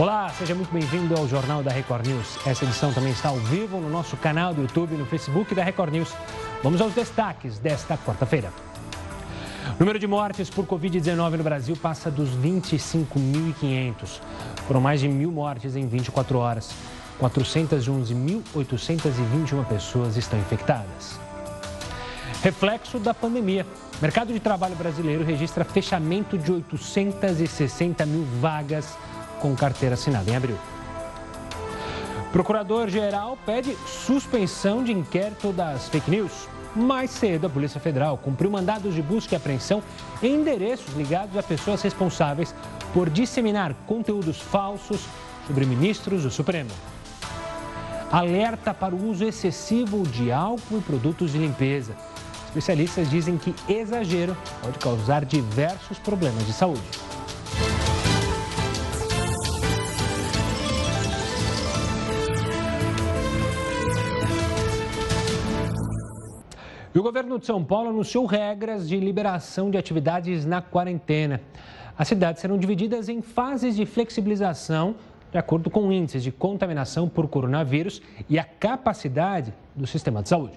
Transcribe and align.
Olá, 0.00 0.30
seja 0.30 0.54
muito 0.54 0.72
bem-vindo 0.72 1.14
ao 1.14 1.28
Jornal 1.28 1.62
da 1.62 1.70
Record 1.70 2.06
News. 2.06 2.38
Essa 2.46 2.64
edição 2.64 2.90
também 2.90 3.12
está 3.12 3.28
ao 3.28 3.36
vivo 3.36 3.78
no 3.78 3.90
nosso 3.90 4.16
canal 4.16 4.54
do 4.54 4.62
YouTube 4.62 4.94
e 4.94 4.96
no 4.96 5.04
Facebook 5.04 5.54
da 5.54 5.62
Record 5.62 5.92
News. 5.92 6.14
Vamos 6.62 6.80
aos 6.80 6.94
destaques 6.94 7.58
desta 7.58 7.98
quarta-feira. 7.98 8.50
O 9.76 9.78
número 9.78 9.98
de 9.98 10.06
mortes 10.06 10.48
por 10.48 10.64
Covid-19 10.64 11.36
no 11.36 11.44
Brasil 11.44 11.76
passa 11.76 12.10
dos 12.10 12.30
25.500. 12.30 14.22
Foram 14.66 14.80
mais 14.80 15.00
de 15.00 15.08
mil 15.08 15.30
mortes 15.30 15.76
em 15.76 15.86
24 15.86 16.38
horas. 16.38 16.70
411.821 17.20 19.66
pessoas 19.66 20.16
estão 20.16 20.38
infectadas. 20.38 21.20
Reflexo 22.42 22.98
da 22.98 23.12
pandemia. 23.12 23.66
Mercado 24.00 24.32
de 24.32 24.40
trabalho 24.40 24.76
brasileiro 24.76 25.22
registra 25.22 25.62
fechamento 25.62 26.38
de 26.38 26.50
860 26.50 28.06
mil 28.06 28.24
vagas 28.40 28.96
com 29.40 29.56
carteira 29.56 29.94
assinada 29.94 30.30
em 30.30 30.36
abril. 30.36 30.56
Procurador-geral 32.32 33.36
pede 33.44 33.76
suspensão 33.86 34.84
de 34.84 34.92
inquérito 34.92 35.52
das 35.52 35.88
fake 35.88 36.08
news. 36.08 36.48
Mais 36.76 37.10
cedo, 37.10 37.48
a 37.48 37.50
Polícia 37.50 37.80
Federal 37.80 38.16
cumpriu 38.16 38.48
mandados 38.48 38.94
de 38.94 39.02
busca 39.02 39.34
e 39.34 39.36
apreensão 39.36 39.82
em 40.22 40.36
endereços 40.36 40.94
ligados 40.94 41.36
a 41.36 41.42
pessoas 41.42 41.82
responsáveis 41.82 42.54
por 42.94 43.10
disseminar 43.10 43.74
conteúdos 43.86 44.40
falsos 44.40 45.00
sobre 45.46 45.66
ministros 45.66 46.22
do 46.22 46.30
Supremo. 46.30 46.70
Alerta 48.12 48.72
para 48.72 48.94
o 48.94 49.08
uso 49.08 49.24
excessivo 49.24 50.04
de 50.06 50.30
álcool 50.30 50.78
e 50.78 50.82
produtos 50.82 51.32
de 51.32 51.38
limpeza. 51.38 51.96
Especialistas 52.46 53.10
dizem 53.10 53.36
que 53.36 53.54
exagero 53.68 54.36
pode 54.62 54.78
causar 54.78 55.24
diversos 55.24 55.98
problemas 55.98 56.46
de 56.46 56.52
saúde. 56.52 57.09
E 66.92 66.98
o 66.98 67.02
governo 67.04 67.38
de 67.38 67.46
São 67.46 67.64
Paulo 67.64 67.90
anunciou 67.90 68.26
regras 68.26 68.88
de 68.88 68.98
liberação 68.98 69.70
de 69.70 69.78
atividades 69.78 70.44
na 70.44 70.60
quarentena. 70.60 71.40
As 71.96 72.08
cidades 72.08 72.40
serão 72.40 72.58
divididas 72.58 73.08
em 73.08 73.22
fases 73.22 73.76
de 73.76 73.86
flexibilização 73.86 74.96
de 75.30 75.38
acordo 75.38 75.70
com 75.70 75.92
índices 75.92 76.24
de 76.24 76.32
contaminação 76.32 77.08
por 77.08 77.28
coronavírus 77.28 78.02
e 78.28 78.40
a 78.40 78.44
capacidade 78.44 79.54
do 79.76 79.86
sistema 79.86 80.20
de 80.20 80.30
saúde. 80.30 80.56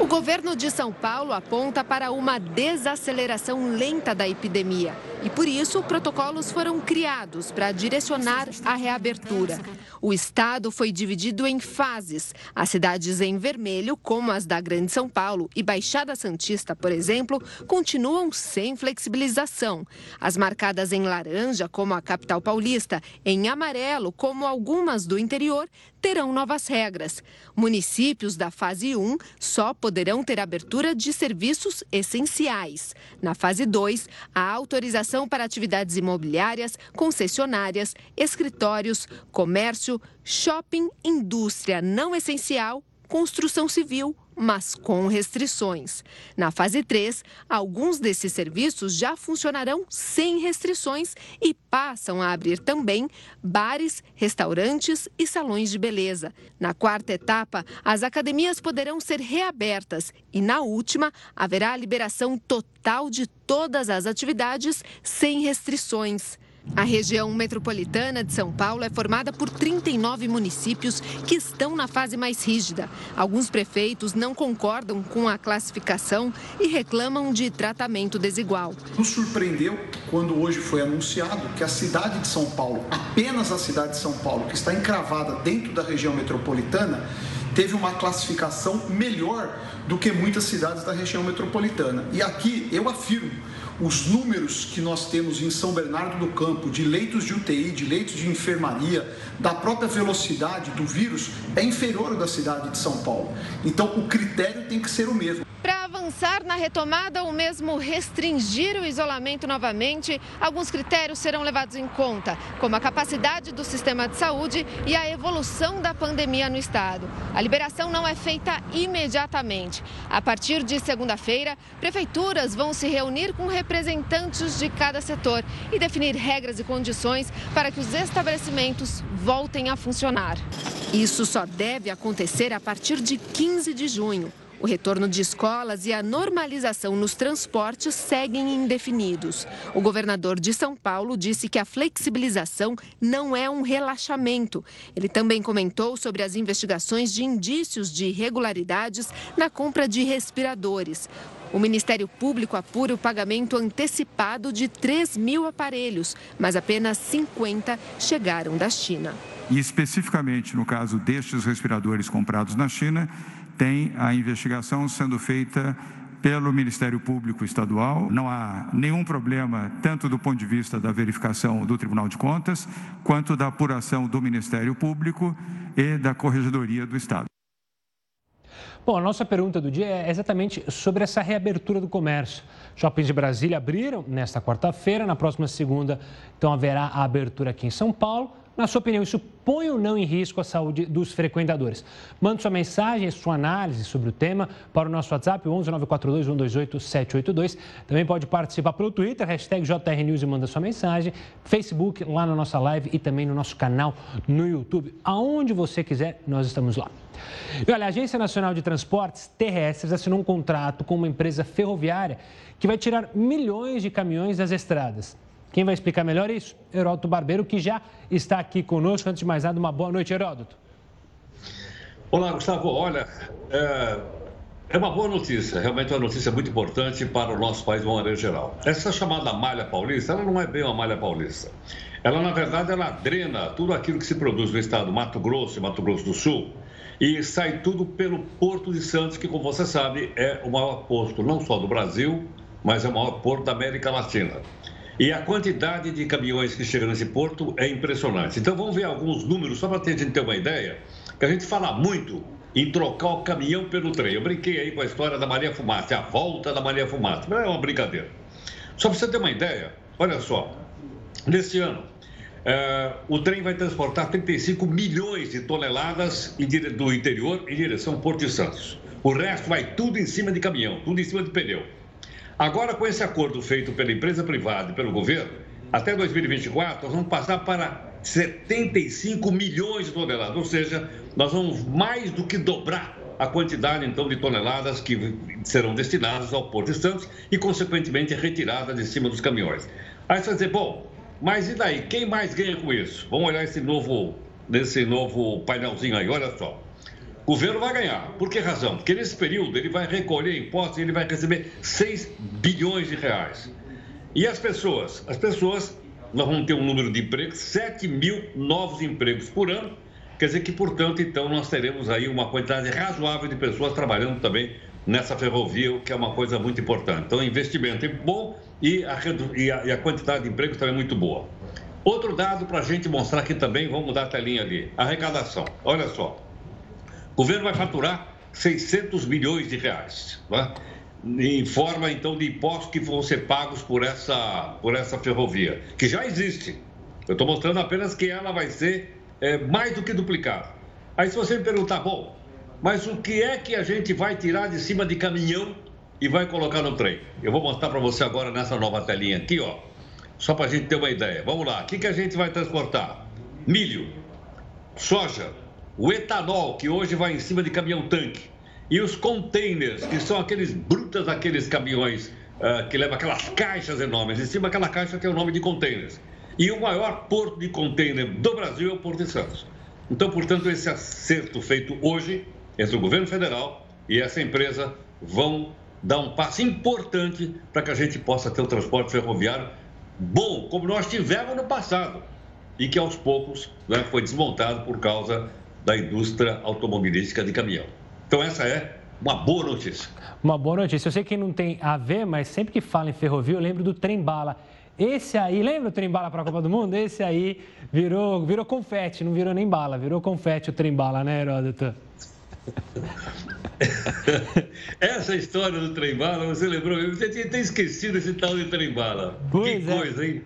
O 0.00 0.06
governo 0.06 0.56
de 0.56 0.72
São 0.72 0.92
Paulo 0.92 1.32
aponta 1.32 1.84
para 1.84 2.10
uma 2.10 2.40
desaceleração 2.40 3.76
lenta 3.76 4.12
da 4.12 4.28
epidemia 4.28 4.92
e, 5.22 5.30
por 5.30 5.48
isso, 5.48 5.82
protocolos 5.82 6.52
foram 6.52 6.80
criados 6.80 7.50
para 7.50 7.72
direcionar 7.72 8.48
a 8.64 8.74
reabertura. 8.74 9.58
O 10.00 10.12
estado 10.12 10.70
foi 10.70 10.92
dividido 10.92 11.46
em 11.46 11.58
fases. 11.58 12.34
As 12.54 12.70
cidades 12.70 13.20
em 13.20 13.38
vermelho, 13.38 13.96
como 13.96 14.30
as 14.30 14.44
da 14.44 14.60
Grande 14.60 14.92
São 14.92 15.08
Paulo 15.08 15.48
e 15.56 15.62
Baixada 15.62 16.14
Santista, 16.14 16.76
por 16.76 16.92
exemplo, 16.92 17.42
continuam 17.66 18.30
sem 18.30 18.76
flexibilização. 18.76 19.86
As 20.20 20.36
marcadas 20.36 20.92
em 20.92 21.02
laranja, 21.02 21.68
como 21.68 21.94
a 21.94 22.02
capital 22.02 22.40
paulista, 22.40 23.02
em 23.24 23.48
amarelo, 23.48 24.12
como 24.12 24.46
algumas 24.46 25.06
do 25.06 25.18
interior, 25.18 25.68
terão 26.00 26.32
novas 26.32 26.66
regras. 26.68 27.22
Municípios 27.56 28.36
da 28.36 28.50
fase 28.50 28.94
1 28.94 29.16
só 29.40 29.74
poderão 29.74 30.22
ter 30.22 30.38
abertura 30.38 30.94
de 30.94 31.12
serviços 31.12 31.82
essenciais. 31.90 32.94
Na 33.20 33.34
fase 33.34 33.66
2, 33.66 34.08
a 34.34 34.52
autorização 34.52 35.05
para 35.28 35.44
atividades 35.44 35.96
imobiliárias, 35.96 36.76
concessionárias, 36.96 37.94
escritórios, 38.16 39.06
comércio, 39.30 40.00
shopping, 40.24 40.88
indústria 41.04 41.80
não 41.80 42.14
essencial, 42.14 42.82
construção 43.08 43.68
civil, 43.68 44.16
mas 44.36 44.74
com 44.74 45.06
restrições. 45.06 46.04
Na 46.36 46.50
fase 46.50 46.84
3, 46.84 47.24
alguns 47.48 47.98
desses 47.98 48.32
serviços 48.32 48.94
já 48.94 49.16
funcionarão 49.16 49.86
sem 49.88 50.38
restrições 50.38 51.14
e 51.40 51.54
passam 51.54 52.20
a 52.20 52.32
abrir 52.32 52.58
também 52.58 53.08
bares, 53.42 54.02
restaurantes 54.14 55.08
e 55.18 55.26
salões 55.26 55.70
de 55.70 55.78
beleza. 55.78 56.34
Na 56.60 56.74
quarta 56.74 57.14
etapa, 57.14 57.64
as 57.82 58.02
academias 58.02 58.60
poderão 58.60 59.00
ser 59.00 59.20
reabertas 59.20 60.12
e, 60.32 60.42
na 60.42 60.60
última, 60.60 61.10
haverá 61.34 61.72
a 61.72 61.76
liberação 61.76 62.36
total 62.36 63.08
de 63.08 63.26
todas 63.26 63.88
as 63.88 64.04
atividades 64.04 64.84
sem 65.02 65.40
restrições. 65.40 66.38
A 66.74 66.82
região 66.82 67.32
metropolitana 67.32 68.24
de 68.24 68.32
São 68.32 68.52
Paulo 68.52 68.84
é 68.84 68.90
formada 68.90 69.32
por 69.32 69.48
39 69.48 70.28
municípios 70.28 71.00
que 71.00 71.36
estão 71.36 71.76
na 71.76 71.86
fase 71.86 72.16
mais 72.16 72.44
rígida. 72.44 72.88
Alguns 73.16 73.48
prefeitos 73.48 74.14
não 74.14 74.34
concordam 74.34 75.02
com 75.02 75.28
a 75.28 75.38
classificação 75.38 76.32
e 76.60 76.66
reclamam 76.66 77.32
de 77.32 77.50
tratamento 77.50 78.18
desigual. 78.18 78.74
Nos 78.98 79.08
surpreendeu 79.08 79.78
quando 80.10 80.38
hoje 80.40 80.58
foi 80.58 80.82
anunciado 80.82 81.48
que 81.56 81.64
a 81.64 81.68
cidade 81.68 82.18
de 82.20 82.28
São 82.28 82.50
Paulo, 82.50 82.84
apenas 82.90 83.52
a 83.52 83.58
cidade 83.58 83.92
de 83.92 83.98
São 83.98 84.12
Paulo, 84.18 84.46
que 84.46 84.54
está 84.54 84.74
encravada 84.74 85.36
dentro 85.36 85.72
da 85.72 85.82
região 85.82 86.14
metropolitana, 86.14 87.08
teve 87.54 87.74
uma 87.74 87.92
classificação 87.94 88.82
melhor 88.90 89.58
do 89.86 89.96
que 89.98 90.12
muitas 90.12 90.44
cidades 90.44 90.84
da 90.84 90.92
região 90.92 91.22
metropolitana. 91.22 92.04
E 92.12 92.22
aqui 92.22 92.68
eu 92.72 92.88
afirmo 92.88 93.30
os 93.80 94.06
números 94.06 94.64
que 94.64 94.80
nós 94.80 95.10
temos 95.10 95.42
em 95.42 95.50
São 95.50 95.72
Bernardo 95.72 96.18
do 96.18 96.32
Campo 96.32 96.70
de 96.70 96.84
leitos 96.84 97.24
de 97.24 97.34
UTI, 97.34 97.70
de 97.70 97.84
leitos 97.84 98.14
de 98.14 98.28
enfermaria, 98.28 99.06
da 99.38 99.54
própria 99.54 99.86
velocidade 99.86 100.70
do 100.70 100.86
vírus, 100.86 101.30
é 101.54 101.62
inferior 101.62 102.12
ao 102.12 102.18
da 102.18 102.26
cidade 102.26 102.70
de 102.70 102.78
São 102.78 102.98
Paulo. 102.98 103.32
Então, 103.64 103.98
o 103.98 104.08
critério 104.08 104.66
tem 104.66 104.80
que 104.80 104.90
ser 104.90 105.08
o 105.08 105.14
mesmo. 105.14 105.44
Para 105.62 105.75
avançar 105.86 106.42
na 106.42 106.56
retomada 106.56 107.22
ou 107.22 107.30
mesmo 107.32 107.76
restringir 107.76 108.76
o 108.76 108.84
isolamento 108.84 109.46
novamente, 109.46 110.20
alguns 110.40 110.68
critérios 110.68 111.18
serão 111.20 111.42
levados 111.42 111.76
em 111.76 111.86
conta, 111.86 112.36
como 112.58 112.74
a 112.74 112.80
capacidade 112.80 113.52
do 113.52 113.62
sistema 113.62 114.08
de 114.08 114.16
saúde 114.16 114.66
e 114.84 114.96
a 114.96 115.08
evolução 115.08 115.80
da 115.80 115.94
pandemia 115.94 116.50
no 116.50 116.56
estado. 116.56 117.08
A 117.32 117.40
liberação 117.40 117.88
não 117.88 118.06
é 118.06 118.16
feita 118.16 118.60
imediatamente. 118.72 119.82
A 120.10 120.20
partir 120.20 120.64
de 120.64 120.80
segunda-feira, 120.80 121.56
prefeituras 121.80 122.52
vão 122.52 122.72
se 122.72 122.88
reunir 122.88 123.32
com 123.32 123.46
representantes 123.46 124.58
de 124.58 124.68
cada 124.68 125.00
setor 125.00 125.44
e 125.72 125.78
definir 125.78 126.16
regras 126.16 126.58
e 126.58 126.64
condições 126.64 127.32
para 127.54 127.70
que 127.70 127.78
os 127.78 127.94
estabelecimentos 127.94 129.04
voltem 129.14 129.70
a 129.70 129.76
funcionar. 129.76 130.36
Isso 130.92 131.24
só 131.24 131.46
deve 131.46 131.90
acontecer 131.90 132.52
a 132.52 132.58
partir 132.58 133.00
de 133.00 133.16
15 133.16 133.72
de 133.72 133.86
junho. 133.86 134.32
O 134.58 134.66
retorno 134.66 135.06
de 135.06 135.20
escolas 135.20 135.84
e 135.84 135.92
a 135.92 136.02
normalização 136.02 136.96
nos 136.96 137.14
transportes 137.14 137.94
seguem 137.94 138.54
indefinidos. 138.54 139.46
O 139.74 139.80
governador 139.80 140.40
de 140.40 140.54
São 140.54 140.74
Paulo 140.74 141.16
disse 141.16 141.48
que 141.48 141.58
a 141.58 141.64
flexibilização 141.64 142.74
não 143.00 143.36
é 143.36 143.50
um 143.50 143.60
relaxamento. 143.60 144.64
Ele 144.94 145.08
também 145.08 145.42
comentou 145.42 145.96
sobre 145.96 146.22
as 146.22 146.36
investigações 146.36 147.12
de 147.12 147.22
indícios 147.22 147.92
de 147.92 148.06
irregularidades 148.06 149.10
na 149.36 149.50
compra 149.50 149.86
de 149.86 150.02
respiradores. 150.04 151.08
O 151.52 151.58
Ministério 151.58 152.08
Público 152.08 152.56
apura 152.56 152.94
o 152.94 152.98
pagamento 152.98 153.56
antecipado 153.56 154.52
de 154.52 154.68
3 154.68 155.16
mil 155.16 155.46
aparelhos, 155.46 156.16
mas 156.38 156.56
apenas 156.56 156.98
50 156.98 157.78
chegaram 157.98 158.56
da 158.56 158.68
China. 158.68 159.14
E 159.48 159.58
especificamente 159.58 160.56
no 160.56 160.64
caso 160.64 160.98
destes 160.98 161.44
respiradores 161.44 162.08
comprados 162.08 162.56
na 162.56 162.68
China, 162.68 163.08
tem 163.56 163.92
a 163.96 164.14
investigação 164.14 164.88
sendo 164.88 165.18
feita 165.18 165.76
pelo 166.22 166.52
Ministério 166.52 166.98
Público 166.98 167.44
Estadual. 167.44 168.10
Não 168.10 168.28
há 168.28 168.68
nenhum 168.72 169.04
problema, 169.04 169.70
tanto 169.82 170.08
do 170.08 170.18
ponto 170.18 170.36
de 170.36 170.46
vista 170.46 170.80
da 170.80 170.90
verificação 170.90 171.64
do 171.64 171.78
Tribunal 171.78 172.08
de 172.08 172.18
Contas, 172.18 172.68
quanto 173.04 173.36
da 173.36 173.46
apuração 173.46 174.06
do 174.06 174.20
Ministério 174.20 174.74
Público 174.74 175.36
e 175.76 175.96
da 175.98 176.14
Corregedoria 176.14 176.86
do 176.86 176.96
Estado. 176.96 177.26
Bom, 178.84 178.96
a 178.96 179.00
nossa 179.00 179.24
pergunta 179.24 179.60
do 179.60 179.68
dia 179.68 179.86
é 179.86 180.10
exatamente 180.10 180.62
sobre 180.70 181.02
essa 181.02 181.20
reabertura 181.20 181.80
do 181.80 181.88
comércio. 181.88 182.44
Shoppings 182.76 183.08
de 183.08 183.12
Brasília 183.12 183.56
abriram 183.56 184.04
nesta 184.06 184.40
quarta-feira, 184.40 185.04
na 185.04 185.16
próxima 185.16 185.48
segunda, 185.48 185.98
então 186.38 186.52
haverá 186.52 186.84
a 186.84 187.02
abertura 187.02 187.50
aqui 187.50 187.66
em 187.66 187.70
São 187.70 187.92
Paulo. 187.92 188.32
Na 188.56 188.66
sua 188.66 188.78
opinião, 188.78 189.02
isso 189.02 189.18
põe 189.18 189.68
ou 189.68 189.78
não 189.78 189.98
em 189.98 190.04
risco 190.04 190.40
a 190.40 190.44
saúde 190.44 190.86
dos 190.86 191.12
frequentadores? 191.12 191.84
Mande 192.18 192.40
sua 192.40 192.50
mensagem, 192.50 193.10
sua 193.10 193.34
análise 193.34 193.84
sobre 193.84 194.08
o 194.08 194.12
tema 194.12 194.48
para 194.72 194.88
o 194.88 194.92
nosso 194.92 195.12
WhatsApp, 195.12 195.46
11 195.46 195.70
942 195.70 196.24
128 196.24 196.80
782. 196.80 197.58
Também 197.86 198.06
pode 198.06 198.26
participar 198.26 198.72
pelo 198.72 198.90
Twitter, 198.90 199.26
hashtag 199.26 199.66
JRNews 199.66 200.22
e 200.22 200.26
manda 200.26 200.46
sua 200.46 200.62
mensagem, 200.62 201.12
Facebook, 201.44 202.02
lá 202.04 202.24
na 202.24 202.34
nossa 202.34 202.58
live 202.58 202.88
e 202.94 202.98
também 202.98 203.26
no 203.26 203.34
nosso 203.34 203.54
canal 203.56 203.94
no 204.26 204.48
YouTube. 204.48 204.94
Aonde 205.04 205.52
você 205.52 205.84
quiser, 205.84 206.22
nós 206.26 206.46
estamos 206.46 206.76
lá. 206.76 206.90
E 207.66 207.70
olha, 207.70 207.84
a 207.84 207.88
Agência 207.88 208.18
Nacional 208.18 208.54
de 208.54 208.62
Transportes 208.62 209.26
Terrestres 209.36 209.92
assinou 209.92 210.18
um 210.18 210.24
contrato 210.24 210.82
com 210.82 210.94
uma 210.94 211.08
empresa 211.08 211.44
ferroviária 211.44 212.16
que 212.58 212.66
vai 212.66 212.78
tirar 212.78 213.10
milhões 213.14 213.82
de 213.82 213.90
caminhões 213.90 214.38
das 214.38 214.50
estradas 214.50 215.14
Quem 215.56 215.64
vai 215.64 215.72
explicar 215.72 216.04
melhor 216.04 216.28
isso? 216.30 216.54
Heródoto 216.70 217.08
Barbeiro, 217.08 217.42
que 217.42 217.58
já 217.58 217.80
está 218.10 218.38
aqui 218.38 218.62
conosco. 218.62 219.08
Antes 219.08 219.20
de 219.20 219.24
mais 219.24 219.42
nada, 219.42 219.58
uma 219.58 219.72
boa 219.72 219.90
noite, 219.90 220.12
Heródoto. 220.12 220.54
Olá, 222.10 222.30
Gustavo. 222.32 222.68
Olha, 222.68 223.08
é, 223.50 223.98
é 224.68 224.76
uma 224.76 224.90
boa 224.90 225.08
notícia, 225.08 225.58
realmente 225.58 225.94
é 225.94 225.96
uma 225.96 226.02
notícia 226.02 226.30
muito 226.30 226.50
importante 226.50 227.06
para 227.06 227.32
o 227.32 227.38
nosso 227.38 227.64
país 227.64 227.80
de 227.80 227.88
uma 227.88 227.96
maneira 227.96 228.18
geral. 228.18 228.54
Essa 228.66 228.92
chamada 228.92 229.32
malha 229.32 229.64
paulista, 229.64 230.12
ela 230.12 230.24
não 230.24 230.38
é 230.38 230.46
bem 230.46 230.62
uma 230.62 230.74
malha 230.74 230.98
paulista. 230.98 231.50
Ela, 232.04 232.20
na 232.20 232.32
verdade, 232.32 232.70
ela 232.70 232.90
drena 232.90 233.46
tudo 233.46 233.72
aquilo 233.72 233.98
que 233.98 234.04
se 234.04 234.16
produz 234.16 234.52
no 234.52 234.58
estado 234.58 234.92
Mato 234.92 235.18
Grosso 235.18 235.58
e 235.58 235.62
Mato 235.62 235.80
Grosso 235.80 236.04
do 236.04 236.12
Sul 236.12 236.50
e 237.00 237.22
sai 237.22 237.60
tudo 237.60 237.86
pelo 237.86 238.18
Porto 238.38 238.74
de 238.74 238.82
Santos, 238.82 239.16
que, 239.16 239.26
como 239.26 239.42
você 239.42 239.64
sabe, 239.64 240.12
é 240.16 240.38
o 240.44 240.50
maior 240.50 240.84
porto 240.84 241.22
não 241.22 241.40
só 241.40 241.58
do 241.58 241.66
Brasil, 241.66 242.28
mas 242.62 242.84
é 242.84 242.88
o 242.88 242.92
maior 242.92 243.22
porto 243.22 243.44
da 243.44 243.52
América 243.52 243.90
Latina. 243.90 244.42
E 244.98 245.12
a 245.12 245.20
quantidade 245.20 245.90
de 245.90 246.06
caminhões 246.06 246.54
que 246.54 246.64
chegam 246.64 246.88
nesse 246.88 247.04
porto 247.06 247.54
é 247.58 247.68
impressionante. 247.68 248.40
Então, 248.40 248.56
vamos 248.56 248.74
ver 248.74 248.84
alguns 248.84 249.24
números, 249.24 249.58
só 249.58 249.68
para 249.68 249.78
a 249.78 249.84
gente 249.84 250.06
ter 250.06 250.20
uma 250.20 250.34
ideia, 250.34 250.78
que 251.18 251.24
a 251.26 251.28
gente 251.28 251.44
fala 251.44 251.72
muito 251.72 252.24
em 252.54 252.72
trocar 252.72 253.08
o 253.08 253.22
caminhão 253.22 253.68
pelo 253.68 253.92
trem. 253.92 254.14
Eu 254.14 254.22
brinquei 254.22 254.58
aí 254.58 254.70
com 254.70 254.80
a 254.80 254.86
história 254.86 255.18
da 255.18 255.26
Maria 255.26 255.52
Fumaça, 255.52 255.98
a 255.98 256.00
volta 256.00 256.54
da 256.54 256.62
Maria 256.62 256.86
Fumaça. 256.86 257.26
Mas 257.28 257.40
é 257.40 257.46
uma 257.46 257.60
brincadeira. 257.60 258.08
Só 258.78 258.88
para 258.88 258.98
você 258.98 259.06
ter 259.06 259.18
uma 259.18 259.30
ideia, 259.30 259.74
olha 259.98 260.18
só, 260.18 260.56
nesse 261.26 261.58
ano, 261.58 261.82
é, 262.46 262.92
o 263.06 263.18
trem 263.18 263.42
vai 263.42 263.52
transportar 263.52 264.08
35 264.10 264.66
milhões 264.66 265.32
de 265.32 265.40
toneladas 265.40 266.34
do 266.74 266.94
interior 266.94 267.44
em 267.46 267.54
direção 267.54 267.94
ao 267.94 268.00
Porto 268.00 268.20
de 268.20 268.30
Santos. 268.30 268.78
O 269.02 269.12
resto 269.12 269.46
vai 269.46 269.74
tudo 269.74 269.98
em 269.98 270.06
cima 270.06 270.32
de 270.32 270.40
caminhão, 270.40 270.80
tudo 270.84 270.98
em 270.98 271.04
cima 271.04 271.22
de 271.22 271.30
pneu. 271.30 271.62
Agora, 272.38 272.74
com 272.74 272.86
esse 272.86 273.02
acordo 273.02 273.40
feito 273.40 273.72
pela 273.72 273.90
empresa 273.90 274.22
privada 274.22 274.72
e 274.72 274.74
pelo 274.74 274.92
governo, 274.92 275.30
até 275.72 275.96
2024, 275.96 276.84
nós 276.84 276.94
vamos 276.94 277.08
passar 277.08 277.38
para 277.38 277.98
75 278.02 279.32
milhões 279.32 279.86
de 279.86 279.92
toneladas, 279.92 280.36
ou 280.36 280.44
seja, 280.44 280.90
nós 281.16 281.32
vamos 281.32 281.64
mais 281.64 282.10
do 282.10 282.26
que 282.26 282.36
dobrar 282.36 282.98
a 283.18 283.26
quantidade, 283.26 283.86
então, 283.86 284.06
de 284.06 284.16
toneladas 284.16 284.80
que 284.80 285.18
serão 285.44 285.74
destinadas 285.74 286.34
ao 286.34 286.50
Porto 286.50 286.72
de 286.72 286.78
Santos 286.78 287.08
e, 287.32 287.38
consequentemente, 287.38 288.14
retiradas 288.14 288.76
de 288.76 288.84
cima 288.84 289.08
dos 289.08 289.22
caminhões. 289.22 289.66
Aí 290.06 290.18
você 290.18 290.26
vai 290.26 290.34
dizer, 290.34 290.50
bom, 290.50 290.94
mas 291.18 291.48
e 291.48 291.54
daí? 291.54 291.86
Quem 291.86 292.04
mais 292.04 292.34
ganha 292.34 292.56
com 292.56 292.70
isso? 292.70 293.08
Vamos 293.10 293.28
olhar 293.28 293.42
esse 293.42 293.62
novo, 293.62 294.26
nesse 294.46 294.84
novo 294.84 295.44
painelzinho 295.46 295.96
aí, 295.96 296.08
olha 296.10 296.36
só. 296.36 296.65
O 297.26 297.32
governo 297.32 297.58
vai 297.58 297.72
ganhar. 297.72 298.12
Por 298.18 298.30
que 298.30 298.38
razão? 298.38 298.76
Porque 298.76 298.94
nesse 298.94 299.16
período 299.16 299.58
ele 299.58 299.68
vai 299.68 299.84
recolher 299.84 300.38
impostos 300.38 300.78
e 300.78 300.82
ele 300.82 300.92
vai 300.92 301.04
receber 301.08 301.52
6 301.60 302.12
bilhões 302.20 302.88
de 302.88 302.94
reais. 302.94 303.52
E 304.14 304.28
as 304.28 304.38
pessoas? 304.38 305.04
As 305.08 305.16
pessoas, 305.16 305.76
nós 306.14 306.24
vamos 306.24 306.46
ter 306.46 306.54
um 306.54 306.64
número 306.64 306.92
de 306.92 307.00
empregos, 307.00 307.38
7 307.38 307.88
mil 307.88 308.30
novos 308.36 308.80
empregos 308.80 309.28
por 309.28 309.50
ano. 309.50 309.76
Quer 310.20 310.26
dizer 310.26 310.40
que, 310.40 310.52
portanto, 310.52 311.02
então 311.02 311.28
nós 311.28 311.50
teremos 311.50 311.90
aí 311.90 312.06
uma 312.06 312.30
quantidade 312.30 312.70
razoável 312.70 313.28
de 313.28 313.34
pessoas 313.34 313.72
trabalhando 313.72 314.20
também 314.20 314.54
nessa 314.86 315.16
ferrovia, 315.16 315.74
o 315.74 315.80
que 315.80 315.92
é 315.92 315.96
uma 315.96 316.12
coisa 316.12 316.38
muito 316.38 316.60
importante. 316.60 317.06
Então, 317.06 317.20
investimento 317.20 317.84
é 317.84 317.88
bom 317.88 318.38
e 318.62 318.84
a, 318.84 318.98
e 319.34 319.50
a, 319.50 319.66
e 319.66 319.72
a 319.72 319.76
quantidade 319.76 320.22
de 320.22 320.30
empregos 320.30 320.58
também 320.58 320.74
é 320.74 320.76
muito 320.76 320.94
boa. 320.94 321.28
Outro 321.84 322.14
dado 322.14 322.46
para 322.46 322.60
a 322.60 322.62
gente 322.62 322.88
mostrar 322.88 323.20
aqui 323.20 323.34
também, 323.34 323.68
vamos 323.68 323.86
mudar 323.86 324.04
a 324.04 324.06
telinha 324.06 324.42
ali, 324.42 324.72
arrecadação. 324.76 325.44
Olha 325.64 325.88
só, 325.88 326.25
o 327.16 327.22
governo 327.22 327.44
vai 327.44 327.54
faturar 327.54 328.14
600 328.34 329.06
milhões 329.06 329.48
de 329.48 329.56
reais, 329.56 330.20
né? 330.30 330.52
em 331.02 331.46
forma 331.46 331.90
então 331.90 332.18
de 332.18 332.26
impostos 332.26 332.68
que 332.70 332.78
vão 332.78 333.00
ser 333.00 333.26
pagos 333.26 333.62
por 333.62 333.82
essa, 333.82 334.58
por 334.60 334.74
essa 334.74 334.98
ferrovia, 334.98 335.62
que 335.78 335.88
já 335.88 336.04
existe. 336.04 336.58
Eu 337.08 337.12
estou 337.12 337.26
mostrando 337.26 337.58
apenas 337.58 337.94
que 337.94 338.10
ela 338.10 338.32
vai 338.32 338.50
ser 338.50 339.00
é, 339.20 339.38
mais 339.38 339.74
do 339.74 339.82
que 339.82 339.94
duplicada. 339.94 340.48
Aí 340.94 341.08
se 341.08 341.16
você 341.16 341.38
me 341.38 341.44
perguntar, 341.44 341.80
bom, 341.80 342.18
mas 342.60 342.86
o 342.86 342.96
que 342.96 343.22
é 343.22 343.38
que 343.38 343.54
a 343.54 343.62
gente 343.62 343.94
vai 343.94 344.16
tirar 344.16 344.48
de 344.48 344.58
cima 344.60 344.84
de 344.84 344.96
caminhão 344.96 345.56
e 345.98 346.08
vai 346.08 346.26
colocar 346.26 346.60
no 346.60 346.76
trem? 346.76 347.00
Eu 347.22 347.32
vou 347.32 347.40
mostrar 347.42 347.70
para 347.70 347.80
você 347.80 348.04
agora 348.04 348.30
nessa 348.30 348.58
nova 348.58 348.82
telinha 348.82 349.16
aqui, 349.16 349.40
ó. 349.40 349.58
Só 350.18 350.34
para 350.34 350.46
a 350.46 350.48
gente 350.48 350.66
ter 350.66 350.76
uma 350.76 350.90
ideia. 350.90 351.22
Vamos 351.24 351.46
lá. 351.46 351.62
O 351.62 351.66
que, 351.66 351.78
que 351.78 351.86
a 351.86 351.92
gente 351.92 352.14
vai 352.14 352.30
transportar? 352.30 353.06
Milho, 353.46 353.88
soja, 354.74 355.32
o 355.78 355.92
etanol, 355.92 356.56
que 356.56 356.68
hoje 356.68 356.94
vai 356.94 357.12
em 357.12 357.18
cima 357.18 357.42
de 357.42 357.50
caminhão-tanque, 357.50 358.30
e 358.70 358.80
os 358.80 358.96
containers, 358.96 359.84
que 359.84 360.00
são 360.00 360.18
aqueles 360.18 360.52
brutas, 360.52 361.06
aqueles 361.08 361.46
caminhões 361.46 362.08
uh, 362.40 362.68
que 362.68 362.76
levam 362.76 362.96
aquelas 362.96 363.28
caixas 363.30 363.80
enormes. 363.80 364.18
Em 364.18 364.26
cima 364.26 364.48
daquela 364.48 364.68
caixa 364.68 364.98
tem 364.98 365.08
o 365.08 365.14
nome 365.14 365.32
de 365.32 365.40
containers. 365.40 366.00
E 366.38 366.50
o 366.50 366.60
maior 366.60 367.06
porto 367.08 367.38
de 367.38 367.48
container 367.48 368.10
do 368.10 368.34
Brasil 368.34 368.70
é 368.70 368.74
o 368.74 368.78
Porto 368.78 369.04
de 369.04 369.10
Santos. 369.10 369.46
Então, 369.90 370.10
portanto, 370.10 370.50
esse 370.50 370.68
acerto 370.68 371.40
feito 371.40 371.78
hoje 371.80 372.26
entre 372.58 372.76
o 372.76 372.80
governo 372.80 373.06
federal 373.06 373.66
e 373.88 374.00
essa 374.00 374.20
empresa 374.20 374.74
vão 375.00 375.54
dar 375.82 375.98
um 375.98 376.14
passo 376.14 376.42
importante 376.42 377.34
para 377.52 377.62
que 377.62 377.70
a 377.70 377.74
gente 377.74 377.98
possa 377.98 378.30
ter 378.30 378.42
o 378.42 378.46
transporte 378.46 378.90
ferroviário 378.90 379.48
bom, 379.98 380.48
como 380.50 380.66
nós 380.66 380.88
tivemos 380.88 381.36
no 381.36 381.44
passado, 381.44 382.02
e 382.58 382.68
que 382.68 382.78
aos 382.78 382.96
poucos 382.96 383.50
né, 383.68 383.84
foi 383.90 384.02
desmontado 384.02 384.64
por 384.64 384.78
causa 384.78 385.30
da 385.66 385.76
indústria 385.76 386.40
automobilística 386.44 387.24
de 387.24 387.32
caminhão. 387.32 387.66
Então, 388.06 388.22
essa 388.22 388.44
é 388.44 388.76
uma 389.02 389.16
boa 389.16 389.44
notícia. 389.44 389.90
Uma 390.22 390.38
boa 390.38 390.58
notícia. 390.58 390.86
Eu 390.86 390.92
sei 390.92 391.02
que 391.02 391.16
não 391.16 391.32
tem 391.32 391.58
a 391.60 391.76
ver, 391.76 392.06
mas 392.06 392.28
sempre 392.28 392.52
que 392.52 392.60
fala 392.60 392.88
em 392.90 392.92
ferrovia, 392.92 393.34
eu 393.34 393.40
lembro 393.40 393.64
do 393.64 393.74
trem-bala. 393.74 394.36
Esse 394.78 395.18
aí, 395.18 395.42
lembra 395.42 395.70
o 395.70 395.72
trem-bala 395.72 396.08
para 396.10 396.22
a 396.22 396.24
Copa 396.24 396.40
do 396.40 396.48
Mundo? 396.48 396.74
Esse 396.74 397.02
aí 397.02 397.40
virou, 397.72 398.24
virou 398.24 398.44
confete, 398.44 399.02
não 399.02 399.12
virou 399.12 399.34
nem 399.34 399.48
bala, 399.48 399.76
virou 399.76 400.00
confete 400.00 400.50
o 400.50 400.52
trem-bala, 400.52 401.02
né, 401.02 401.22
Heródoto? 401.22 401.74
Essa 404.80 405.16
história 405.16 405.58
do 405.58 405.74
trem-bala, 405.74 406.26
você 406.26 406.46
lembrou? 406.46 406.78
Eu 406.78 406.94
já 406.94 407.10
tinha 407.10 407.24
até 407.24 407.40
esquecido 407.40 407.98
esse 407.98 408.14
tal 408.14 408.36
de 408.36 408.44
trem-bala. 408.44 409.18
Que 409.32 409.48
é. 409.48 409.60
coisa, 409.60 410.06
hein? 410.06 410.22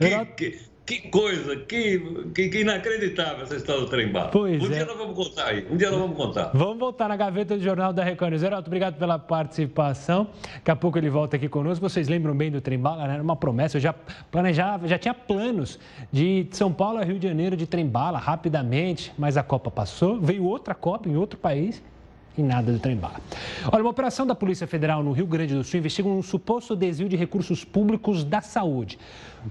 Que, 0.00 0.24
que, 0.50 0.58
que 0.88 1.00
coisa, 1.10 1.54
que, 1.54 1.98
que, 2.34 2.48
que, 2.48 2.60
inacreditável 2.62 3.42
essa 3.42 3.56
história 3.56 3.82
do 3.82 3.88
trem 3.88 4.10
bala. 4.10 4.30
Pois 4.30 4.62
um 4.62 4.66
é. 4.68 4.76
dia 4.76 4.86
nós 4.86 4.96
vamos 4.96 5.14
contar 5.14 5.48
aí, 5.48 5.66
um 5.70 5.76
dia 5.76 5.90
nós 5.90 6.00
vamos 6.00 6.16
contar. 6.16 6.50
Vamos 6.54 6.78
voltar 6.78 7.10
na 7.10 7.16
gaveta 7.16 7.58
do 7.58 7.62
Jornal 7.62 7.92
da 7.92 8.02
Record 8.02 8.30
News. 8.30 8.40
Geraldo, 8.40 8.66
obrigado 8.68 8.98
pela 8.98 9.18
participação. 9.18 10.28
Daqui 10.54 10.70
a 10.70 10.76
pouco 10.76 10.96
ele 10.96 11.10
volta 11.10 11.36
aqui 11.36 11.46
conosco. 11.46 11.86
Vocês 11.86 12.08
lembram 12.08 12.34
bem 12.34 12.50
do 12.50 12.62
trem 12.62 12.78
bala, 12.78 13.06
né? 13.06 13.14
Era 13.14 13.22
uma 13.22 13.36
promessa, 13.36 13.76
eu 13.76 13.82
já 13.82 13.92
planejava, 13.92 14.88
já 14.88 14.96
tinha 14.96 15.12
planos 15.12 15.78
de 16.10 16.46
São 16.52 16.72
Paulo 16.72 16.98
a 16.98 17.04
Rio 17.04 17.18
de 17.18 17.28
Janeiro 17.28 17.54
de 17.54 17.66
trem 17.66 17.86
bala 17.86 18.18
rapidamente, 18.18 19.12
mas 19.18 19.36
a 19.36 19.42
Copa 19.42 19.70
passou, 19.70 20.18
veio 20.18 20.44
outra 20.44 20.74
Copa 20.74 21.06
em 21.06 21.16
outro 21.16 21.38
país 21.38 21.82
e 22.38 22.42
nada 22.42 22.72
do 22.72 22.78
trem-bala. 22.78 23.20
Olha, 23.70 23.82
uma 23.82 23.90
operação 23.90 24.26
da 24.26 24.34
Polícia 24.34 24.66
Federal 24.66 25.02
no 25.02 25.12
Rio 25.12 25.26
Grande 25.26 25.54
do 25.54 25.64
Sul 25.64 25.80
investiga 25.80 26.08
um 26.08 26.22
suposto 26.22 26.76
desvio 26.76 27.08
de 27.08 27.16
recursos 27.16 27.64
públicos 27.64 28.24
da 28.24 28.40
saúde. 28.40 28.98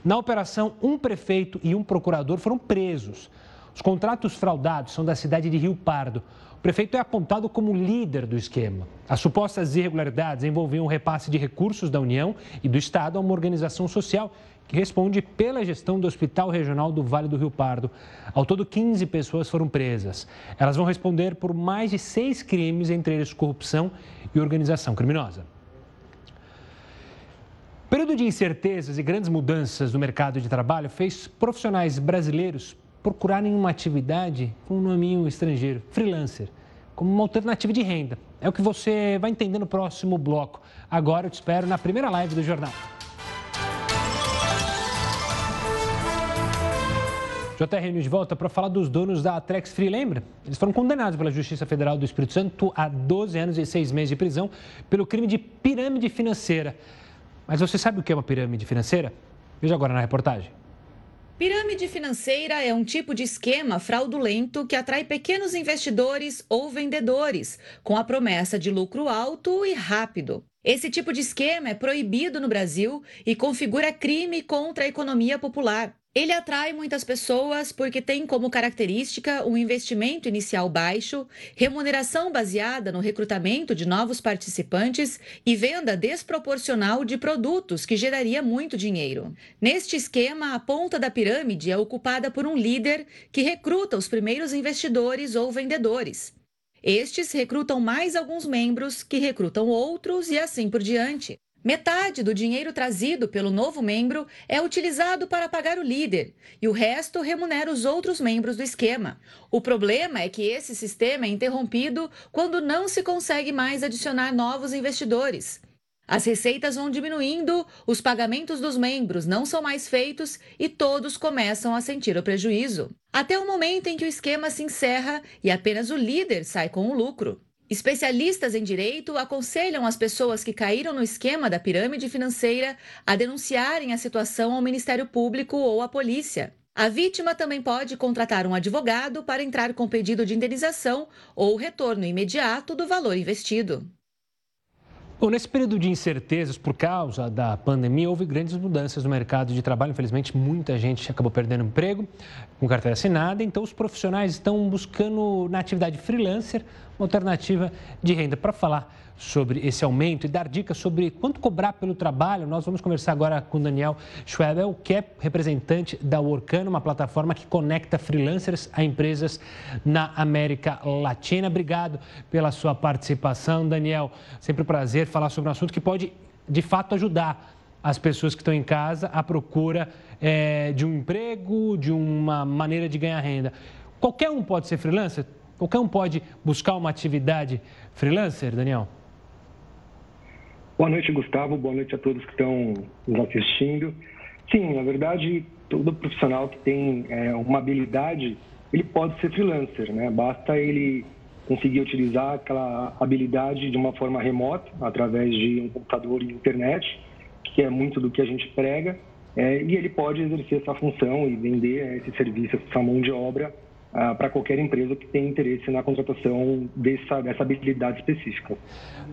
Na 0.04 0.18
operação, 0.18 0.74
um 0.82 0.98
prefeito 0.98 1.60
e 1.62 1.76
um 1.76 1.84
procurador 1.84 2.38
foram 2.38 2.58
presos. 2.58 3.30
Os 3.76 3.82
contratos 3.82 4.34
fraudados 4.34 4.94
são 4.94 5.06
da 5.06 5.14
cidade 5.14 5.50
de 5.50 5.58
Rio 5.58 5.76
Pardo. 5.76 6.24
O 6.54 6.62
prefeito 6.62 6.98
é 6.98 7.00
apontado 7.00 7.48
como 7.48 7.76
líder 7.76 8.26
do 8.26 8.36
esquema. 8.36 8.88
As 9.08 9.20
supostas 9.20 9.76
irregularidades 9.76 10.44
envolviam 10.44 10.86
o 10.86 10.88
repasse 10.88 11.30
de 11.30 11.38
recursos 11.38 11.90
da 11.90 12.00
União 12.00 12.36
e 12.64 12.68
do 12.68 12.78
Estado 12.78 13.18
a 13.18 13.22
uma 13.22 13.34
organização 13.34 13.88
social 13.88 14.32
que 14.68 14.76
responde 14.76 15.22
pela 15.22 15.64
gestão 15.64 16.00
do 16.00 16.08
Hospital 16.08 16.50
Regional 16.50 16.92
do 16.92 17.02
Vale 17.02 17.28
do 17.28 17.38
Rio 17.38 17.50
Pardo. 17.50 17.90
Ao 18.34 18.46
todo, 18.46 18.66
15 18.66 19.06
pessoas 19.06 19.50
foram 19.50 19.68
presas. 19.68 20.28
Elas 20.60 20.76
vão 20.76 20.86
responder 20.86 21.36
por 21.36 21.54
mais 21.54 21.92
de 21.92 21.98
seis 21.98 22.44
crimes, 22.44 22.90
entre 22.90 23.16
eles 23.16 23.32
corrupção 23.32 23.92
e 24.36 24.40
organização 24.40 24.94
criminosa. 24.94 25.46
O 27.86 27.90
período 27.90 28.18
de 28.18 28.26
incertezas 28.26 28.98
e 28.98 29.04
grandes 29.04 29.30
mudanças 29.30 29.94
no 29.94 30.00
mercado 30.00 30.42
de 30.42 30.50
trabalho 30.50 30.90
fez 30.90 31.26
profissionais 31.26 31.98
brasileiros 31.98 32.76
procurarem 33.02 33.56
uma 33.56 33.70
atividade 33.70 34.54
com 34.68 34.78
um 34.80 34.82
nominho 34.82 35.26
estrangeiro, 35.26 35.82
freelancer, 35.92 36.50
como 36.94 37.10
uma 37.10 37.24
alternativa 37.24 37.72
de 37.72 37.82
renda. 37.82 38.18
É 38.42 38.50
o 38.50 38.52
que 38.52 38.62
você 38.62 39.18
vai 39.22 39.32
entender 39.32 39.60
no 39.60 39.66
próximo 39.66 40.18
bloco. 40.18 40.62
Agora 40.92 41.28
eu 41.28 41.32
te 41.32 41.36
espero 41.36 41.66
na 41.66 41.78
primeira 41.78 42.10
live 42.10 42.36
do 42.36 42.44
jornal. 42.44 42.74
JR 47.58 47.92
News 47.92 48.06
volta 48.06 48.36
para 48.36 48.50
falar 48.50 48.68
dos 48.68 48.88
donos 48.88 49.24
da 49.24 49.36
Atrex 49.36 49.74
Free, 49.74 49.90
lembra? 49.90 50.22
Eles 50.46 50.60
foram 50.60 50.72
condenados 50.72 51.18
pela 51.18 51.32
Justiça 51.32 51.66
Federal 51.66 51.98
do 51.98 52.06
Espírito 52.06 52.32
Santo 52.32 52.72
a 52.76 52.88
12 52.88 53.40
anos 53.40 53.58
e 53.58 53.66
6 53.66 53.92
meses 53.92 54.10
de 54.10 54.16
prisão 54.16 54.48
pelo 54.88 55.08
crime 55.08 55.26
de 55.26 55.40
pirâmide 55.40 56.08
financeira. 56.08 56.78
Mas 57.48 57.60
você 57.60 57.76
sabe 57.80 58.00
o 58.00 58.04
que 58.04 58.12
é 58.12 58.16
uma 58.16 58.22
pirâmide 58.22 58.64
financeira? 58.64 59.12
Veja 59.60 59.74
agora 59.74 59.92
na 59.92 60.02
reportagem. 60.02 60.52
Pirâmide 61.40 61.88
financeira 61.88 62.64
é 62.64 62.72
um 62.72 62.84
tipo 62.84 63.16
de 63.16 63.24
esquema 63.24 63.80
fraudulento 63.80 64.68
que 64.68 64.76
atrai 64.76 65.04
pequenos 65.04 65.56
investidores 65.56 66.46
ou 66.48 66.70
vendedores, 66.70 67.58
com 67.84 67.98
a 67.98 68.04
promessa 68.04 68.60
de 68.60 68.70
lucro 68.70 69.10
alto 69.10 69.66
e 69.66 69.74
rápido. 69.74 70.44
Esse 70.64 70.92
tipo 70.92 71.12
de 71.12 71.22
esquema 71.22 71.70
é 71.70 71.74
proibido 71.74 72.40
no 72.40 72.48
Brasil 72.48 73.02
e 73.26 73.36
configura 73.36 73.92
crime 73.92 74.44
contra 74.44 74.84
a 74.84 74.88
economia 74.88 75.40
popular. 75.40 75.96
Ele 76.18 76.32
atrai 76.32 76.74
muitas 76.74 77.04
pessoas 77.04 77.72
porque 77.72 78.02
tem 78.02 78.26
como 78.26 78.50
característica 78.50 79.46
um 79.46 79.56
investimento 79.56 80.28
inicial 80.28 80.68
baixo, 80.68 81.28
remuneração 81.56 82.32
baseada 82.32 82.92
no 82.92 83.00
recrutamento 83.00 83.76
de 83.76 83.88
novos 83.88 84.20
participantes 84.20 85.20
e 85.46 85.56
venda 85.56 85.96
desproporcional 85.96 87.06
de 87.06 87.20
produtos 87.20 87.86
que 87.86 87.96
geraria 87.96 88.42
muito 88.42 88.76
dinheiro. 88.76 89.32
Neste 89.62 89.96
esquema, 89.96 90.56
a 90.56 90.60
ponta 90.60 90.98
da 90.98 91.12
pirâmide 91.12 91.70
é 91.70 91.78
ocupada 91.78 92.32
por 92.32 92.48
um 92.48 92.58
líder 92.58 93.06
que 93.32 93.44
recruta 93.44 93.96
os 93.96 94.08
primeiros 94.08 94.54
investidores 94.54 95.36
ou 95.36 95.52
vendedores. 95.52 96.34
Estes 96.82 97.32
recrutam 97.32 97.80
mais 97.80 98.16
alguns 98.16 98.44
membros 98.44 99.04
que 99.04 99.20
recrutam 99.20 99.68
outros 99.68 100.32
e 100.32 100.40
assim 100.40 100.68
por 100.68 100.82
diante. 100.82 101.38
Metade 101.68 102.24
do 102.24 102.34
dinheiro 102.34 102.72
trazido 102.72 103.28
pelo 103.28 103.52
novo 103.52 103.82
membro 103.82 104.26
é 104.48 104.62
utilizado 104.62 105.28
para 105.28 105.50
pagar 105.50 105.78
o 105.78 105.84
líder 105.84 106.34
e 106.62 106.68
o 106.70 106.72
resto 106.72 107.20
remunera 107.20 107.70
os 107.70 107.84
outros 107.84 108.22
membros 108.22 108.56
do 108.56 108.64
esquema. 108.64 109.20
O 109.52 109.60
problema 109.60 110.22
é 110.22 110.30
que 110.30 110.44
esse 110.44 110.74
sistema 110.74 111.26
é 111.26 111.28
interrompido 111.28 112.10
quando 112.32 112.62
não 112.62 112.88
se 112.88 113.04
consegue 113.04 113.52
mais 113.52 113.84
adicionar 113.84 114.34
novos 114.34 114.72
investidores. 114.72 115.60
As 116.08 116.24
receitas 116.24 116.76
vão 116.76 116.90
diminuindo, 116.90 117.68
os 117.86 118.00
pagamentos 118.00 118.62
dos 118.62 118.78
membros 118.78 119.26
não 119.26 119.46
são 119.46 119.62
mais 119.62 119.90
feitos 119.90 120.40
e 120.58 120.70
todos 120.70 121.18
começam 121.18 121.76
a 121.76 121.82
sentir 121.82 122.16
o 122.16 122.24
prejuízo. 122.24 122.92
Até 123.12 123.38
o 123.38 123.46
momento 123.46 123.88
em 123.88 123.98
que 123.98 124.06
o 124.06 124.08
esquema 124.08 124.50
se 124.50 124.64
encerra 124.64 125.22
e 125.44 125.52
apenas 125.52 125.90
o 125.90 125.98
líder 125.98 126.46
sai 126.46 126.70
com 126.70 126.90
o 126.90 126.94
lucro. 126.94 127.42
Especialistas 127.70 128.56
em 128.56 128.64
direito 128.64 129.18
aconselham 129.18 129.86
as 129.86 129.98
pessoas 129.98 130.42
que 130.42 130.54
caíram 130.54 130.94
no 130.94 131.04
esquema 131.04 131.50
da 131.50 131.60
pirâmide 131.60 132.08
financeira 132.08 132.78
a 133.06 133.14
denunciarem 133.16 133.92
a 133.92 133.98
situação 133.98 134.54
ao 134.54 134.62
Ministério 134.62 135.06
Público 135.06 135.58
ou 135.58 135.82
à 135.82 135.90
polícia. 135.90 136.56
A 136.74 136.88
vítima 136.88 137.36
também 137.36 137.62
pode 137.62 137.98
contratar 137.98 138.48
um 138.48 138.54
advogado 138.54 139.24
para 139.24 139.44
entrar 139.44 139.74
com 139.74 139.88
pedido 139.88 140.26
de 140.26 140.34
indenização 140.34 141.10
ou 141.36 141.58
retorno 141.58 142.06
imediato 142.06 142.74
do 142.74 142.88
valor 142.88 143.18
investido. 143.18 143.97
Bom, 145.20 145.32
nesse 145.32 145.50
período 145.50 145.80
de 145.80 145.90
incertezas 145.90 146.60
por 146.60 146.76
causa 146.76 147.28
da 147.28 147.58
pandemia, 147.58 148.08
houve 148.08 148.24
grandes 148.24 148.56
mudanças 148.56 149.04
no 149.04 149.10
mercado 149.10 149.52
de 149.52 149.64
trabalho. 149.64 149.90
Infelizmente, 149.90 150.38
muita 150.38 150.78
gente 150.78 151.10
acabou 151.10 151.32
perdendo 151.32 151.64
emprego 151.64 152.08
com 152.60 152.68
carteira 152.68 152.94
assinada. 152.94 153.42
Então, 153.42 153.64
os 153.64 153.74
profissionais 153.74 154.34
estão 154.34 154.70
buscando 154.70 155.48
na 155.50 155.58
atividade 155.58 155.98
freelancer 155.98 156.64
uma 157.00 157.06
alternativa 157.06 157.72
de 158.04 158.14
renda. 158.14 158.38
Para 158.38 158.54
falar 158.54 158.96
sobre 159.18 159.66
esse 159.66 159.84
aumento 159.84 160.26
e 160.26 160.30
dar 160.30 160.48
dicas 160.48 160.78
sobre 160.78 161.10
quanto 161.10 161.40
cobrar 161.40 161.74
pelo 161.74 161.96
trabalho, 161.96 162.46
nós 162.46 162.64
vamos 162.64 162.82
conversar 162.82 163.12
agora 163.12 163.42
com 163.42 163.60
Daniel 163.60 163.98
Schwebel, 164.26 164.78
que 164.84 164.94
é 164.94 165.04
representante 165.20 165.98
da 166.02 166.20
Workano, 166.20 166.70
uma 166.70 166.80
plataforma 166.80 167.34
que 167.34 167.46
conecta 167.48 167.98
freelancers 167.98 168.70
a 168.72 168.84
empresas 168.84 169.40
na 169.84 170.14
América 170.16 170.80
Latina. 170.86 171.48
Obrigado 171.48 172.00
pela 172.30 172.52
sua 172.52 172.76
participação, 172.76 173.68
Daniel. 173.68 174.12
Sempre 174.40 174.62
um 174.62 174.66
prazer 174.66 175.08
falar 175.08 175.30
sobre 175.30 175.50
um 175.50 175.52
assunto 175.52 175.74
que 175.74 175.82
pode, 175.82 176.14
de 176.48 176.62
fato, 176.62 176.94
ajudar 176.94 177.56
as 177.84 177.98
pessoas 177.98 178.36
que 178.36 178.42
estão 178.42 178.54
em 178.54 178.64
casa 178.64 179.08
à 179.08 179.24
procura 179.24 179.90
é, 180.22 180.74
de 180.74 180.86
um 180.86 180.98
emprego, 180.98 181.78
de 181.78 181.92
uma 181.92 182.46
maneira 182.46 182.88
de 182.88 182.98
ganhar 182.98 183.20
renda. 183.20 183.54
Qualquer 184.00 184.30
um 184.30 184.44
pode 184.44 184.68
ser 184.68 184.78
freelancer? 184.78 185.26
Qualquer 185.58 185.80
um 185.80 185.88
pode 185.88 186.22
buscar 186.46 186.76
uma 186.76 186.90
atividade 186.90 187.60
freelancer, 187.94 188.56
Daniel? 188.56 188.88
Boa 190.78 190.92
noite, 190.92 191.12
Gustavo. 191.12 191.58
Boa 191.58 191.74
noite 191.74 191.96
a 191.96 191.98
todos 191.98 192.24
que 192.24 192.32
estão 192.34 192.76
nos 193.08 193.28
assistindo. 193.28 193.92
Sim, 194.52 194.76
na 194.76 194.84
verdade, 194.84 195.44
todo 195.70 195.92
profissional 195.92 196.50
que 196.50 196.60
tem 196.60 197.04
é, 197.10 197.34
uma 197.34 197.58
habilidade, 197.58 198.38
ele 198.72 198.84
pode 198.84 199.20
ser 199.20 199.32
freelancer, 199.32 199.92
né? 199.92 200.12
Basta 200.12 200.56
ele 200.56 201.04
conseguir 201.48 201.82
utilizar 201.82 202.36
aquela 202.36 202.96
habilidade 203.00 203.72
de 203.72 203.76
uma 203.76 203.92
forma 203.94 204.22
remota, 204.22 204.72
através 204.80 205.32
de 205.32 205.62
um 205.62 205.70
computador 205.70 206.22
e 206.22 206.32
internet, 206.32 206.86
que 207.44 207.64
é 207.64 207.72
muito 207.72 208.00
do 208.00 208.12
que 208.12 208.22
a 208.22 208.26
gente 208.26 208.48
prega, 208.50 209.00
é, 209.36 209.64
e 209.64 209.76
ele 209.76 209.90
pode 209.90 210.22
exercer 210.22 210.62
essa 210.62 210.76
função 210.76 211.28
e 211.28 211.36
vender 211.36 211.80
é, 211.80 211.98
esse 211.98 212.12
serviço, 212.16 212.56
essa 212.70 212.84
mão 212.84 213.02
de 213.02 213.12
obra 213.12 213.52
ah, 214.00 214.14
para 214.14 214.30
qualquer 214.30 214.60
empresa 214.60 214.96
que 214.96 215.08
tenha 215.08 215.28
interesse 215.28 215.72
na 215.72 215.82
contratação 215.82 216.70
dessa, 216.76 217.20
dessa 217.20 217.42
habilidade 217.42 217.98
específica. 217.98 218.56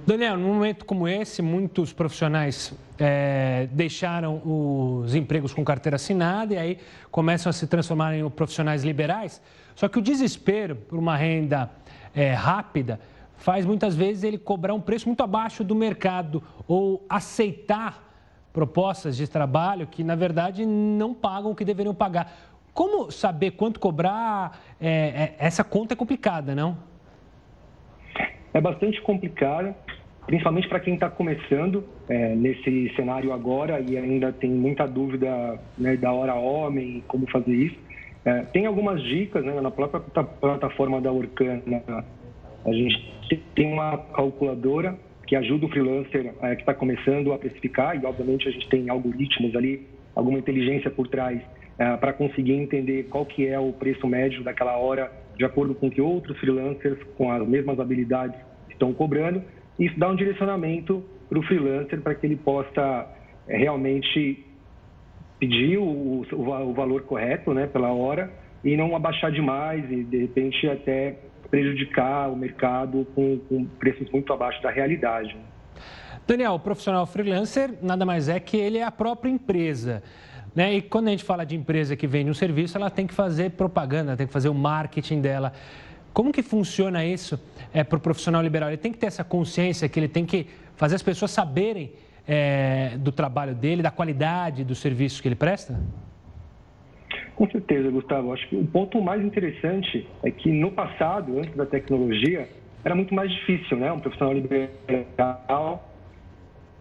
Daniel, 0.06 0.36
num 0.36 0.52
momento 0.52 0.84
como 0.84 1.08
esse, 1.08 1.40
muitos 1.40 1.90
profissionais 1.90 2.78
é, 2.98 3.66
deixaram 3.72 4.42
os 4.44 5.14
empregos 5.14 5.54
com 5.54 5.64
carteira 5.64 5.96
assinada 5.96 6.52
e 6.52 6.58
aí 6.58 6.78
começam 7.10 7.48
a 7.48 7.52
se 7.54 7.66
transformar 7.66 8.14
em 8.14 8.28
profissionais 8.28 8.84
liberais. 8.84 9.40
Só 9.74 9.88
que 9.88 9.98
o 9.98 10.02
desespero 10.02 10.76
por 10.76 10.98
uma 10.98 11.16
renda 11.16 11.70
é, 12.14 12.34
rápida 12.34 13.00
faz 13.38 13.64
muitas 13.64 13.96
vezes 13.96 14.22
ele 14.22 14.36
cobrar 14.36 14.74
um 14.74 14.82
preço 14.82 15.08
muito 15.08 15.22
abaixo 15.22 15.64
do 15.64 15.74
mercado 15.74 16.42
ou 16.68 17.06
aceitar 17.08 18.04
propostas 18.52 19.16
de 19.16 19.26
trabalho 19.26 19.86
que, 19.86 20.04
na 20.04 20.14
verdade, 20.14 20.66
não 20.66 21.14
pagam 21.14 21.52
o 21.52 21.54
que 21.56 21.64
deveriam 21.64 21.94
pagar. 21.94 22.53
Como 22.74 23.08
saber 23.12 23.52
quanto 23.52 23.78
cobrar? 23.78 24.60
É, 24.80 24.88
é, 24.88 25.34
essa 25.38 25.62
conta 25.62 25.94
é 25.94 25.96
complicada, 25.96 26.56
não? 26.56 26.76
É 28.52 28.60
bastante 28.60 29.00
complicada, 29.02 29.76
principalmente 30.26 30.68
para 30.68 30.80
quem 30.80 30.94
está 30.94 31.08
começando 31.08 31.84
é, 32.08 32.34
nesse 32.34 32.92
cenário 32.96 33.32
agora 33.32 33.80
e 33.80 33.96
ainda 33.96 34.32
tem 34.32 34.50
muita 34.50 34.86
dúvida 34.86 35.58
né, 35.78 35.96
da 35.96 36.12
hora 36.12 36.34
homem, 36.34 37.02
como 37.06 37.30
fazer 37.30 37.54
isso. 37.54 37.76
É, 38.24 38.40
tem 38.42 38.66
algumas 38.66 39.00
dicas 39.04 39.44
né, 39.44 39.60
na 39.60 39.70
própria 39.70 40.00
plataforma 40.00 41.00
da 41.00 41.12
Orkana. 41.12 42.04
A 42.64 42.72
gente 42.72 43.14
tem 43.54 43.72
uma 43.72 43.98
calculadora 43.98 44.98
que 45.28 45.36
ajuda 45.36 45.66
o 45.66 45.68
freelancer 45.68 46.34
é, 46.42 46.56
que 46.56 46.62
está 46.62 46.74
começando 46.74 47.32
a 47.32 47.38
precificar 47.38 47.96
e, 47.96 48.04
obviamente, 48.04 48.48
a 48.48 48.50
gente 48.50 48.68
tem 48.68 48.90
algoritmos 48.90 49.54
ali, 49.54 49.86
alguma 50.14 50.38
inteligência 50.38 50.90
por 50.90 51.06
trás 51.06 51.40
para 51.76 52.12
conseguir 52.12 52.52
entender 52.52 53.04
qual 53.04 53.26
que 53.26 53.46
é 53.46 53.58
o 53.58 53.72
preço 53.72 54.06
médio 54.06 54.44
daquela 54.44 54.76
hora, 54.76 55.10
de 55.36 55.44
acordo 55.44 55.74
com 55.74 55.90
que 55.90 56.00
outros 56.00 56.38
freelancers 56.38 56.98
com 57.16 57.30
as 57.30 57.46
mesmas 57.46 57.80
habilidades 57.80 58.38
estão 58.70 58.92
cobrando. 58.92 59.42
Isso 59.78 59.98
dá 59.98 60.08
um 60.08 60.14
direcionamento 60.14 61.04
para 61.28 61.38
o 61.38 61.42
freelancer 61.42 62.00
para 62.00 62.14
que 62.14 62.26
ele 62.26 62.36
possa 62.36 63.08
é, 63.48 63.56
realmente 63.56 64.44
pedir 65.38 65.78
o, 65.78 65.84
o, 65.84 66.26
o, 66.32 66.72
valor 66.72 67.02
correto 67.02 67.52
né, 67.52 67.66
pela 67.66 67.92
hora 67.92 68.30
e 68.62 68.76
não 68.76 68.94
abaixar 68.94 69.32
demais 69.32 69.84
e, 69.90 70.04
de 70.04 70.18
repente, 70.18 70.68
até 70.68 71.18
prejudicar 71.50 72.30
o 72.30 72.36
mercado 72.36 73.06
com, 73.14 73.38
com 73.48 73.64
preços 73.64 74.10
muito 74.10 74.32
abaixo 74.32 74.62
da 74.62 74.70
realidade. 74.70 75.36
Daniel, 76.26 76.52
o 76.52 76.58
profissional 76.58 77.04
freelancer 77.04 77.74
nada 77.82 78.06
mais 78.06 78.28
é 78.28 78.40
que 78.40 78.56
ele 78.56 78.78
é 78.78 78.82
a 78.82 78.90
própria 78.90 79.30
empresa. 79.30 80.02
Né? 80.54 80.74
E 80.74 80.82
quando 80.82 81.08
a 81.08 81.10
gente 81.10 81.24
fala 81.24 81.44
de 81.44 81.56
empresa 81.56 81.96
que 81.96 82.06
vende 82.06 82.30
um 82.30 82.34
serviço, 82.34 82.76
ela 82.76 82.90
tem 82.90 83.06
que 83.06 83.14
fazer 83.14 83.50
propaganda, 83.50 84.16
tem 84.16 84.26
que 84.26 84.32
fazer 84.32 84.48
o 84.48 84.54
marketing 84.54 85.20
dela. 85.20 85.52
Como 86.12 86.32
que 86.32 86.42
funciona 86.42 87.04
isso 87.04 87.40
é, 87.72 87.82
para 87.82 87.96
o 87.96 88.00
profissional 88.00 88.40
liberal? 88.40 88.68
Ele 88.70 88.76
tem 88.76 88.92
que 88.92 88.98
ter 88.98 89.06
essa 89.06 89.24
consciência 89.24 89.88
que 89.88 89.98
ele 89.98 90.06
tem 90.06 90.24
que 90.24 90.46
fazer 90.76 90.94
as 90.94 91.02
pessoas 91.02 91.32
saberem 91.32 91.92
é, 92.26 92.96
do 92.98 93.10
trabalho 93.10 93.54
dele, 93.54 93.82
da 93.82 93.90
qualidade 93.90 94.62
do 94.62 94.74
serviço 94.74 95.20
que 95.20 95.28
ele 95.28 95.34
presta? 95.34 95.78
Com 97.34 97.50
certeza, 97.50 97.90
Gustavo. 97.90 98.32
Acho 98.32 98.48
que 98.48 98.54
o 98.54 98.64
ponto 98.64 99.02
mais 99.02 99.24
interessante 99.24 100.06
é 100.22 100.30
que 100.30 100.50
no 100.52 100.70
passado, 100.70 101.38
antes 101.38 101.54
da 101.56 101.66
tecnologia, 101.66 102.48
era 102.84 102.94
muito 102.94 103.12
mais 103.12 103.30
difícil, 103.30 103.76
né? 103.76 103.90
Um 103.90 103.98
profissional 103.98 104.34
liberal 104.34 105.90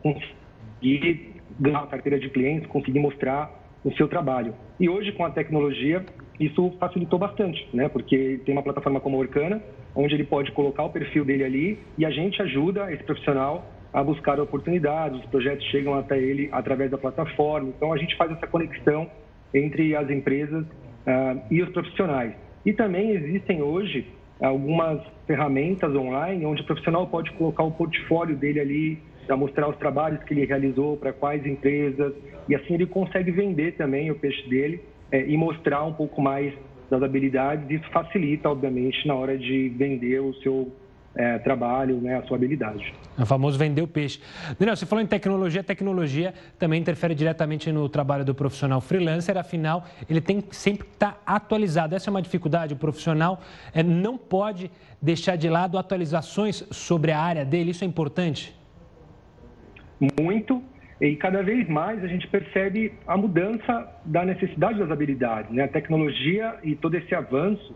conseguir 0.04 1.42
ganhar 1.60 1.80
a 1.80 1.88
carteira 1.88 2.20
de 2.20 2.30
clientes, 2.30 2.68
conseguir 2.68 3.00
mostrar 3.00 3.63
o 3.84 3.92
seu 3.94 4.08
trabalho. 4.08 4.54
E 4.80 4.90
hoje, 4.90 5.12
com 5.12 5.26
a 5.26 5.30
tecnologia, 5.30 6.06
isso 6.40 6.74
facilitou 6.80 7.20
bastante, 7.20 7.68
né? 7.74 7.90
Porque 7.90 8.40
tem 8.46 8.54
uma 8.54 8.64
plataforma 8.64 9.00
como 9.00 9.18
a 9.18 9.20
Orkana, 9.20 9.62
onde 9.96 10.14
ele 10.16 10.24
pode 10.24 10.52
colocar 10.52 10.84
o 10.84 10.90
perfil 10.90 11.26
dele 11.26 11.44
ali 11.44 11.80
e 11.98 12.06
a 12.06 12.10
gente 12.10 12.42
ajuda 12.42 12.92
esse 12.92 13.04
profissional 13.04 13.66
a 13.94 14.04
buscar 14.04 14.40
oportunidades, 14.40 15.20
os 15.20 15.26
projetos 15.28 15.64
chegam 15.68 15.94
até 15.94 16.18
ele 16.18 16.50
através 16.52 16.90
da 16.90 16.98
plataforma. 16.98 17.70
Então, 17.70 17.94
a 17.94 17.98
gente 17.98 18.16
faz 18.18 18.32
essa 18.32 18.48
conexão 18.48 19.08
entre 19.54 19.96
as 19.96 20.10
empresas 20.10 20.66
uh, 20.66 21.42
e 21.52 21.62
os 21.62 21.70
profissionais. 21.70 22.34
E 22.66 22.74
também 22.74 23.12
existem 23.12 23.62
hoje 23.62 24.08
algumas 24.42 25.00
ferramentas 25.28 25.96
online 25.96 26.46
onde 26.46 26.62
o 26.62 26.66
profissional 26.66 27.08
pode 27.08 27.32
colocar 27.34 27.64
o 27.64 27.72
portfólio 27.72 28.36
dele 28.36 28.60
ali 28.60 29.00
para 29.24 29.38
mostrar 29.38 29.70
os 29.70 29.78
trabalhos 29.78 30.24
que 30.24 30.34
ele 30.34 30.46
realizou, 30.46 30.98
para 30.98 31.14
quais 31.14 31.46
empresas, 31.46 32.14
e 32.48 32.56
assim 32.56 32.74
ele 32.76 32.86
consegue 32.86 33.32
vender 33.32 33.74
também 33.74 34.12
o 34.12 34.16
peixe 34.16 34.48
dele 34.50 34.82
é, 35.12 35.26
e 35.26 35.38
mostrar 35.38 35.84
um 35.84 35.94
pouco 35.94 36.22
mais 36.22 36.54
das 36.90 37.02
habilidades. 37.02 37.70
Isso 37.70 37.90
facilita, 37.92 38.50
obviamente, 38.50 39.08
na 39.08 39.16
hora 39.16 39.38
de 39.38 39.70
vender 39.70 40.20
o 40.20 40.34
seu 40.36 40.72
é, 41.16 41.38
trabalho, 41.40 41.98
né, 42.02 42.18
a 42.18 42.24
sua 42.24 42.38
habilidade. 42.38 42.94
O 43.18 43.26
famoso 43.26 43.58
vender 43.58 43.82
o 43.82 43.88
peixe. 43.88 44.20
Daniel, 44.58 44.76
você 44.76 44.86
falou 44.86 45.04
em 45.04 45.08
tecnologia, 45.08 45.64
tecnologia 45.64 46.34
também 46.58 46.82
interfere 46.82 47.14
diretamente 47.14 47.72
no 47.72 47.88
trabalho 47.88 48.26
do 48.26 48.34
profissional 48.34 48.82
freelancer, 48.82 49.38
afinal, 49.38 49.86
ele 50.10 50.22
tem 50.22 50.44
sempre 50.52 50.86
que 50.86 50.94
estar 50.94 51.22
atualizado. 51.26 51.96
Essa 51.96 52.10
é 52.10 52.12
uma 52.12 52.22
dificuldade, 52.22 52.74
o 52.74 52.78
profissional 52.78 53.40
é, 53.74 53.84
não 53.84 54.18
pode 54.18 54.72
deixar 55.02 55.36
de 55.36 55.50
lado 55.50 55.78
atualizações 55.78 56.66
sobre 56.72 57.12
a 57.12 57.20
área 57.20 57.46
dele, 57.46 57.72
isso 57.72 57.84
é 57.84 57.88
importante? 57.88 58.56
Muito, 60.20 60.62
e 61.00 61.16
cada 61.16 61.42
vez 61.42 61.68
mais 61.68 62.04
a 62.04 62.08
gente 62.08 62.28
percebe 62.28 62.94
a 63.08 63.18
mudança 63.18 63.88
da 64.06 64.26
necessidade 64.26 64.80
das 64.80 64.92
habilidades. 64.92 65.52
Né? 65.52 65.64
A 65.64 65.68
tecnologia 65.68 66.56
e 66.64 66.76
todo 66.76 66.96
esse 66.96 67.14
avanço 67.16 67.76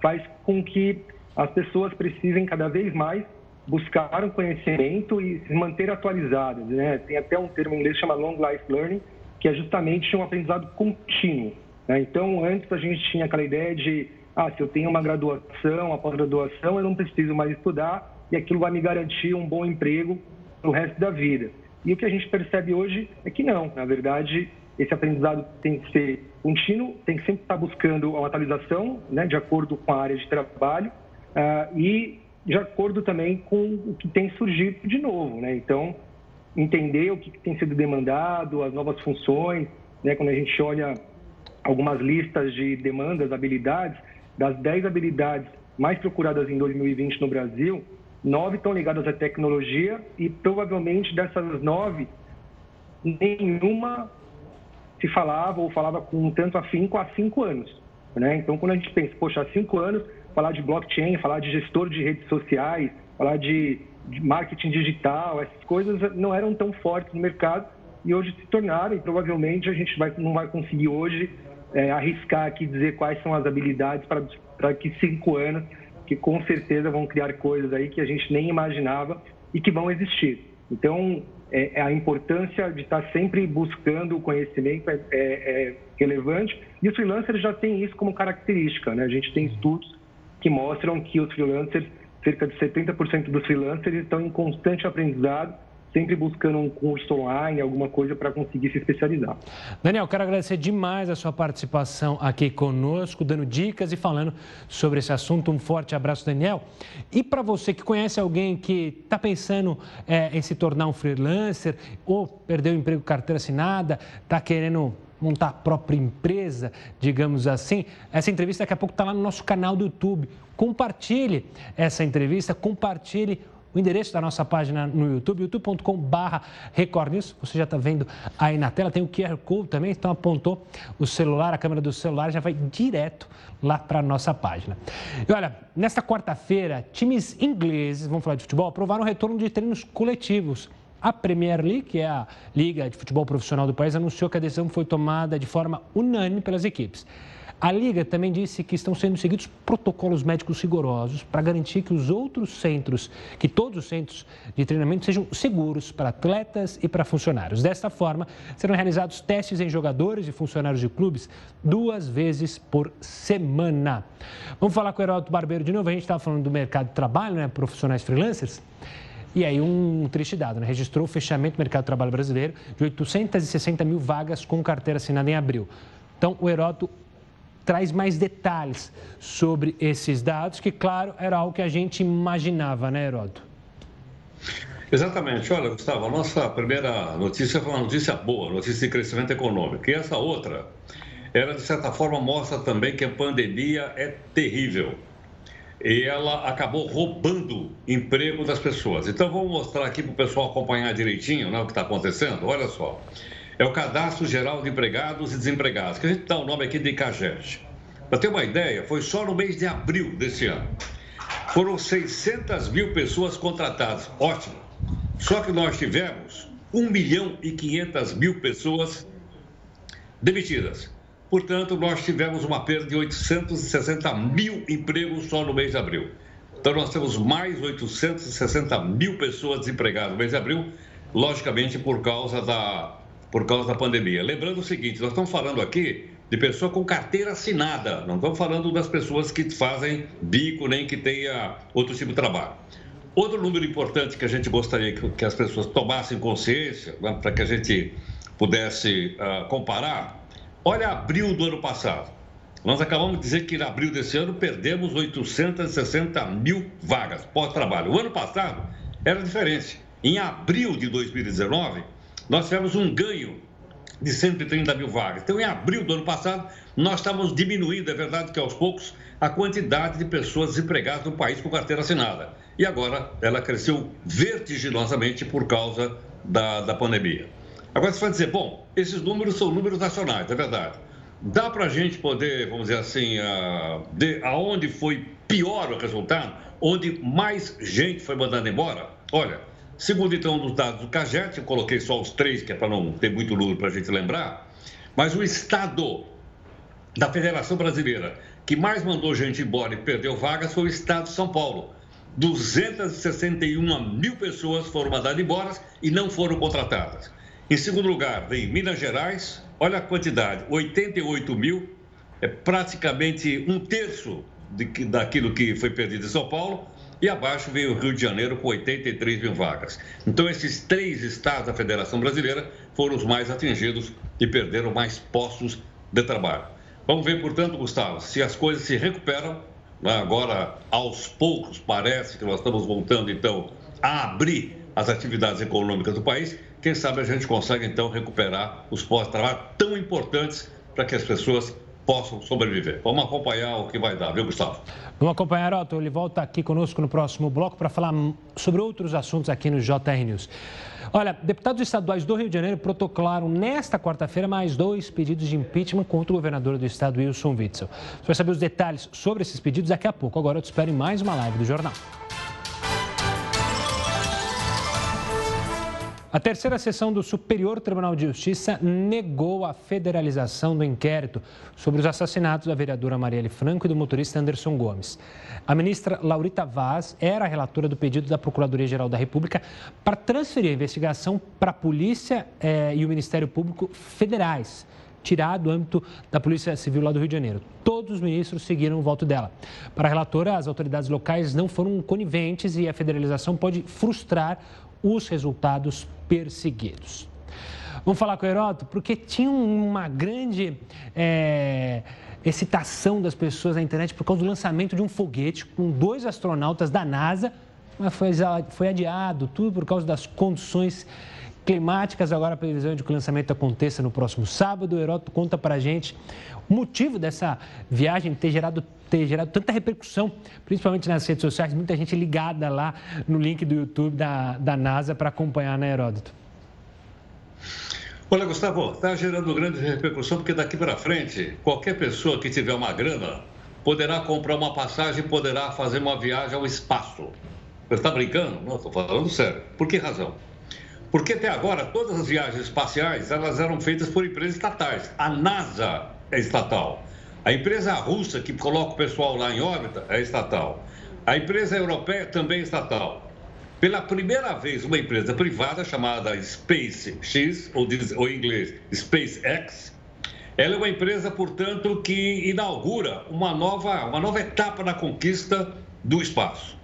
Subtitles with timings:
[0.00, 0.98] faz com que
[1.36, 3.24] as pessoas precisem cada vez mais
[3.66, 6.66] buscar um conhecimento e se manter atualizadas.
[6.66, 6.98] Né?
[6.98, 9.02] Tem até um termo em inglês que chama Long Life Learning,
[9.40, 11.52] que é justamente um aprendizado contínuo.
[11.88, 12.00] Né?
[12.00, 15.98] Então, antes a gente tinha aquela ideia de, ah, se eu tenho uma graduação, uma
[15.98, 20.18] pós-graduação, eu não preciso mais estudar e aquilo vai me garantir um bom emprego
[20.62, 21.50] no resto da vida.
[21.86, 23.72] E o que a gente percebe hoje é que não.
[23.76, 29.00] Na verdade, esse aprendizado tem que ser contínuo, tem que sempre estar buscando uma atualização,
[29.08, 33.96] né, de acordo com a área de trabalho uh, e de acordo também com o
[33.98, 35.56] que tem surgido de novo, né?
[35.56, 35.96] Então,
[36.56, 39.66] entender o que tem sido demandado, as novas funções,
[40.04, 40.14] né?
[40.14, 40.94] Quando a gente olha
[41.64, 43.98] algumas listas de demandas, habilidades,
[44.38, 47.82] das 10 habilidades mais procuradas em 2020 no Brasil,
[48.26, 52.08] nove estão ligadas à tecnologia e provavelmente dessas nove,
[53.04, 54.10] nenhuma
[55.00, 57.70] se falava ou falava com tanto afinco há cinco anos.
[58.16, 58.36] Né?
[58.36, 60.02] Então, quando a gente pensa, poxa, há cinco anos,
[60.34, 65.64] falar de blockchain, falar de gestor de redes sociais, falar de, de marketing digital, essas
[65.64, 67.66] coisas não eram tão fortes no mercado
[68.04, 71.30] e hoje se tornaram e provavelmente a gente vai, não vai conseguir hoje
[71.74, 74.22] é, arriscar aqui dizer quais são as habilidades para,
[74.56, 75.62] para que cinco anos,
[76.06, 79.22] que com certeza vão criar coisas aí que a gente nem imaginava
[79.52, 80.52] e que vão existir.
[80.70, 86.60] Então, é, é, a importância de estar sempre buscando o conhecimento é, é, é, relevante
[86.82, 88.94] e os freelancers já têm isso como característica.
[88.94, 89.04] Né?
[89.04, 89.96] A gente tem estudos
[90.40, 91.86] que mostram que os freelancers,
[92.24, 95.54] cerca de 70% dos freelancers estão em constante aprendizado
[95.92, 99.36] sempre buscando um curso online, alguma coisa para conseguir se especializar.
[99.82, 104.32] Daniel, quero agradecer demais a sua participação aqui conosco, dando dicas e falando
[104.68, 105.50] sobre esse assunto.
[105.50, 106.62] Um forte abraço, Daniel.
[107.10, 111.76] E para você que conhece alguém que está pensando é, em se tornar um freelancer
[112.04, 117.84] ou perdeu o emprego carteira assinada, está querendo montar a própria empresa, digamos assim.
[118.12, 120.28] Essa entrevista daqui a pouco está lá no nosso canal do YouTube.
[120.56, 121.46] Compartilhe
[121.76, 123.40] essa entrevista, compartilhe
[123.76, 126.36] o endereço da nossa página no YouTube, youtube.com.br
[126.72, 127.36] Record News.
[127.42, 128.06] Você já está vendo
[128.38, 130.66] aí na tela, tem o QR Code também, então apontou
[130.98, 133.28] o celular, a câmera do celular já vai direto
[133.62, 134.78] lá para a nossa página.
[135.28, 139.84] E olha, nesta quarta-feira, times ingleses, vamos falar de futebol, aprovaram o retorno de treinos
[139.84, 140.70] coletivos.
[141.02, 144.40] A Premier League, que é a liga de futebol profissional do país, anunciou que a
[144.40, 147.06] decisão foi tomada de forma unânime pelas equipes.
[147.58, 152.10] A Liga também disse que estão sendo seguidos protocolos médicos rigorosos para garantir que os
[152.10, 157.62] outros centros, que todos os centros de treinamento sejam seguros para atletas e para funcionários.
[157.62, 161.30] Desta forma, serão realizados testes em jogadores e funcionários de clubes
[161.64, 164.04] duas vezes por semana.
[164.60, 165.88] Vamos falar com o Heródoto Barbeiro de novo.
[165.88, 167.48] A gente estava falando do mercado de trabalho, né?
[167.48, 168.60] Profissionais freelancers.
[169.34, 170.66] E aí, um triste dado, né?
[170.66, 175.30] Registrou o fechamento do mercado de trabalho brasileiro de 860 mil vagas com carteira assinada
[175.30, 175.66] em abril.
[176.18, 176.88] Então, o Heródoto
[177.66, 183.08] traz mais detalhes sobre esses dados, que, claro, era algo que a gente imaginava, né,
[183.08, 183.42] Heródoto?
[184.90, 185.52] Exatamente.
[185.52, 189.90] Olha, Gustavo, a nossa primeira notícia foi uma notícia boa, notícia de crescimento econômico.
[189.90, 190.64] E essa outra,
[191.34, 194.94] ela, de certa forma, mostra também que a pandemia é terrível.
[195.84, 199.08] E ela acabou roubando emprego das pessoas.
[199.08, 202.46] Então, vamos mostrar aqui para o pessoal acompanhar direitinho né, o que está acontecendo.
[202.46, 203.00] Olha só
[203.58, 206.78] é o Cadastro Geral de Empregados e Desempregados, que a gente dá o nome aqui
[206.78, 207.60] de CAGED.
[208.10, 210.68] Para ter uma ideia, foi só no mês de abril desse ano.
[211.48, 214.10] Foram 600 mil pessoas contratadas.
[214.20, 214.56] Ótimo.
[215.18, 219.06] Só que nós tivemos 1 milhão e 500 mil pessoas
[220.20, 220.90] demitidas.
[221.30, 226.10] Portanto, nós tivemos uma perda de 860 mil empregos só no mês de abril.
[226.60, 230.72] Então, nós temos mais 860 mil pessoas desempregadas no mês de abril,
[231.14, 233.05] logicamente por causa da
[233.36, 234.22] por causa da pandemia.
[234.22, 238.72] Lembrando o seguinte, nós estamos falando aqui de pessoa com carteira assinada, não estamos falando
[238.72, 242.52] das pessoas que fazem bico nem que tenha outro tipo de trabalho.
[243.14, 247.42] Outro número importante que a gente gostaria que, as pessoas tomassem consciência, né, para que
[247.42, 247.92] a gente
[248.38, 250.26] pudesse uh, comparar,
[250.64, 252.10] olha abril do ano passado.
[252.64, 257.92] Nós acabamos de dizer que em abril desse ano perdemos 860 mil vagas pós-trabalho.
[257.92, 258.66] O ano passado
[259.04, 259.78] era diferente.
[260.02, 261.84] Em abril de 2019,
[262.28, 263.40] nós tivemos um ganho
[264.00, 265.22] de 130 mil vagas.
[265.22, 269.28] Então, em abril do ano passado, nós estávamos diminuindo, é verdade que aos poucos, a
[269.28, 272.34] quantidade de pessoas desempregadas no país com carteira assinada.
[272.58, 277.28] e agora ela cresceu vertiginosamente por causa da, da pandemia.
[277.74, 280.78] Agora você vai dizer, bom, esses números são números nacionais, é verdade.
[281.20, 286.34] Dá para a gente poder, vamos dizer assim, uh, de aonde foi pior o resultado,
[286.60, 288.88] onde mais gente foi mandada embora?
[289.12, 289.40] Olha,
[289.78, 292.92] segundo então os dados do CAGET, eu coloquei só os três, que é para não
[292.92, 294.50] ter muito número para a gente lembrar,
[294.96, 296.04] mas o estado
[296.96, 301.10] da Federação Brasileira que mais mandou gente embora e perdeu vagas foi o estado de
[301.10, 301.74] São Paulo.
[302.16, 305.50] 261 mil pessoas foram mandadas embora
[305.82, 307.10] e não foram contratadas.
[307.50, 311.76] Em segundo lugar, vem Minas Gerais, olha a quantidade, 88 mil,
[312.22, 316.68] é praticamente um terço de, daquilo que foi perdido em São Paulo.
[317.00, 319.78] E abaixo veio o Rio de Janeiro com 83 mil vagas.
[320.06, 325.62] Então, esses três estados da Federação Brasileira foram os mais atingidos e perderam mais postos
[325.92, 326.44] de trabalho.
[326.86, 329.42] Vamos ver, portanto, Gustavo, se as coisas se recuperam.
[329.82, 329.94] Né?
[329.94, 333.50] Agora, aos poucos, parece que nós estamos voltando, então,
[333.82, 336.38] a abrir as atividades econômicas do país.
[336.62, 340.94] Quem sabe a gente consegue, então, recuperar os postos de trabalho tão importantes para que
[340.94, 341.54] as pessoas
[341.86, 342.80] possam sobreviver.
[342.82, 344.60] Vamos acompanhar o que vai dar, viu, Gustavo?
[344.98, 345.76] Vamos acompanhar, Otto.
[345.76, 347.94] Ele volta aqui conosco no próximo bloco para falar
[348.34, 350.28] sobre outros assuntos aqui no JR News.
[350.92, 355.84] Olha, deputados estaduais do Rio de Janeiro protocolaram nesta quarta-feira mais dois pedidos de impeachment
[355.84, 357.68] contra o governador do estado, Wilson Witzel.
[357.68, 360.18] Você vai saber os detalhes sobre esses pedidos daqui a pouco.
[360.18, 361.72] Agora eu te espero em mais uma live do jornal.
[366.16, 371.20] A terceira sessão do Superior Tribunal de Justiça negou a federalização do inquérito
[371.54, 374.98] sobre os assassinatos da vereadora Marielle Franco e do motorista Anderson Gomes.
[375.46, 379.42] A ministra Laurita Vaz era a relatora do pedido da Procuradoria-Geral da República
[379.84, 384.66] para transferir a investigação para a Polícia eh, e o Ministério Público federais
[385.06, 387.40] tirar do âmbito da Polícia Civil lá do Rio de Janeiro.
[387.62, 389.30] Todos os ministros seguiram o voto dela.
[389.72, 394.38] Para a relatora, as autoridades locais não foram coniventes e a federalização pode frustrar
[394.94, 397.08] os resultados perseguidos.
[397.84, 400.56] Vamos falar com o Heródoto, porque tinha uma grande
[400.94, 401.82] é,
[402.24, 406.68] excitação das pessoas na internet por causa do lançamento de um foguete com dois astronautas
[406.70, 407.32] da NASA,
[407.78, 408.10] mas foi,
[408.50, 410.86] foi adiado, tudo por causa das condições
[411.44, 412.12] climáticas.
[412.12, 414.74] Agora a previsão é de que o lançamento aconteça no próximo sábado.
[414.74, 415.96] O Heródoto conta para gente
[416.48, 417.38] o motivo dessa
[417.70, 420.12] viagem ter gerado, ter gerado tanta repercussão,
[420.44, 422.74] principalmente nas redes sociais, muita gente ligada lá
[423.06, 426.12] no link do YouTube da, da NASA para acompanhar, né, Heródoto?
[428.08, 432.72] Olha, Gustavo, está gerando grande repercussão porque daqui para frente, qualquer pessoa que tiver uma
[432.72, 433.20] grana
[433.64, 437.10] poderá comprar uma passagem, poderá fazer uma viagem ao espaço.
[437.68, 438.40] Você está brincando?
[438.42, 439.42] Não, estou falando sério.
[439.58, 440.14] Por que razão?
[440.92, 444.88] Porque até agora todas as viagens espaciais elas eram feitas por empresas estatais.
[444.96, 446.84] A NASA é estatal.
[447.26, 450.64] A empresa russa que coloca o pessoal lá em órbita é estatal.
[451.04, 453.10] A empresa europeia também é estatal.
[453.60, 459.74] Pela primeira vez, uma empresa privada chamada SpaceX, ou, ou em inglês SpaceX,
[460.38, 466.00] ela é uma empresa, portanto, que inaugura uma nova, uma nova etapa na conquista do
[466.00, 466.56] espaço.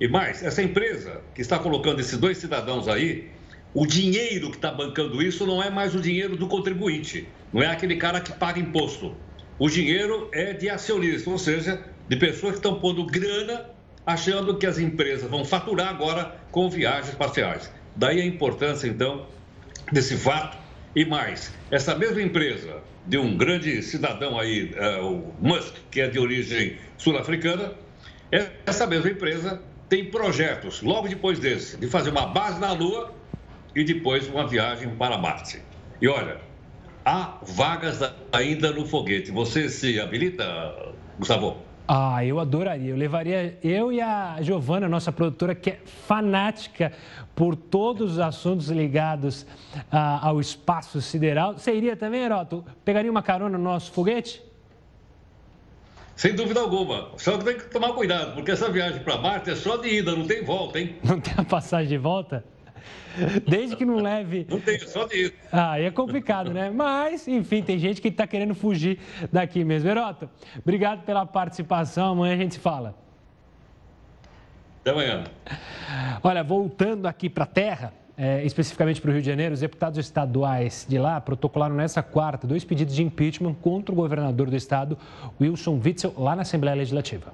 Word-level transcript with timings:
E 0.00 0.08
mais, 0.08 0.42
essa 0.42 0.60
empresa 0.60 1.20
que 1.32 1.42
está 1.42 1.60
colocando 1.60 2.00
esses 2.00 2.18
dois 2.18 2.38
cidadãos 2.38 2.88
aí, 2.88 3.30
o 3.72 3.86
dinheiro 3.86 4.50
que 4.50 4.56
está 4.56 4.72
bancando 4.72 5.22
isso 5.22 5.46
não 5.46 5.62
é 5.62 5.70
mais 5.70 5.94
o 5.94 6.00
dinheiro 6.00 6.36
do 6.36 6.48
contribuinte, 6.48 7.28
não 7.52 7.62
é 7.62 7.68
aquele 7.68 7.94
cara 7.94 8.20
que 8.20 8.32
paga 8.32 8.58
imposto. 8.58 9.14
O 9.58 9.68
dinheiro 9.68 10.28
é 10.32 10.52
de 10.52 10.70
acionistas, 10.70 11.26
ou 11.26 11.38
seja, 11.38 11.82
de 12.08 12.16
pessoas 12.16 12.52
que 12.52 12.58
estão 12.58 12.78
pondo 12.78 13.04
grana 13.04 13.66
achando 14.06 14.56
que 14.56 14.66
as 14.66 14.78
empresas 14.78 15.28
vão 15.28 15.44
faturar 15.44 15.88
agora 15.88 16.36
com 16.50 16.70
viagens 16.70 17.14
parciais. 17.14 17.70
Daí 17.96 18.20
a 18.20 18.24
importância, 18.24 18.86
então, 18.86 19.26
desse 19.92 20.16
fato. 20.16 20.56
E 20.94 21.04
mais, 21.04 21.52
essa 21.70 21.94
mesma 21.94 22.22
empresa 22.22 22.82
de 23.06 23.18
um 23.18 23.36
grande 23.36 23.82
cidadão 23.82 24.38
aí, 24.38 24.72
uh, 24.74 25.06
o 25.06 25.34
Musk, 25.40 25.74
que 25.90 26.00
é 26.00 26.08
de 26.08 26.18
origem 26.18 26.78
sul-africana, 26.96 27.74
essa 28.66 28.86
mesma 28.86 29.10
empresa 29.10 29.60
tem 29.88 30.04
projetos, 30.06 30.82
logo 30.82 31.08
depois 31.08 31.38
desse, 31.38 31.76
de 31.76 31.86
fazer 31.86 32.10
uma 32.10 32.26
base 32.26 32.60
na 32.60 32.72
Lua 32.72 33.12
e 33.74 33.84
depois 33.84 34.28
uma 34.28 34.46
viagem 34.46 34.88
para 34.96 35.16
Marte. 35.18 35.60
E 36.00 36.08
olha, 36.08 36.38
há 37.08 37.38
vagas 37.42 38.00
ainda 38.30 38.70
no 38.70 38.84
foguete. 38.84 39.30
Você 39.30 39.70
se 39.70 39.98
habilita, 39.98 40.44
Gustavo? 41.18 41.56
Ah, 41.86 42.22
eu 42.22 42.38
adoraria. 42.38 42.90
Eu 42.90 42.96
levaria 42.96 43.58
eu 43.62 43.90
e 43.90 43.98
a 43.98 44.36
Giovana, 44.42 44.86
nossa 44.90 45.10
produtora, 45.10 45.54
que 45.54 45.70
é 45.70 45.80
fanática 46.06 46.92
por 47.34 47.56
todos 47.56 48.12
os 48.12 48.18
assuntos 48.18 48.68
ligados 48.68 49.46
ah, 49.90 50.20
ao 50.22 50.38
espaço 50.38 51.00
sideral. 51.00 51.54
Você 51.54 51.74
iria 51.74 51.96
também, 51.96 52.20
Heroto? 52.20 52.62
Pegaria 52.84 53.10
uma 53.10 53.22
carona 53.22 53.56
no 53.56 53.64
nosso 53.64 53.90
foguete? 53.90 54.42
Sem 56.14 56.34
dúvida 56.34 56.60
alguma. 56.60 57.12
Só 57.16 57.38
que 57.38 57.44
tem 57.44 57.56
que 57.56 57.70
tomar 57.70 57.94
cuidado, 57.94 58.34
porque 58.34 58.50
essa 58.50 58.70
viagem 58.70 59.02
para 59.02 59.16
Marte 59.16 59.50
é 59.50 59.56
só 59.56 59.78
de 59.78 59.88
ida, 59.88 60.14
não 60.14 60.26
tem 60.26 60.44
volta, 60.44 60.78
hein? 60.78 60.96
Não 61.02 61.18
tem 61.18 61.32
a 61.38 61.44
passagem 61.44 61.88
de 61.88 61.96
volta? 61.96 62.44
Desde 63.46 63.76
que 63.76 63.84
não 63.84 63.96
leve. 63.96 64.46
Não 64.48 64.60
tem, 64.60 64.78
só 64.78 65.06
disso. 65.06 65.32
Ah, 65.52 65.72
aí 65.72 65.84
é 65.84 65.90
complicado, 65.90 66.52
né? 66.52 66.70
Mas, 66.70 67.26
enfim, 67.26 67.62
tem 67.62 67.78
gente 67.78 68.00
que 68.00 68.08
está 68.08 68.26
querendo 68.26 68.54
fugir 68.54 68.98
daqui 69.32 69.64
mesmo. 69.64 69.88
Heroto, 69.88 70.28
obrigado 70.58 71.04
pela 71.04 71.26
participação. 71.26 72.12
Amanhã 72.12 72.34
a 72.34 72.36
gente 72.36 72.54
se 72.54 72.60
fala. 72.60 72.94
Até 74.80 74.90
amanhã. 74.90 75.24
Olha, 76.22 76.42
voltando 76.42 77.06
aqui 77.06 77.28
para 77.28 77.44
a 77.44 77.46
terra. 77.46 77.92
É, 78.20 78.44
especificamente 78.44 79.00
para 79.00 79.10
o 79.10 79.12
Rio 79.12 79.22
de 79.22 79.28
Janeiro, 79.28 79.54
os 79.54 79.60
deputados 79.60 79.96
estaduais 79.96 80.84
de 80.88 80.98
lá 80.98 81.20
protocolaram 81.20 81.76
nessa 81.76 82.02
quarta 82.02 82.48
dois 82.48 82.64
pedidos 82.64 82.96
de 82.96 83.04
impeachment 83.04 83.54
contra 83.54 83.92
o 83.92 83.94
governador 83.94 84.50
do 84.50 84.56
estado, 84.56 84.98
Wilson 85.40 85.80
Witzel, 85.84 86.12
lá 86.18 86.34
na 86.34 86.42
Assembleia 86.42 86.76
Legislativa. 86.76 87.32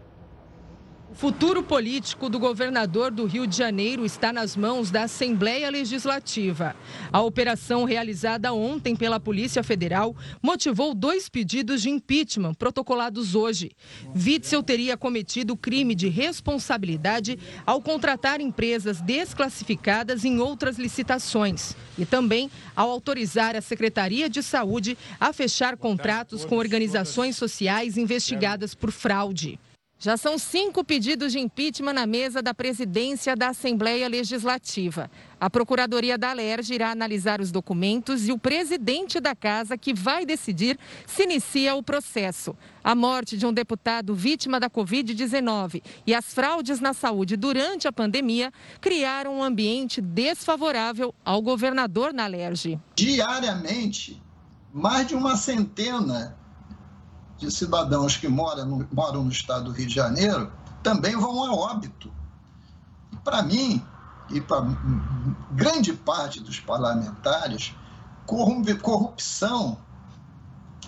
O 1.14 1.16
futuro 1.16 1.62
político 1.62 2.28
do 2.28 2.40
governador 2.40 3.12
do 3.12 3.24
Rio 3.24 3.46
de 3.46 3.56
Janeiro 3.56 4.04
está 4.04 4.32
nas 4.32 4.56
mãos 4.56 4.90
da 4.90 5.04
Assembleia 5.04 5.70
Legislativa. 5.70 6.74
A 7.12 7.22
operação 7.22 7.84
realizada 7.84 8.52
ontem 8.52 8.96
pela 8.96 9.20
Polícia 9.20 9.62
Federal 9.62 10.16
motivou 10.42 10.92
dois 10.92 11.28
pedidos 11.28 11.82
de 11.82 11.88
impeachment 11.88 12.54
protocolados 12.54 13.36
hoje. 13.36 13.70
Witzel 14.12 14.60
teria 14.60 14.96
cometido 14.96 15.56
crime 15.56 15.94
de 15.94 16.08
responsabilidade 16.08 17.38
ao 17.64 17.80
contratar 17.80 18.40
empresas 18.40 19.00
desclassificadas 19.00 20.24
em 20.24 20.40
outras 20.40 20.78
licitações 20.78 21.76
e 21.96 22.04
também 22.04 22.50
ao 22.74 22.90
autorizar 22.90 23.54
a 23.54 23.60
Secretaria 23.60 24.28
de 24.28 24.42
Saúde 24.42 24.98
a 25.20 25.32
fechar 25.32 25.76
contratos 25.76 26.44
com 26.44 26.56
organizações 26.56 27.36
sociais 27.36 27.96
investigadas 27.96 28.74
por 28.74 28.90
fraude. 28.90 29.60
Já 30.04 30.18
são 30.18 30.36
cinco 30.36 30.84
pedidos 30.84 31.32
de 31.32 31.38
impeachment 31.38 31.94
na 31.94 32.06
mesa 32.06 32.42
da 32.42 32.52
presidência 32.52 33.34
da 33.34 33.48
Assembleia 33.48 34.06
Legislativa. 34.06 35.10
A 35.40 35.48
Procuradoria 35.48 36.18
da 36.18 36.28
Alerj 36.28 36.74
irá 36.74 36.90
analisar 36.90 37.40
os 37.40 37.50
documentos 37.50 38.28
e 38.28 38.30
o 38.30 38.38
presidente 38.38 39.18
da 39.18 39.34
casa 39.34 39.78
que 39.78 39.94
vai 39.94 40.26
decidir 40.26 40.78
se 41.06 41.22
inicia 41.22 41.74
o 41.74 41.82
processo. 41.82 42.54
A 42.84 42.94
morte 42.94 43.38
de 43.38 43.46
um 43.46 43.52
deputado 43.54 44.14
vítima 44.14 44.60
da 44.60 44.68
Covid-19 44.68 45.82
e 46.06 46.14
as 46.14 46.34
fraudes 46.34 46.80
na 46.80 46.92
saúde 46.92 47.34
durante 47.34 47.88
a 47.88 47.92
pandemia 47.92 48.52
criaram 48.82 49.38
um 49.38 49.42
ambiente 49.42 50.02
desfavorável 50.02 51.14
ao 51.24 51.40
governador 51.40 52.12
na 52.12 52.24
Alerj. 52.24 52.78
Diariamente, 52.94 54.22
mais 54.70 55.06
de 55.06 55.14
uma 55.14 55.34
centena 55.34 56.43
de 57.44 57.50
cidadãos 57.50 58.16
que 58.16 58.28
moram 58.28 58.64
no, 58.64 58.88
moram 58.92 59.24
no 59.24 59.30
estado 59.30 59.66
do 59.66 59.72
Rio 59.72 59.86
de 59.86 59.94
Janeiro 59.94 60.50
também 60.82 61.16
vão 61.16 61.44
a 61.44 61.54
óbito. 61.54 62.12
Para 63.22 63.42
mim, 63.42 63.84
e 64.30 64.40
para 64.40 64.64
grande 65.52 65.92
parte 65.92 66.40
dos 66.40 66.60
parlamentares, 66.60 67.74
corrupção 68.82 69.78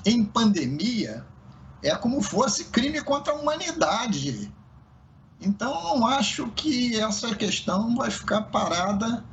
em 0.04 0.24
pandemia 0.24 1.26
é 1.82 1.94
como 1.94 2.20
fosse 2.22 2.64
crime 2.66 3.02
contra 3.02 3.32
a 3.32 3.36
humanidade. 3.36 4.52
Então, 5.40 5.82
não 5.82 6.06
acho 6.06 6.48
que 6.52 6.98
essa 6.98 7.34
questão 7.34 7.94
vai 7.94 8.10
ficar 8.10 8.42
parada 8.42 9.24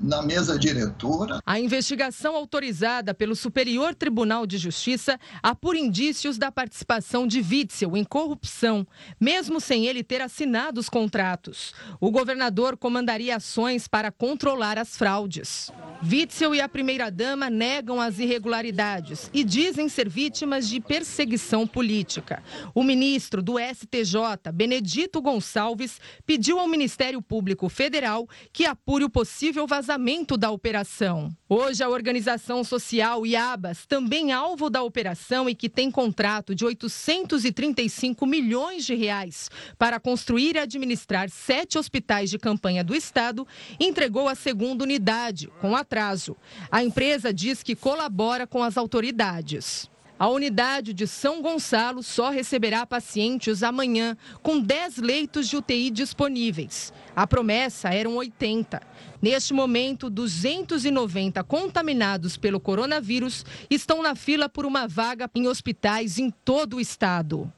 na 0.00 0.22
mesa 0.22 0.58
diretora. 0.58 1.40
A 1.44 1.60
investigação 1.60 2.34
autorizada 2.34 3.12
pelo 3.12 3.36
Superior 3.36 3.94
Tribunal 3.94 4.46
de 4.46 4.56
Justiça 4.56 5.18
apura 5.42 5.78
indícios 5.78 6.38
da 6.38 6.50
participação 6.50 7.26
de 7.26 7.40
Witzel 7.40 7.96
em 7.96 8.04
corrupção, 8.04 8.86
mesmo 9.20 9.60
sem 9.60 9.86
ele 9.86 10.02
ter 10.02 10.22
assinado 10.22 10.80
os 10.80 10.88
contratos. 10.88 11.74
O 12.00 12.10
governador 12.10 12.76
comandaria 12.76 13.36
ações 13.36 13.86
para 13.86 14.10
controlar 14.10 14.78
as 14.78 14.96
fraudes. 14.96 15.70
Witzel 16.02 16.54
e 16.54 16.60
a 16.62 16.68
primeira-dama 16.68 17.50
negam 17.50 18.00
as 18.00 18.18
irregularidades 18.18 19.30
e 19.34 19.44
dizem 19.44 19.86
ser 19.86 20.08
vítimas 20.08 20.66
de 20.66 20.80
perseguição 20.80 21.66
política. 21.66 22.42
O 22.74 22.82
ministro 22.82 23.42
do 23.42 23.56
STJ, 23.58 24.50
Benedito 24.52 25.20
Gonçalves, 25.20 26.00
pediu 26.24 26.58
ao 26.58 26.66
Ministério 26.66 27.20
Público 27.20 27.68
Federal 27.68 28.26
que 28.50 28.64
apure 28.64 29.04
o 29.04 29.10
possível 29.10 29.66
vazamento 29.66 30.38
da 30.38 30.50
operação. 30.50 31.30
Hoje, 31.46 31.82
a 31.82 31.88
organização 31.88 32.64
social 32.64 33.26
IABAS, 33.26 33.84
também 33.84 34.32
alvo 34.32 34.70
da 34.70 34.82
operação 34.82 35.50
e 35.50 35.54
que 35.54 35.68
tem 35.68 35.90
contrato 35.90 36.54
de 36.54 36.64
835 36.64 38.24
milhões 38.24 38.86
de 38.86 38.94
reais 38.94 39.50
para 39.76 40.00
construir 40.00 40.54
e 40.56 40.60
administrar 40.60 41.28
sete 41.28 41.76
hospitais 41.76 42.30
de 42.30 42.38
campanha 42.38 42.82
do 42.82 42.94
Estado, 42.94 43.46
entregou 43.78 44.28
a 44.28 44.34
segunda 44.34 44.84
unidade, 44.84 45.48
com 45.60 45.76
a 45.76 45.84
atraso. 45.90 46.36
A 46.70 46.84
empresa 46.84 47.34
diz 47.34 47.64
que 47.64 47.74
colabora 47.74 48.46
com 48.46 48.62
as 48.62 48.76
autoridades. 48.76 49.90
A 50.16 50.28
unidade 50.28 50.92
de 50.92 51.06
São 51.06 51.40
Gonçalo 51.40 52.02
só 52.02 52.28
receberá 52.28 52.84
pacientes 52.84 53.62
amanhã, 53.62 54.16
com 54.42 54.60
10 54.60 54.98
leitos 54.98 55.48
de 55.48 55.56
UTI 55.56 55.90
disponíveis. 55.90 56.92
A 57.16 57.26
promessa 57.26 57.88
eram 57.88 58.16
80. 58.16 58.80
Neste 59.20 59.54
momento, 59.54 60.10
290 60.10 61.42
contaminados 61.44 62.36
pelo 62.36 62.60
coronavírus 62.60 63.46
estão 63.70 64.02
na 64.02 64.14
fila 64.14 64.46
por 64.46 64.66
uma 64.66 64.86
vaga 64.86 65.28
em 65.34 65.48
hospitais 65.48 66.18
em 66.18 66.30
todo 66.30 66.76
o 66.76 66.80
estado. 66.80 67.50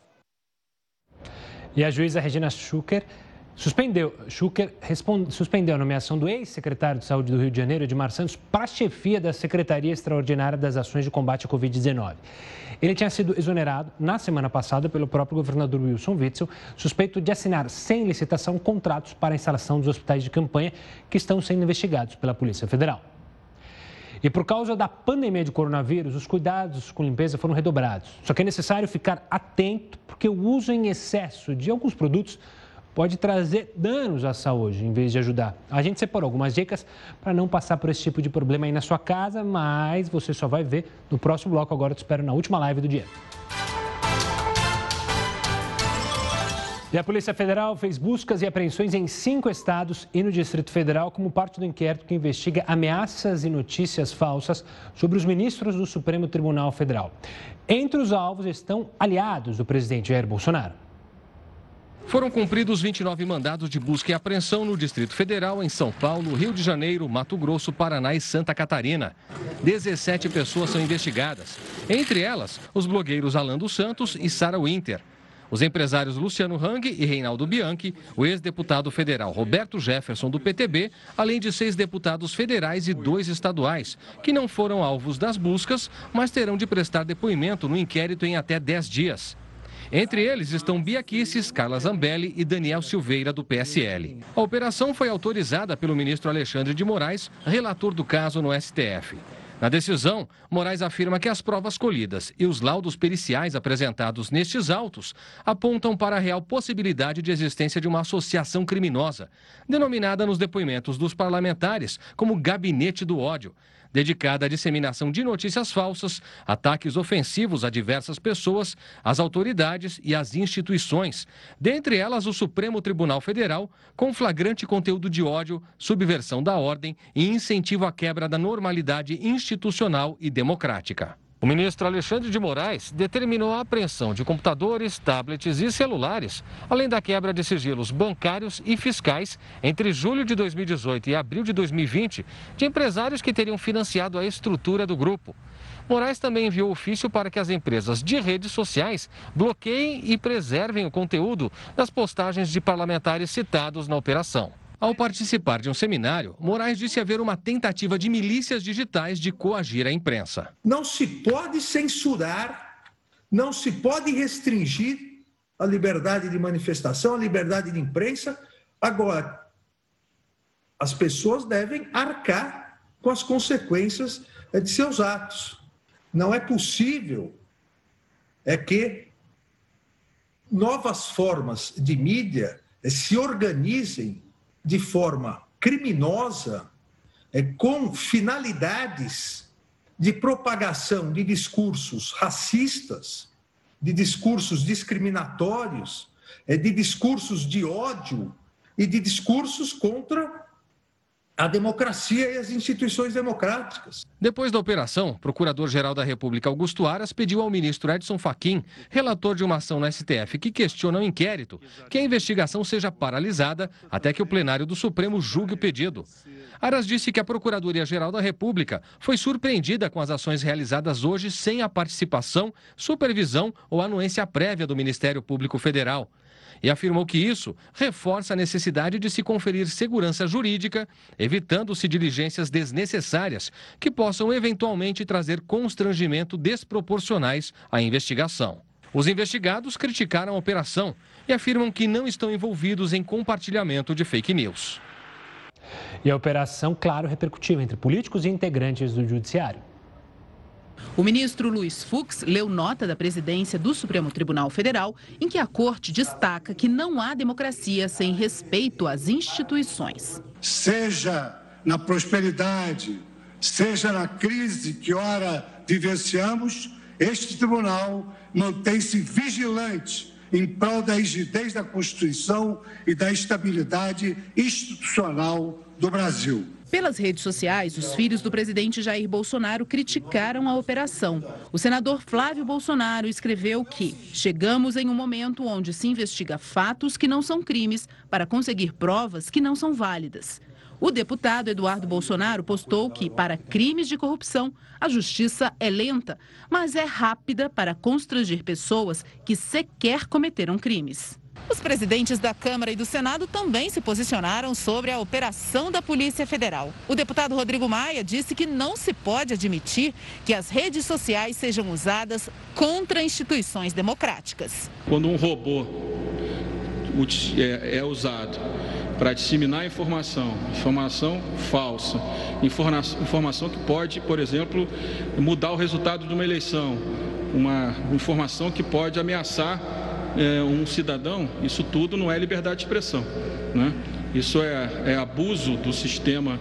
E 1.75 1.83
a 1.83 1.90
juíza 1.90 2.21
Regina 2.21 2.49
Schucker 2.49 3.05
Suspendeu, 3.62 4.12
Schucker 4.29 4.75
suspendeu 5.31 5.77
a 5.77 5.79
nomeação 5.79 6.18
do 6.18 6.29
ex-secretário 6.29 6.98
de 6.98 7.05
Saúde 7.05 7.31
do 7.31 7.40
Rio 7.40 7.48
de 7.48 7.57
Janeiro, 7.57 7.85
Edmar 7.85 8.11
Santos, 8.11 8.35
para 8.35 8.64
a 8.64 8.66
chefia 8.66 9.20
da 9.20 9.33
Secretaria 9.33 9.92
Extraordinária 9.92 10.59
das 10.59 10.77
Ações 10.77 11.05
de 11.05 11.12
Combate 11.12 11.46
à 11.46 11.48
Covid-19. 11.48 12.16
Ele 12.83 12.92
tinha 12.92 13.09
sido 13.09 13.38
exonerado 13.38 13.92
na 14.01 14.18
semana 14.18 14.51
passada 14.51 14.88
pelo 14.88 15.07
próprio 15.07 15.37
governador 15.37 15.81
Wilson 15.81 16.16
Witzel, 16.16 16.48
suspeito 16.77 17.20
de 17.20 17.31
assinar 17.31 17.70
sem 17.70 18.05
licitação 18.05 18.59
contratos 18.59 19.14
para 19.14 19.33
a 19.33 19.37
instalação 19.37 19.79
dos 19.79 19.87
hospitais 19.87 20.25
de 20.25 20.31
campanha 20.31 20.72
que 21.09 21.16
estão 21.16 21.40
sendo 21.40 21.62
investigados 21.62 22.16
pela 22.16 22.35
Polícia 22.35 22.66
Federal. 22.66 23.01
E 24.20 24.29
por 24.29 24.44
causa 24.44 24.75
da 24.75 24.88
pandemia 24.88 25.44
de 25.44 25.53
coronavírus, 25.53 26.16
os 26.16 26.27
cuidados 26.27 26.90
com 26.90 27.05
limpeza 27.05 27.38
foram 27.38 27.55
redobrados. 27.55 28.11
Só 28.25 28.35
que 28.35 28.42
é 28.42 28.44
necessário 28.44 28.88
ficar 28.88 29.25
atento, 29.31 30.01
porque 30.01 30.29
o 30.29 30.48
uso 30.48 30.72
em 30.72 30.88
excesso 30.88 31.55
de 31.55 31.70
alguns 31.70 31.94
produtos 31.94 32.40
pode 32.94 33.16
trazer 33.16 33.72
danos 33.76 34.24
à 34.24 34.35
saúde 34.35 34.85
em 34.85 34.92
vez 34.92 35.12
de 35.12 35.18
ajudar. 35.18 35.57
A 35.70 35.83
gente 35.83 35.98
separou 35.98 36.26
algumas 36.26 36.55
dicas 36.55 36.87
para 37.20 37.33
não 37.33 37.48
passar 37.48 37.76
por 37.76 37.90
esse 37.90 38.02
tipo 38.02 38.20
de 38.20 38.28
problema 38.28 38.66
aí 38.66 38.72
na 38.72 38.81
sua 38.81 38.98
casa, 38.98 39.42
mas 39.42 40.09
você 40.09 40.35
só 40.35 40.46
vai 40.46 40.62
ver 40.62 40.87
no 41.11 41.18
próximo 41.18 41.52
bloco. 41.52 41.72
Agora 41.72 41.92
eu 41.92 41.96
te 41.96 41.98
espero 41.98 42.22
na 42.22 42.33
última 42.33 42.59
live 42.59 42.81
do 42.81 42.88
dia. 42.88 43.05
E 46.92 46.98
a 46.98 47.02
Polícia 47.02 47.33
Federal 47.33 47.74
fez 47.74 47.96
buscas 47.96 48.42
e 48.42 48.46
apreensões 48.46 48.92
em 48.92 49.07
cinco 49.07 49.48
estados 49.48 50.07
e 50.12 50.22
no 50.22 50.31
Distrito 50.31 50.70
Federal 50.70 51.11
como 51.11 51.31
parte 51.31 51.59
do 51.59 51.64
inquérito 51.64 52.05
que 52.05 52.14
investiga 52.14 52.64
ameaças 52.66 53.44
e 53.44 53.48
notícias 53.48 54.12
falsas 54.12 54.62
sobre 54.94 55.16
os 55.16 55.24
ministros 55.24 55.74
do 55.74 55.87
Supremo 55.87 56.28
Tribunal 56.28 56.70
Federal. 56.70 57.11
Entre 57.66 57.98
os 57.98 58.12
alvos 58.12 58.44
estão 58.44 58.90
aliados 59.00 59.57
do 59.57 59.64
presidente 59.64 60.11
Jair 60.11 60.26
Bolsonaro. 60.26 60.74
Foram 62.06 62.30
cumpridos 62.30 62.82
29 62.82 63.24
mandados 63.24 63.70
de 63.70 63.80
busca 63.80 64.10
e 64.10 64.14
apreensão 64.14 64.64
no 64.64 64.76
Distrito 64.76 65.14
Federal, 65.14 65.62
em 65.62 65.68
São 65.68 65.90
Paulo, 65.90 66.34
Rio 66.34 66.52
de 66.52 66.62
Janeiro, 66.62 67.08
Mato 67.08 67.36
Grosso, 67.36 67.72
Paraná 67.72 68.14
e 68.14 68.20
Santa 68.20 68.54
Catarina. 68.54 69.16
17 69.62 70.28
pessoas 70.28 70.70
são 70.70 70.80
investigadas, 70.80 71.56
entre 71.88 72.20
elas 72.20 72.60
os 72.74 72.86
blogueiros 72.86 73.34
Alan 73.34 73.56
dos 73.56 73.72
Santos 73.72 74.16
e 74.20 74.28
Sara 74.28 74.58
Winter. 74.58 75.00
Os 75.50 75.60
empresários 75.60 76.16
Luciano 76.16 76.56
Hang 76.56 76.88
e 76.88 77.04
Reinaldo 77.04 77.46
Bianchi, 77.46 77.94
o 78.16 78.24
ex-deputado 78.24 78.90
federal 78.90 79.30
Roberto 79.32 79.78
Jefferson 79.78 80.30
do 80.30 80.40
PTB, 80.40 80.90
além 81.14 81.38
de 81.38 81.52
seis 81.52 81.76
deputados 81.76 82.34
federais 82.34 82.88
e 82.88 82.94
dois 82.94 83.28
estaduais, 83.28 83.98
que 84.22 84.32
não 84.32 84.48
foram 84.48 84.82
alvos 84.82 85.18
das 85.18 85.36
buscas, 85.36 85.90
mas 86.10 86.30
terão 86.30 86.56
de 86.56 86.66
prestar 86.66 87.04
depoimento 87.04 87.68
no 87.68 87.76
inquérito 87.76 88.24
em 88.24 88.34
até 88.34 88.58
10 88.58 88.88
dias. 88.88 89.36
Entre 89.94 90.22
eles 90.22 90.52
estão 90.52 90.83
Bia 90.83 91.02
Kicis, 91.02 91.50
Carla 91.50 91.78
Zambelli 91.78 92.33
e 92.35 92.46
Daniel 92.46 92.81
Silveira, 92.81 93.31
do 93.31 93.44
PSL. 93.44 94.16
A 94.35 94.40
operação 94.40 94.94
foi 94.94 95.11
autorizada 95.11 95.76
pelo 95.76 95.94
ministro 95.94 96.31
Alexandre 96.31 96.72
de 96.72 96.83
Moraes, 96.83 97.31
relator 97.44 97.92
do 97.92 98.02
caso 98.02 98.40
no 98.40 98.59
STF. 98.59 99.18
Na 99.61 99.68
decisão, 99.68 100.26
Moraes 100.50 100.81
afirma 100.81 101.20
que 101.20 101.28
as 101.28 101.42
provas 101.42 101.76
colhidas 101.76 102.33
e 102.38 102.46
os 102.46 102.62
laudos 102.62 102.96
periciais 102.96 103.55
apresentados 103.55 104.31
nestes 104.31 104.70
autos 104.70 105.14
apontam 105.44 105.94
para 105.94 106.16
a 106.16 106.18
real 106.18 106.40
possibilidade 106.40 107.20
de 107.20 107.31
existência 107.31 107.78
de 107.78 107.87
uma 107.87 108.00
associação 108.00 108.64
criminosa, 108.64 109.28
denominada 109.68 110.24
nos 110.24 110.38
depoimentos 110.38 110.96
dos 110.96 111.12
parlamentares 111.12 112.00
como 112.16 112.40
Gabinete 112.40 113.05
do 113.05 113.18
Ódio, 113.18 113.55
dedicada 113.92 114.46
à 114.46 114.48
disseminação 114.48 115.12
de 115.12 115.22
notícias 115.22 115.70
falsas, 115.70 116.20
ataques 116.46 116.96
ofensivos 116.96 117.64
a 117.64 117.70
diversas 117.70 118.18
pessoas, 118.18 118.76
às 119.02 119.20
autoridades 119.20 120.00
e 120.02 120.14
às 120.14 120.35
instituições, 120.35 121.26
dentre 121.61 121.96
elas 121.96 122.26
o 122.26 122.33
Supremo 122.33 122.81
Tribunal 122.81 123.20
Federal, 123.20 123.70
com 123.96 124.12
flagrante 124.12 124.66
conteúdo 124.66 125.09
de 125.09 125.22
ódio, 125.22 125.62
subversão 125.78 126.42
da 126.42 126.57
ordem 126.57 126.96
e 127.14 127.28
incentivo 127.28 127.87
à 127.87 127.92
quebra 127.92 128.28
da 128.28 128.38
normalidade 128.38 129.18
institucional 129.22 130.16
e 130.20 130.31
democrática. 130.31 131.21
O 131.42 131.46
ministro 131.46 131.88
Alexandre 131.88 132.31
de 132.31 132.38
Moraes 132.38 132.92
determinou 132.92 133.52
a 133.52 133.62
apreensão 133.62 134.14
de 134.14 134.24
computadores, 134.24 135.00
tablets 135.00 135.61
e 135.61 135.72
celulares, 135.72 136.44
além 136.70 136.88
da 136.88 137.02
quebra 137.02 137.35
de 137.35 137.42
sigilos 137.42 137.90
bancários 137.90 138.62
e 138.64 138.76
fiscais 138.76 139.37
entre 139.61 139.92
julho 139.92 140.24
de 140.24 140.37
2018 140.37 141.11
e 141.11 141.16
abril 141.16 141.42
de 141.42 141.52
2020 141.52 142.24
de 142.57 142.64
empresários 142.64 143.20
que 143.20 143.33
teriam 143.33 143.59
financiado 143.59 144.20
a 144.20 144.24
estrutura 144.24 144.87
do 144.87 144.96
grupo. 144.96 145.35
Moraes 145.88 146.20
também 146.20 146.46
enviou 146.46 146.70
ofício 146.70 147.11
para 147.11 147.28
que 147.28 147.40
as 147.40 147.50
empresas 147.50 148.05
de 148.05 148.20
redes 148.20 148.52
sociais 148.52 149.11
bloqueiem 149.35 150.00
e 150.12 150.16
preservem 150.16 150.87
o 150.87 150.92
conteúdo 150.92 151.50
das 151.74 151.90
postagens 151.90 152.50
de 152.50 152.61
parlamentares 152.61 153.33
citados 153.33 153.88
na 153.88 153.96
operação. 153.96 154.62
Ao 154.83 154.97
participar 154.97 155.62
de 155.62 155.71
um 155.71 155.75
seminário, 155.75 156.35
Moraes 156.40 156.77
disse 156.77 156.99
haver 156.99 157.21
uma 157.21 157.37
tentativa 157.37 157.97
de 157.97 158.09
milícias 158.09 158.64
digitais 158.64 159.21
de 159.21 159.31
coagir 159.31 159.87
a 159.87 159.92
imprensa. 159.92 160.53
Não 160.64 160.83
se 160.83 161.07
pode 161.07 161.61
censurar, 161.61 162.83
não 163.31 163.53
se 163.53 163.71
pode 163.71 164.11
restringir 164.11 165.23
a 165.57 165.66
liberdade 165.66 166.29
de 166.29 166.37
manifestação, 166.37 167.14
a 167.14 167.18
liberdade 167.18 167.71
de 167.71 167.79
imprensa. 167.79 168.37
Agora, 168.81 169.47
as 170.81 170.92
pessoas 170.92 171.45
devem 171.45 171.87
arcar 171.92 172.81
com 173.01 173.11
as 173.11 173.23
consequências 173.23 174.23
de 174.53 174.68
seus 174.68 174.99
atos. 174.99 175.62
Não 176.12 176.35
é 176.35 176.40
possível 176.40 177.33
é 178.45 178.57
que 178.57 179.07
novas 180.51 181.07
formas 181.11 181.73
de 181.79 181.95
mídia 181.95 182.61
se 182.85 183.16
organizem 183.16 184.21
de 184.64 184.79
forma 184.79 185.42
criminosa, 185.59 186.70
é, 187.33 187.42
com 187.42 187.94
finalidades 187.94 189.51
de 189.98 190.12
propagação 190.12 191.12
de 191.12 191.22
discursos 191.25 192.12
racistas, 192.12 193.31
de 193.81 193.92
discursos 193.92 194.64
discriminatórios, 194.64 196.09
é, 196.46 196.57
de 196.57 196.70
discursos 196.70 197.48
de 197.48 197.64
ódio 197.64 198.35
e 198.77 198.87
de 198.87 199.01
discursos 199.01 199.72
contra 199.72 200.41
a 201.37 201.49
democracia 201.49 202.31
e 202.31 202.37
as 202.37 202.51
instituições 202.51 203.14
democráticas. 203.14 204.07
Depois 204.21 204.53
da 204.53 204.59
operação, 204.59 205.14
Procurador-Geral 205.14 205.95
da 205.95 206.05
República 206.05 206.49
Augusto 206.49 206.87
Aras 206.87 207.12
pediu 207.12 207.40
ao 207.40 207.51
ministro 207.51 207.90
Edson 207.90 208.18
Fachin, 208.18 208.62
relator 208.90 209.35
de 209.35 209.42
uma 209.42 209.57
ação 209.57 209.81
no 209.81 209.90
STF 209.90 210.38
que 210.38 210.53
questiona 210.53 210.99
o 210.99 211.03
inquérito, 211.03 211.61
que 211.88 211.99
a 211.99 212.03
investigação 212.03 212.62
seja 212.62 212.92
paralisada 212.92 213.71
até 213.90 214.12
que 214.12 214.23
o 214.23 214.27
plenário 214.27 214.66
do 214.66 214.77
Supremo 214.77 215.21
julgue 215.21 215.55
o 215.55 215.59
pedido. 215.59 216.05
Aras 216.61 216.87
disse 216.87 217.11
que 217.11 217.18
a 217.18 217.25
Procuradoria-Geral 217.25 218.12
da 218.12 218.21
República 218.21 218.83
foi 219.01 219.16
surpreendida 219.16 219.90
com 219.90 220.01
as 220.01 220.11
ações 220.11 220.42
realizadas 220.42 221.03
hoje 221.03 221.31
sem 221.31 221.62
a 221.62 221.68
participação, 221.68 222.53
supervisão 222.77 223.53
ou 223.71 223.81
anuência 223.81 224.27
prévia 224.27 224.66
do 224.66 224.77
Ministério 224.77 225.23
Público 225.23 225.59
Federal 225.59 226.11
e 226.62 226.70
afirmou 226.70 227.06
que 227.06 227.18
isso 227.18 227.54
reforça 227.72 228.32
a 228.32 228.36
necessidade 228.36 228.98
de 228.98 229.08
se 229.10 229.22
conferir 229.22 229.68
segurança 229.68 230.26
jurídica, 230.26 230.88
evitando-se 231.18 231.86
diligências 231.86 232.50
desnecessárias 232.50 233.52
que 233.78 233.90
possam 233.90 234.32
eventualmente 234.32 235.04
trazer 235.04 235.40
constrangimento 235.42 236.36
desproporcionais 236.36 237.52
à 237.70 237.80
investigação. 237.80 238.62
Os 238.94 239.06
investigados 239.06 239.76
criticaram 239.76 240.34
a 240.34 240.38
operação 240.38 240.94
e 241.26 241.32
afirmam 241.32 241.72
que 241.72 241.86
não 241.86 242.06
estão 242.06 242.30
envolvidos 242.30 242.92
em 242.92 243.02
compartilhamento 243.02 243.94
de 243.94 244.04
fake 244.04 244.34
news. 244.34 244.80
E 246.04 246.10
a 246.10 246.16
operação, 246.16 246.76
claro, 246.78 247.08
repercutiu 247.08 247.60
entre 247.60 247.76
políticos 247.76 248.24
e 248.24 248.28
integrantes 248.28 248.92
do 248.92 249.06
Judiciário. 249.08 249.71
O 250.96 251.02
ministro 251.02 251.48
Luiz 251.48 251.82
Fux 251.82 252.22
leu 252.22 252.48
nota 252.48 252.87
da 252.87 252.94
presidência 252.94 253.58
do 253.58 253.74
Supremo 253.74 254.11
Tribunal 254.11 254.50
Federal 254.50 254.94
em 255.20 255.28
que 255.28 255.38
a 255.38 255.46
corte 255.46 255.92
destaca 255.92 256.54
que 256.54 256.68
não 256.68 257.00
há 257.00 257.14
democracia 257.14 257.88
sem 257.88 258.12
respeito 258.12 258.87
às 258.87 259.08
instituições. 259.08 260.22
Seja 260.40 261.40
na 261.64 261.78
prosperidade, 261.78 263.00
seja 263.40 263.92
na 263.92 264.06
crise 264.06 264.74
que 264.74 264.92
ora 264.92 265.46
vivenciamos, 265.66 266.70
este 266.98 267.37
tribunal 267.37 268.14
mantém-se 268.35 269.00
vigilante 269.00 270.12
em 270.32 270.46
prol 270.46 270.82
da 270.82 270.94
rigidez 270.94 271.52
da 271.52 271.62
Constituição 271.62 272.62
e 272.87 272.94
da 272.94 273.12
estabilidade 273.12 274.16
institucional 274.37 275.62
do 275.78 275.90
Brasil. 275.90 276.46
Pelas 276.72 276.96
redes 276.96 277.22
sociais, 277.22 277.76
os 277.76 277.94
filhos 277.94 278.22
do 278.22 278.30
presidente 278.30 278.80
Jair 278.80 279.06
Bolsonaro 279.06 279.66
criticaram 279.66 280.48
a 280.48 280.56
operação. 280.56 281.22
O 281.52 281.58
senador 281.58 282.00
Flávio 282.00 282.46
Bolsonaro 282.46 283.06
escreveu 283.06 283.62
que 283.62 283.94
chegamos 284.14 284.74
em 284.74 284.88
um 284.88 284.94
momento 284.94 285.46
onde 285.46 285.74
se 285.74 285.87
investiga 285.87 286.38
fatos 286.38 286.96
que 286.96 287.06
não 287.06 287.20
são 287.20 287.42
crimes 287.42 287.87
para 288.08 288.24
conseguir 288.24 288.72
provas 288.72 289.28
que 289.28 289.38
não 289.38 289.54
são 289.54 289.74
válidas. 289.74 290.40
O 290.80 290.90
deputado 290.90 291.48
Eduardo 291.48 291.87
Bolsonaro 291.87 292.42
postou 292.42 292.88
que, 292.88 293.11
para 293.11 293.37
crimes 293.37 293.87
de 293.87 293.98
corrupção, 293.98 294.50
a 294.80 294.88
justiça 294.88 295.52
é 295.61 295.68
lenta, 295.68 296.18
mas 296.48 296.74
é 296.74 296.85
rápida 296.85 297.50
para 297.50 297.74
constranger 297.74 298.42
pessoas 298.42 299.04
que 299.26 299.37
sequer 299.37 300.06
cometeram 300.06 300.58
crimes. 300.58 301.20
Os 301.49 301.61
presidentes 301.61 302.18
da 302.18 302.33
Câmara 302.33 302.71
e 302.71 302.77
do 302.77 302.85
Senado 302.87 303.27
também 303.27 303.68
se 303.68 303.81
posicionaram 303.81 304.55
sobre 304.55 304.90
a 304.90 304.99
operação 304.99 305.71
da 305.71 305.83
Polícia 305.83 306.27
Federal. 306.27 306.73
O 306.88 306.95
deputado 306.95 307.35
Rodrigo 307.35 307.68
Maia 307.68 308.03
disse 308.03 308.35
que 308.35 308.47
não 308.47 308.77
se 308.77 308.92
pode 308.92 309.35
admitir 309.35 309.92
que 310.25 310.33
as 310.33 310.49
redes 310.49 310.87
sociais 310.87 311.37
sejam 311.37 311.71
usadas 311.71 312.31
contra 312.55 313.03
instituições 313.03 313.73
democráticas. 313.73 314.71
Quando 314.88 315.09
um 315.09 315.16
robô 315.16 315.66
é, 317.37 317.79
é 317.79 317.85
usado 317.85 318.38
para 318.99 319.12
disseminar 319.12 319.66
informação, 319.66 320.35
informação 320.53 321.21
falsa, 321.51 322.01
informação 322.42 323.49
que 323.49 323.59
pode, 323.59 324.01
por 324.01 324.18
exemplo, 324.18 324.68
mudar 325.18 325.53
o 325.53 325.57
resultado 325.57 326.07
de 326.07 326.14
uma 326.14 326.25
eleição, 326.25 326.79
uma 327.35 327.75
informação 327.92 328.51
que 328.51 328.62
pode 328.62 329.01
ameaçar 329.01 329.61
é, 330.16 330.42
um 330.42 330.66
cidadão, 330.66 331.29
isso 331.42 331.62
tudo 331.62 331.96
não 331.96 332.11
é 332.11 332.18
liberdade 332.18 332.57
de 332.57 332.64
expressão. 332.64 333.05
Né? 333.55 333.72
Isso 334.14 334.42
é, 334.42 334.92
é 334.92 334.94
abuso 334.96 335.57
do 335.57 335.72
sistema 335.72 336.38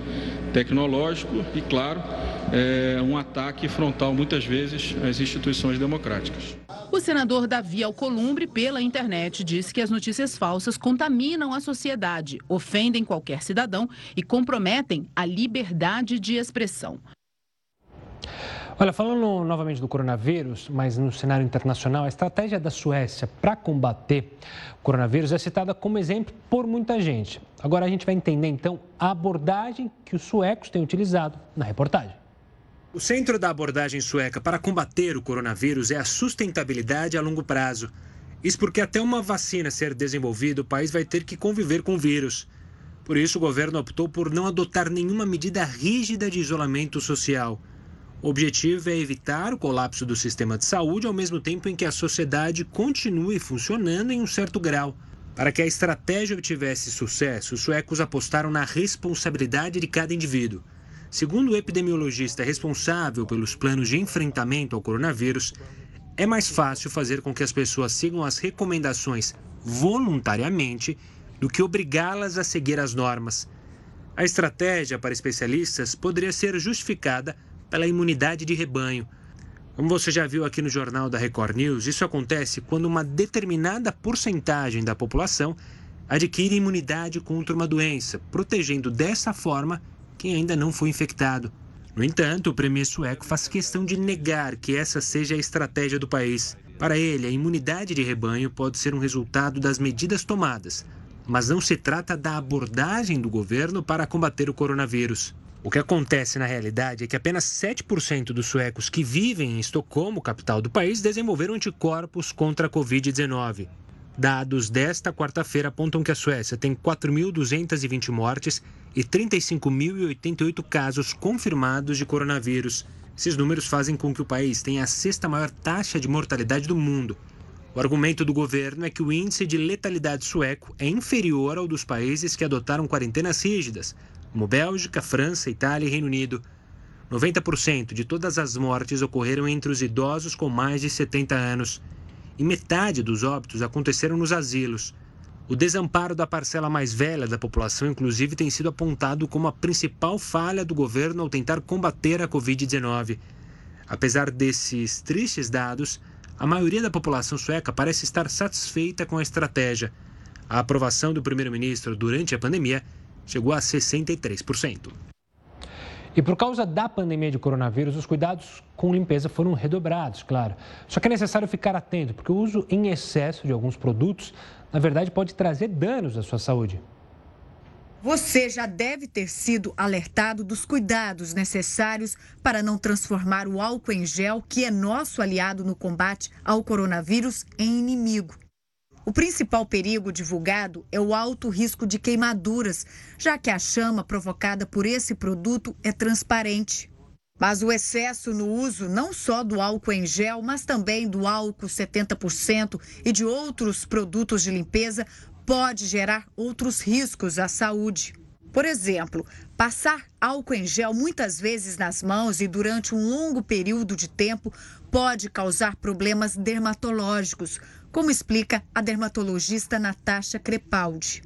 tecnológico 0.53 1.43
e, 1.55 1.61
claro, 1.61 2.03
é 2.51 3.01
um 3.01 3.17
ataque 3.17 3.69
frontal, 3.69 4.13
muitas 4.13 4.43
vezes, 4.43 4.95
às 5.07 5.19
instituições 5.19 5.79
democráticas. 5.79 6.57
O 6.91 6.99
senador 6.99 7.47
Davi 7.47 7.81
Alcolumbre, 7.83 8.45
pela 8.45 8.81
internet, 8.81 9.45
disse 9.45 9.73
que 9.73 9.79
as 9.79 9.89
notícias 9.89 10.37
falsas 10.37 10.77
contaminam 10.77 11.53
a 11.53 11.61
sociedade, 11.61 12.37
ofendem 12.49 13.05
qualquer 13.05 13.41
cidadão 13.41 13.89
e 14.15 14.21
comprometem 14.21 15.07
a 15.15 15.25
liberdade 15.25 16.19
de 16.19 16.35
expressão. 16.35 16.99
Olha, 18.81 18.91
falando 18.91 19.43
novamente 19.43 19.79
do 19.79 19.87
coronavírus, 19.87 20.67
mas 20.67 20.97
no 20.97 21.11
cenário 21.11 21.45
internacional, 21.45 22.05
a 22.05 22.07
estratégia 22.07 22.59
da 22.59 22.71
Suécia 22.71 23.29
para 23.39 23.55
combater 23.55 24.33
o 24.73 24.81
coronavírus 24.81 25.31
é 25.31 25.37
citada 25.37 25.71
como 25.71 25.99
exemplo 25.99 26.33
por 26.49 26.65
muita 26.65 26.99
gente. 26.99 27.39
Agora 27.61 27.85
a 27.85 27.87
gente 27.87 28.07
vai 28.07 28.15
entender 28.15 28.47
então 28.47 28.79
a 28.97 29.11
abordagem 29.11 29.91
que 30.03 30.15
os 30.15 30.23
suecos 30.23 30.71
têm 30.71 30.81
utilizado 30.81 31.37
na 31.55 31.63
reportagem. 31.63 32.15
O 32.91 32.99
centro 32.99 33.37
da 33.37 33.51
abordagem 33.51 34.01
sueca 34.01 34.41
para 34.41 34.57
combater 34.57 35.15
o 35.15 35.21
coronavírus 35.21 35.91
é 35.91 35.97
a 35.97 36.03
sustentabilidade 36.03 37.15
a 37.15 37.21
longo 37.21 37.43
prazo. 37.43 37.87
Isso 38.43 38.57
porque 38.57 38.81
até 38.81 38.99
uma 38.99 39.21
vacina 39.21 39.69
ser 39.69 39.93
desenvolvida, 39.93 40.61
o 40.61 40.65
país 40.65 40.89
vai 40.89 41.05
ter 41.05 41.23
que 41.23 41.37
conviver 41.37 41.83
com 41.83 41.93
o 41.93 41.99
vírus. 41.99 42.47
Por 43.05 43.15
isso, 43.15 43.37
o 43.37 43.41
governo 43.41 43.77
optou 43.77 44.09
por 44.09 44.33
não 44.33 44.47
adotar 44.47 44.89
nenhuma 44.89 45.23
medida 45.23 45.63
rígida 45.63 46.31
de 46.31 46.39
isolamento 46.39 46.99
social. 46.99 47.61
O 48.23 48.29
objetivo 48.29 48.87
é 48.87 48.95
evitar 48.95 49.51
o 49.51 49.57
colapso 49.57 50.05
do 50.05 50.15
sistema 50.15 50.55
de 50.55 50.63
saúde 50.63 51.07
ao 51.07 51.13
mesmo 51.13 51.39
tempo 51.39 51.67
em 51.67 51.75
que 51.75 51.85
a 51.85 51.91
sociedade 51.91 52.63
continue 52.63 53.39
funcionando 53.39 54.11
em 54.11 54.21
um 54.21 54.27
certo 54.27 54.59
grau. 54.59 54.95
Para 55.35 55.51
que 55.51 55.59
a 55.59 55.65
estratégia 55.65 56.35
obtivesse 56.35 56.91
sucesso, 56.91 57.55
os 57.55 57.61
suecos 57.61 57.99
apostaram 57.99 58.51
na 58.51 58.63
responsabilidade 58.63 59.79
de 59.79 59.87
cada 59.87 60.13
indivíduo. 60.13 60.61
Segundo 61.09 61.51
o 61.51 61.55
epidemiologista 61.55 62.43
responsável 62.43 63.25
pelos 63.25 63.55
planos 63.55 63.89
de 63.89 63.97
enfrentamento 63.97 64.75
ao 64.75 64.83
coronavírus, 64.83 65.51
é 66.15 66.27
mais 66.27 66.47
fácil 66.47 66.91
fazer 66.91 67.21
com 67.21 67.33
que 67.33 67.41
as 67.41 67.51
pessoas 67.51 67.91
sigam 67.91 68.23
as 68.23 68.37
recomendações 68.37 69.33
voluntariamente 69.63 70.95
do 71.39 71.49
que 71.49 71.63
obrigá-las 71.63 72.37
a 72.37 72.43
seguir 72.43 72.79
as 72.79 72.93
normas. 72.93 73.49
A 74.15 74.23
estratégia, 74.23 74.99
para 74.99 75.11
especialistas, 75.11 75.95
poderia 75.95 76.31
ser 76.31 76.59
justificada 76.59 77.35
pela 77.71 77.87
imunidade 77.87 78.45
de 78.45 78.53
rebanho. 78.53 79.07
Como 79.75 79.87
você 79.87 80.11
já 80.11 80.27
viu 80.27 80.43
aqui 80.43 80.61
no 80.61 80.69
jornal 80.69 81.09
da 81.09 81.17
Record 81.17 81.55
News, 81.55 81.87
isso 81.87 82.03
acontece 82.03 82.59
quando 82.59 82.85
uma 82.85 83.03
determinada 83.03 83.91
porcentagem 83.91 84.83
da 84.83 84.93
população 84.93 85.55
adquire 86.07 86.53
imunidade 86.53 87.21
contra 87.21 87.55
uma 87.55 87.65
doença, 87.65 88.19
protegendo 88.29 88.91
dessa 88.91 89.33
forma 89.33 89.81
quem 90.17 90.35
ainda 90.35 90.55
não 90.55 90.73
foi 90.73 90.89
infectado. 90.89 91.49
No 91.95 92.03
entanto, 92.03 92.49
o 92.49 92.53
premier 92.53 92.85
sueco 92.85 93.25
faz 93.25 93.47
questão 93.47 93.85
de 93.85 93.97
negar 93.97 94.57
que 94.57 94.75
essa 94.75 94.99
seja 94.99 95.35
a 95.35 95.39
estratégia 95.39 95.97
do 95.97 96.07
país. 96.07 96.57
Para 96.77 96.97
ele, 96.97 97.25
a 97.25 97.31
imunidade 97.31 97.95
de 97.95 98.03
rebanho 98.03 98.49
pode 98.49 98.77
ser 98.77 98.93
um 98.93 98.99
resultado 98.99 99.59
das 99.59 99.79
medidas 99.79 100.25
tomadas, 100.25 100.85
mas 101.25 101.47
não 101.47 101.61
se 101.61 101.77
trata 101.77 102.17
da 102.17 102.35
abordagem 102.37 103.21
do 103.21 103.29
governo 103.29 103.81
para 103.81 104.05
combater 104.05 104.49
o 104.49 104.53
coronavírus. 104.53 105.33
O 105.63 105.69
que 105.69 105.77
acontece 105.77 106.39
na 106.39 106.47
realidade 106.47 107.03
é 107.03 107.07
que 107.07 107.15
apenas 107.15 107.43
7% 107.43 108.33
dos 108.33 108.47
suecos 108.47 108.89
que 108.89 109.03
vivem 109.03 109.51
em 109.51 109.59
Estocolmo, 109.59 110.19
capital 110.19 110.59
do 110.59 110.71
país, 110.71 111.01
desenvolveram 111.01 111.53
anticorpos 111.53 112.31
contra 112.31 112.65
a 112.65 112.69
Covid-19. 112.69 113.67
Dados 114.17 114.71
desta 114.71 115.13
quarta-feira 115.13 115.67
apontam 115.67 116.01
que 116.01 116.11
a 116.11 116.15
Suécia 116.15 116.57
tem 116.57 116.73
4.220 116.73 118.09
mortes 118.09 118.61
e 118.95 119.03
35.088 119.03 120.63
casos 120.67 121.13
confirmados 121.13 121.95
de 121.95 122.07
coronavírus. 122.07 122.83
Esses 123.15 123.37
números 123.37 123.67
fazem 123.67 123.95
com 123.95 124.11
que 124.11 124.21
o 124.21 124.25
país 124.25 124.63
tenha 124.63 124.83
a 124.83 124.87
sexta 124.87 125.29
maior 125.29 125.51
taxa 125.51 125.99
de 125.99 126.07
mortalidade 126.07 126.67
do 126.67 126.75
mundo. 126.75 127.15
O 127.75 127.79
argumento 127.79 128.25
do 128.25 128.33
governo 128.33 128.83
é 128.83 128.89
que 128.89 129.03
o 129.03 129.13
índice 129.13 129.45
de 129.45 129.57
letalidade 129.57 130.25
sueco 130.25 130.75
é 130.79 130.87
inferior 130.87 131.59
ao 131.59 131.67
dos 131.67 131.85
países 131.85 132.35
que 132.35 132.43
adotaram 132.43 132.87
quarentenas 132.87 133.43
rígidas, 133.45 133.95
como 134.31 134.47
Bélgica, 134.47 135.01
França, 135.01 135.49
Itália 135.49 135.87
e 135.87 135.89
Reino 135.89 136.07
Unido. 136.07 136.41
90% 137.11 137.93
de 137.93 138.05
todas 138.05 138.37
as 138.37 138.55
mortes 138.55 139.01
ocorreram 139.01 139.47
entre 139.47 139.71
os 139.71 139.81
idosos 139.81 140.33
com 140.33 140.47
mais 140.47 140.81
de 140.81 140.89
70 140.89 141.35
anos. 141.35 141.81
E 142.37 142.43
metade 142.43 143.03
dos 143.03 143.23
óbitos 143.23 143.61
aconteceram 143.61 144.15
nos 144.15 144.31
asilos. 144.31 144.95
O 145.49 145.55
desamparo 145.55 146.15
da 146.15 146.25
parcela 146.25 146.69
mais 146.69 146.93
velha 146.93 147.27
da 147.27 147.37
população, 147.37 147.89
inclusive, 147.89 148.37
tem 148.37 148.49
sido 148.49 148.69
apontado 148.69 149.27
como 149.27 149.49
a 149.49 149.51
principal 149.51 150.17
falha 150.17 150.63
do 150.63 150.73
governo 150.73 151.23
ao 151.23 151.29
tentar 151.29 151.59
combater 151.59 152.21
a 152.21 152.27
Covid-19. 152.27 153.19
Apesar 153.85 154.31
desses 154.31 155.01
tristes 155.01 155.49
dados, 155.49 155.99
a 156.39 156.47
maioria 156.47 156.81
da 156.81 156.89
população 156.89 157.37
sueca 157.37 157.73
parece 157.73 158.05
estar 158.05 158.29
satisfeita 158.29 159.05
com 159.05 159.17
a 159.17 159.21
estratégia. 159.21 159.91
A 160.49 160.59
aprovação 160.59 161.13
do 161.13 161.21
primeiro-ministro 161.21 161.95
durante 161.97 162.33
a 162.33 162.39
pandemia 162.39 162.81
chegou 163.25 163.53
a 163.53 163.59
63%. 163.59 164.91
E 166.13 166.21
por 166.21 166.35
causa 166.35 166.65
da 166.65 166.89
pandemia 166.89 167.31
de 167.31 167.39
coronavírus, 167.39 167.95
os 167.95 168.05
cuidados 168.05 168.61
com 168.75 168.93
limpeza 168.93 169.29
foram 169.29 169.53
redobrados, 169.53 170.23
claro. 170.23 170.55
Só 170.87 170.99
que 170.99 171.07
é 171.07 171.09
necessário 171.09 171.47
ficar 171.47 171.73
atento, 171.73 172.13
porque 172.13 172.31
o 172.31 172.35
uso 172.35 172.65
em 172.69 172.89
excesso 172.89 173.47
de 173.47 173.53
alguns 173.53 173.77
produtos, 173.77 174.33
na 174.73 174.79
verdade, 174.79 175.09
pode 175.09 175.33
trazer 175.33 175.69
danos 175.69 176.17
à 176.17 176.21
sua 176.21 176.37
saúde. 176.37 176.81
Você 178.03 178.49
já 178.49 178.65
deve 178.65 179.07
ter 179.07 179.27
sido 179.29 179.73
alertado 179.77 180.43
dos 180.43 180.65
cuidados 180.65 181.33
necessários 181.35 182.17
para 182.41 182.63
não 182.63 182.77
transformar 182.77 183.47
o 183.47 183.61
álcool 183.61 183.91
em 183.91 184.05
gel, 184.05 184.43
que 184.49 184.65
é 184.65 184.71
nosso 184.71 185.21
aliado 185.21 185.63
no 185.63 185.75
combate 185.75 186.29
ao 186.43 186.63
coronavírus, 186.63 187.45
em 187.59 187.79
inimigo. 187.79 188.35
O 189.03 189.11
principal 189.11 189.65
perigo 189.65 190.11
divulgado 190.11 190.85
é 190.91 190.99
o 190.99 191.13
alto 191.13 191.49
risco 191.49 191.87
de 191.87 191.97
queimaduras, 191.97 192.85
já 193.17 193.35
que 193.37 193.49
a 193.49 193.57
chama 193.57 194.03
provocada 194.03 194.65
por 194.65 194.85
esse 194.85 195.15
produto 195.15 195.75
é 195.83 195.91
transparente. 195.91 196.91
Mas 197.39 197.63
o 197.63 197.71
excesso 197.71 198.31
no 198.31 198.47
uso 198.47 198.87
não 198.87 199.11
só 199.11 199.43
do 199.43 199.59
álcool 199.59 199.93
em 199.93 200.05
gel, 200.05 200.43
mas 200.43 200.65
também 200.65 201.09
do 201.09 201.25
álcool 201.25 201.65
70% 201.65 202.79
e 203.03 203.11
de 203.11 203.25
outros 203.25 203.85
produtos 203.85 204.43
de 204.43 204.51
limpeza 204.51 205.07
pode 205.47 205.87
gerar 205.87 206.27
outros 206.35 206.79
riscos 206.81 207.39
à 207.39 207.47
saúde. 207.47 208.13
Por 208.53 208.65
exemplo, 208.65 209.25
passar 209.57 210.05
álcool 210.19 210.53
em 210.53 210.67
gel 210.67 210.93
muitas 210.93 211.39
vezes 211.39 211.77
nas 211.77 212.03
mãos 212.03 212.41
e 212.41 212.47
durante 212.47 212.93
um 212.93 213.09
longo 213.09 213.41
período 213.41 213.95
de 213.95 214.07
tempo 214.09 214.53
pode 214.91 215.29
causar 215.29 215.75
problemas 215.77 216.35
dermatológicos, 216.35 217.59
como 217.91 218.09
explica 218.09 218.63
a 218.73 218.81
dermatologista 218.81 219.77
Natasha 219.77 220.39
Crepaldi. 220.39 221.21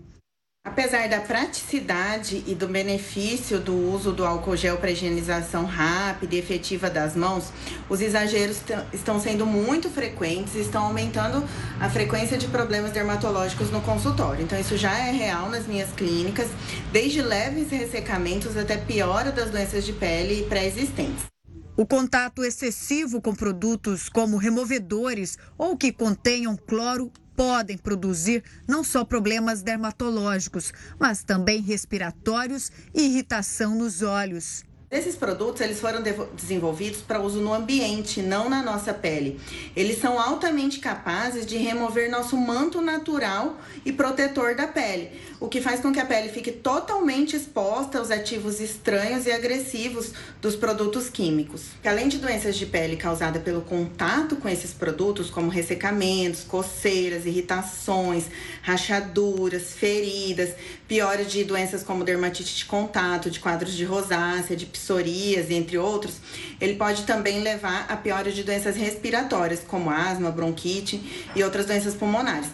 Apesar 0.66 1.08
da 1.08 1.20
praticidade 1.20 2.44
e 2.48 2.56
do 2.56 2.68
benefício 2.68 3.60
do 3.60 3.76
uso 3.94 4.12
do 4.12 4.26
álcool 4.26 4.58
gel 4.58 4.78
para 4.78 4.90
higienização 4.90 5.64
rápida 5.64 6.34
e 6.34 6.40
efetiva 6.40 6.90
das 6.90 7.16
mãos, 7.16 7.54
os 7.88 8.02
exageros 8.02 8.60
estão 8.92 9.20
sendo 9.20 9.46
muito 9.46 9.92
frequentes 9.92 10.56
e 10.56 10.62
estão 10.62 10.86
aumentando 10.86 11.48
a 11.80 11.88
frequência 11.88 12.36
de 12.36 12.48
problemas 12.48 12.92
dermatológicos 12.92 13.70
no 13.70 13.80
consultório. 13.82 14.44
Então, 14.44 14.60
isso 14.60 14.76
já 14.76 14.98
é 14.98 15.12
real 15.12 15.52
nas 15.52 15.68
minhas 15.68 15.92
clínicas, 15.92 16.48
desde 16.92 17.22
leves 17.22 17.70
ressecamentos 17.70 18.58
até 18.58 18.76
piora 18.76 19.32
das 19.32 19.52
doenças 19.52 19.86
de 19.86 19.94
pele 19.94 20.48
pré-existentes. 20.50 21.35
O 21.78 21.86
contato 21.86 22.44
excessivo 22.44 23.22
com 23.22 23.36
produtos 23.36 24.08
como 24.08 24.38
removedores 24.38 25.38
ou 25.58 25.76
que 25.76 25.92
contenham 25.92 26.56
cloro 26.56 27.12
podem 27.36 27.78
produzir 27.78 28.44
não 28.66 28.84
só 28.84 29.04
problemas 29.04 29.62
dermatológicos, 29.62 30.74
mas 30.98 31.24
também 31.24 31.62
respiratórios 31.62 32.72
e 32.94 33.04
irritação 33.04 33.76
nos 33.76 34.02
olhos. 34.02 34.65
Esses 34.92 35.16
produtos 35.16 35.62
eles 35.62 35.80
foram 35.80 36.04
desenvolvidos 36.36 37.02
para 37.02 37.20
uso 37.20 37.40
no 37.40 37.52
ambiente, 37.52 38.22
não 38.22 38.48
na 38.48 38.62
nossa 38.62 38.94
pele. 38.94 39.40
Eles 39.76 40.00
são 40.00 40.20
altamente 40.20 40.80
capazes 40.80 41.44
de 41.44 41.58
remover 41.58 42.10
nosso 42.10 42.38
manto 42.38 42.82
natural 42.82 43.58
e 43.84 43.92
protetor 43.92 44.56
da 44.56 44.68
pele, 44.68 45.10
o 45.40 45.50
que 45.50 45.60
faz 45.60 45.80
com 45.80 45.92
que 45.92 46.00
a 46.00 46.06
pele 46.06 46.30
fique 46.30 46.52
totalmente 46.52 47.36
exposta 47.36 47.98
aos 47.98 48.12
ativos 48.12 48.60
estranhos 48.60 49.26
e 49.26 49.32
agressivos 49.32 50.14
dos 50.40 50.56
produtos 50.56 51.10
químicos. 51.10 51.64
Além 51.84 52.08
de 52.08 52.20
doenças 52.20 52.56
de 52.56 52.68
pele 52.68 52.96
causadas 52.96 53.42
pelo 53.42 53.62
contato 53.62 54.36
com 54.36 54.48
esses 54.48 54.72
produtos, 54.72 55.32
como 55.32 55.50
ressecamentos, 55.50 56.44
coceiras, 56.44 57.26
irritações, 57.26 58.26
rachaduras, 58.62 59.74
feridas, 59.74 60.52
piores 60.88 61.32
de 61.32 61.44
doenças 61.44 61.84
como 61.84 62.04
dermatite 62.04 62.56
de 62.56 62.66
contato, 62.66 63.32
de 63.32 63.40
quadros 63.40 63.74
de 63.74 63.86
rosácea, 63.86 64.56
de 64.56 64.66
psoríase, 64.66 65.54
entre 65.54 65.78
outros, 65.78 66.16
ele 66.60 66.76
pode 66.76 67.04
também 67.04 67.42
levar 67.42 67.86
a 67.90 67.98
piora 67.98 68.32
de 68.32 68.44
doenças 68.44 68.76
respiratórias, 68.76 69.62
como 69.68 69.90
asma, 69.90 70.32
bronquite 70.32 71.30
e 71.36 71.44
outras 71.44 71.66
doenças 71.66 71.96
pulmonares. 71.96 72.50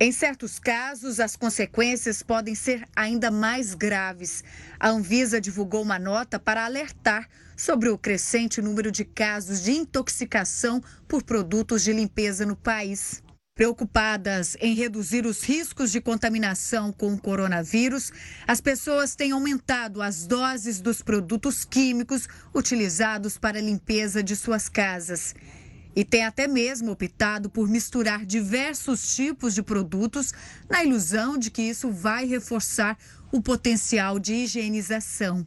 Em 0.00 0.10
certos 0.10 0.58
casos, 0.58 1.20
as 1.20 1.36
consequências 1.36 2.20
podem 2.20 2.54
ser 2.54 2.84
ainda 2.96 3.30
mais 3.30 3.74
graves. 3.74 4.42
A 4.78 4.88
Anvisa 4.88 5.40
divulgou 5.40 5.82
uma 5.82 6.00
nota 6.00 6.36
para 6.38 6.64
alertar 6.64 7.28
sobre 7.56 7.88
o 7.88 7.96
crescente 7.96 8.60
número 8.60 8.90
de 8.90 9.04
casos 9.04 9.62
de 9.62 9.70
intoxicação 9.70 10.82
por 11.06 11.22
produtos 11.22 11.84
de 11.84 11.92
limpeza 11.92 12.44
no 12.44 12.56
país. 12.56 13.23
Preocupadas 13.54 14.56
em 14.60 14.74
reduzir 14.74 15.24
os 15.24 15.44
riscos 15.44 15.92
de 15.92 16.00
contaminação 16.00 16.92
com 16.92 17.14
o 17.14 17.18
coronavírus, 17.20 18.10
as 18.48 18.60
pessoas 18.60 19.14
têm 19.14 19.30
aumentado 19.30 20.02
as 20.02 20.26
doses 20.26 20.80
dos 20.80 21.00
produtos 21.00 21.64
químicos 21.64 22.26
utilizados 22.52 23.38
para 23.38 23.60
a 23.60 23.62
limpeza 23.62 24.24
de 24.24 24.34
suas 24.34 24.68
casas. 24.68 25.36
E 25.94 26.04
têm 26.04 26.24
até 26.24 26.48
mesmo 26.48 26.90
optado 26.90 27.48
por 27.48 27.68
misturar 27.68 28.26
diversos 28.26 29.14
tipos 29.14 29.54
de 29.54 29.62
produtos 29.62 30.34
na 30.68 30.82
ilusão 30.82 31.38
de 31.38 31.48
que 31.48 31.62
isso 31.62 31.92
vai 31.92 32.26
reforçar 32.26 32.98
o 33.30 33.40
potencial 33.40 34.18
de 34.18 34.34
higienização. 34.34 35.46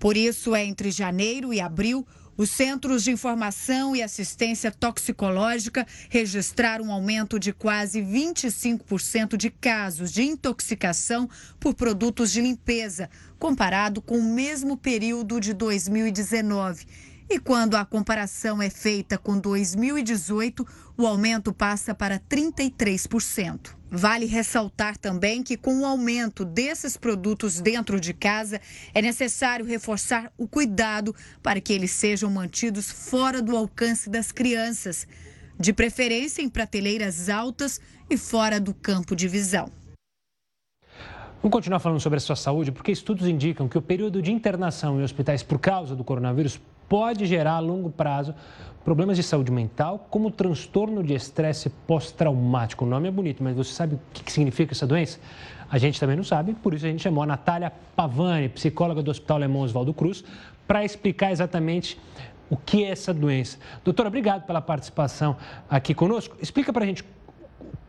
Por 0.00 0.16
isso, 0.16 0.54
é 0.54 0.64
entre 0.64 0.90
janeiro 0.90 1.52
e 1.52 1.60
abril, 1.60 2.06
os 2.36 2.50
Centros 2.50 3.04
de 3.04 3.12
Informação 3.12 3.94
e 3.94 4.02
Assistência 4.02 4.70
Toxicológica 4.70 5.86
registraram 6.08 6.86
um 6.86 6.92
aumento 6.92 7.38
de 7.38 7.52
quase 7.52 8.00
25% 8.00 9.36
de 9.36 9.50
casos 9.50 10.10
de 10.10 10.22
intoxicação 10.22 11.28
por 11.60 11.74
produtos 11.74 12.32
de 12.32 12.40
limpeza, 12.40 13.08
comparado 13.38 14.02
com 14.02 14.18
o 14.18 14.34
mesmo 14.34 14.76
período 14.76 15.38
de 15.38 15.52
2019. 15.52 16.86
E 17.30 17.38
quando 17.38 17.76
a 17.76 17.84
comparação 17.84 18.60
é 18.60 18.68
feita 18.68 19.16
com 19.16 19.38
2018, 19.38 20.66
o 20.96 21.06
aumento 21.06 21.52
passa 21.52 21.94
para 21.94 22.18
33%. 22.18 23.70
Vale 23.96 24.26
ressaltar 24.26 24.96
também 24.96 25.40
que, 25.40 25.56
com 25.56 25.82
o 25.82 25.86
aumento 25.86 26.44
desses 26.44 26.96
produtos 26.96 27.60
dentro 27.60 28.00
de 28.00 28.12
casa, 28.12 28.60
é 28.92 29.00
necessário 29.00 29.64
reforçar 29.64 30.32
o 30.36 30.48
cuidado 30.48 31.14
para 31.40 31.60
que 31.60 31.72
eles 31.72 31.92
sejam 31.92 32.28
mantidos 32.28 32.90
fora 32.90 33.40
do 33.40 33.56
alcance 33.56 34.10
das 34.10 34.32
crianças, 34.32 35.06
de 35.56 35.72
preferência 35.72 36.42
em 36.42 36.48
prateleiras 36.48 37.28
altas 37.28 37.80
e 38.10 38.16
fora 38.16 38.58
do 38.58 38.74
campo 38.74 39.14
de 39.14 39.28
visão. 39.28 39.70
Vamos 41.40 41.52
continuar 41.52 41.78
falando 41.78 42.00
sobre 42.00 42.16
a 42.16 42.20
sua 42.20 42.34
saúde, 42.34 42.72
porque 42.72 42.90
estudos 42.90 43.28
indicam 43.28 43.68
que 43.68 43.78
o 43.78 43.82
período 43.82 44.20
de 44.20 44.32
internação 44.32 44.98
em 44.98 45.04
hospitais 45.04 45.44
por 45.44 45.60
causa 45.60 45.94
do 45.94 46.02
coronavírus 46.02 46.60
pode 46.88 47.26
gerar 47.26 47.54
a 47.54 47.60
longo 47.60 47.90
prazo 47.90 48.34
problemas 48.84 49.16
de 49.16 49.22
saúde 49.22 49.50
mental, 49.50 50.06
como 50.10 50.30
transtorno 50.30 51.02
de 51.02 51.14
estresse 51.14 51.70
pós-traumático. 51.86 52.84
O 52.84 52.88
nome 52.88 53.08
é 53.08 53.10
bonito, 53.10 53.42
mas 53.42 53.56
você 53.56 53.72
sabe 53.72 53.94
o 53.94 54.00
que 54.12 54.30
significa 54.30 54.74
essa 54.74 54.86
doença? 54.86 55.18
A 55.70 55.78
gente 55.78 55.98
também 55.98 56.16
não 56.16 56.22
sabe, 56.22 56.52
por 56.54 56.74
isso 56.74 56.84
a 56.84 56.88
gente 56.90 57.02
chamou 57.02 57.22
a 57.22 57.26
Natália 57.26 57.72
Pavani, 57.96 58.48
psicóloga 58.50 59.02
do 59.02 59.10
Hospital 59.10 59.38
Alemão 59.38 59.62
Oswaldo 59.62 59.94
Cruz, 59.94 60.22
para 60.68 60.84
explicar 60.84 61.32
exatamente 61.32 61.98
o 62.50 62.56
que 62.56 62.84
é 62.84 62.90
essa 62.90 63.14
doença. 63.14 63.58
Doutora, 63.82 64.08
obrigado 64.08 64.46
pela 64.46 64.60
participação 64.60 65.36
aqui 65.68 65.94
conosco. 65.94 66.36
Explica 66.40 66.70
para 66.72 66.84
a 66.84 66.86
gente 66.86 67.02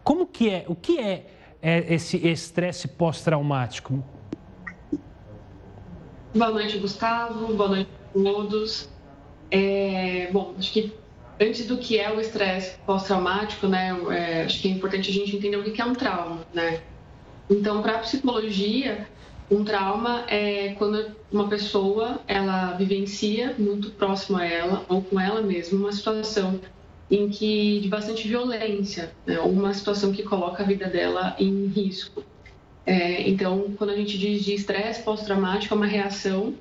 como 0.01 0.25
que 0.25 0.49
é, 0.49 0.65
o 0.67 0.75
que 0.75 0.97
é, 0.97 1.27
é 1.61 1.93
esse 1.93 2.17
estresse 2.25 2.87
pós-traumático? 2.87 4.01
Boa 6.33 6.51
noite, 6.51 6.77
Gustavo. 6.77 7.53
Boa 7.53 7.69
noite 7.69 7.89
a 8.15 8.23
todos. 8.23 8.94
É, 9.51 10.29
bom, 10.31 10.55
acho 10.57 10.71
que 10.71 10.93
antes 11.39 11.65
do 11.65 11.77
que 11.77 11.99
é 11.99 12.11
o 12.11 12.19
estresse 12.19 12.77
pós-traumático, 12.85 13.67
né, 13.67 13.95
é, 14.11 14.43
acho 14.43 14.61
que 14.61 14.67
é 14.67 14.71
importante 14.71 15.09
a 15.09 15.13
gente 15.13 15.35
entender 15.35 15.57
o 15.57 15.63
que 15.63 15.81
é 15.81 15.85
um 15.85 15.93
trauma, 15.93 16.39
né? 16.53 16.81
Então, 17.49 17.81
para 17.81 17.97
a 17.97 17.99
psicologia, 17.99 19.07
um 19.51 19.63
trauma 19.63 20.25
é 20.27 20.73
quando 20.77 21.15
uma 21.31 21.47
pessoa 21.47 22.19
ela 22.27 22.73
vivencia 22.73 23.53
muito 23.59 23.91
próximo 23.91 24.37
a 24.37 24.45
ela 24.45 24.83
ou 24.89 25.01
com 25.01 25.19
ela 25.19 25.41
mesma 25.41 25.77
uma 25.77 25.91
situação 25.91 26.59
em 27.11 27.29
que 27.29 27.79
de 27.81 27.87
bastante 27.87 28.27
violência, 28.27 29.11
né, 29.25 29.39
ou 29.39 29.51
uma 29.51 29.73
situação 29.73 30.11
que 30.11 30.23
coloca 30.23 30.63
a 30.63 30.65
vida 30.65 30.87
dela 30.87 31.35
em 31.37 31.67
risco. 31.67 32.23
É, 32.83 33.27
então, 33.29 33.73
quando 33.77 33.91
a 33.91 33.95
gente 33.95 34.17
diz 34.17 34.43
de 34.43 34.53
estresse 34.53 35.03
pós-traumático, 35.03 35.73
é 35.73 35.77
uma 35.77 35.85
reação 35.85 36.55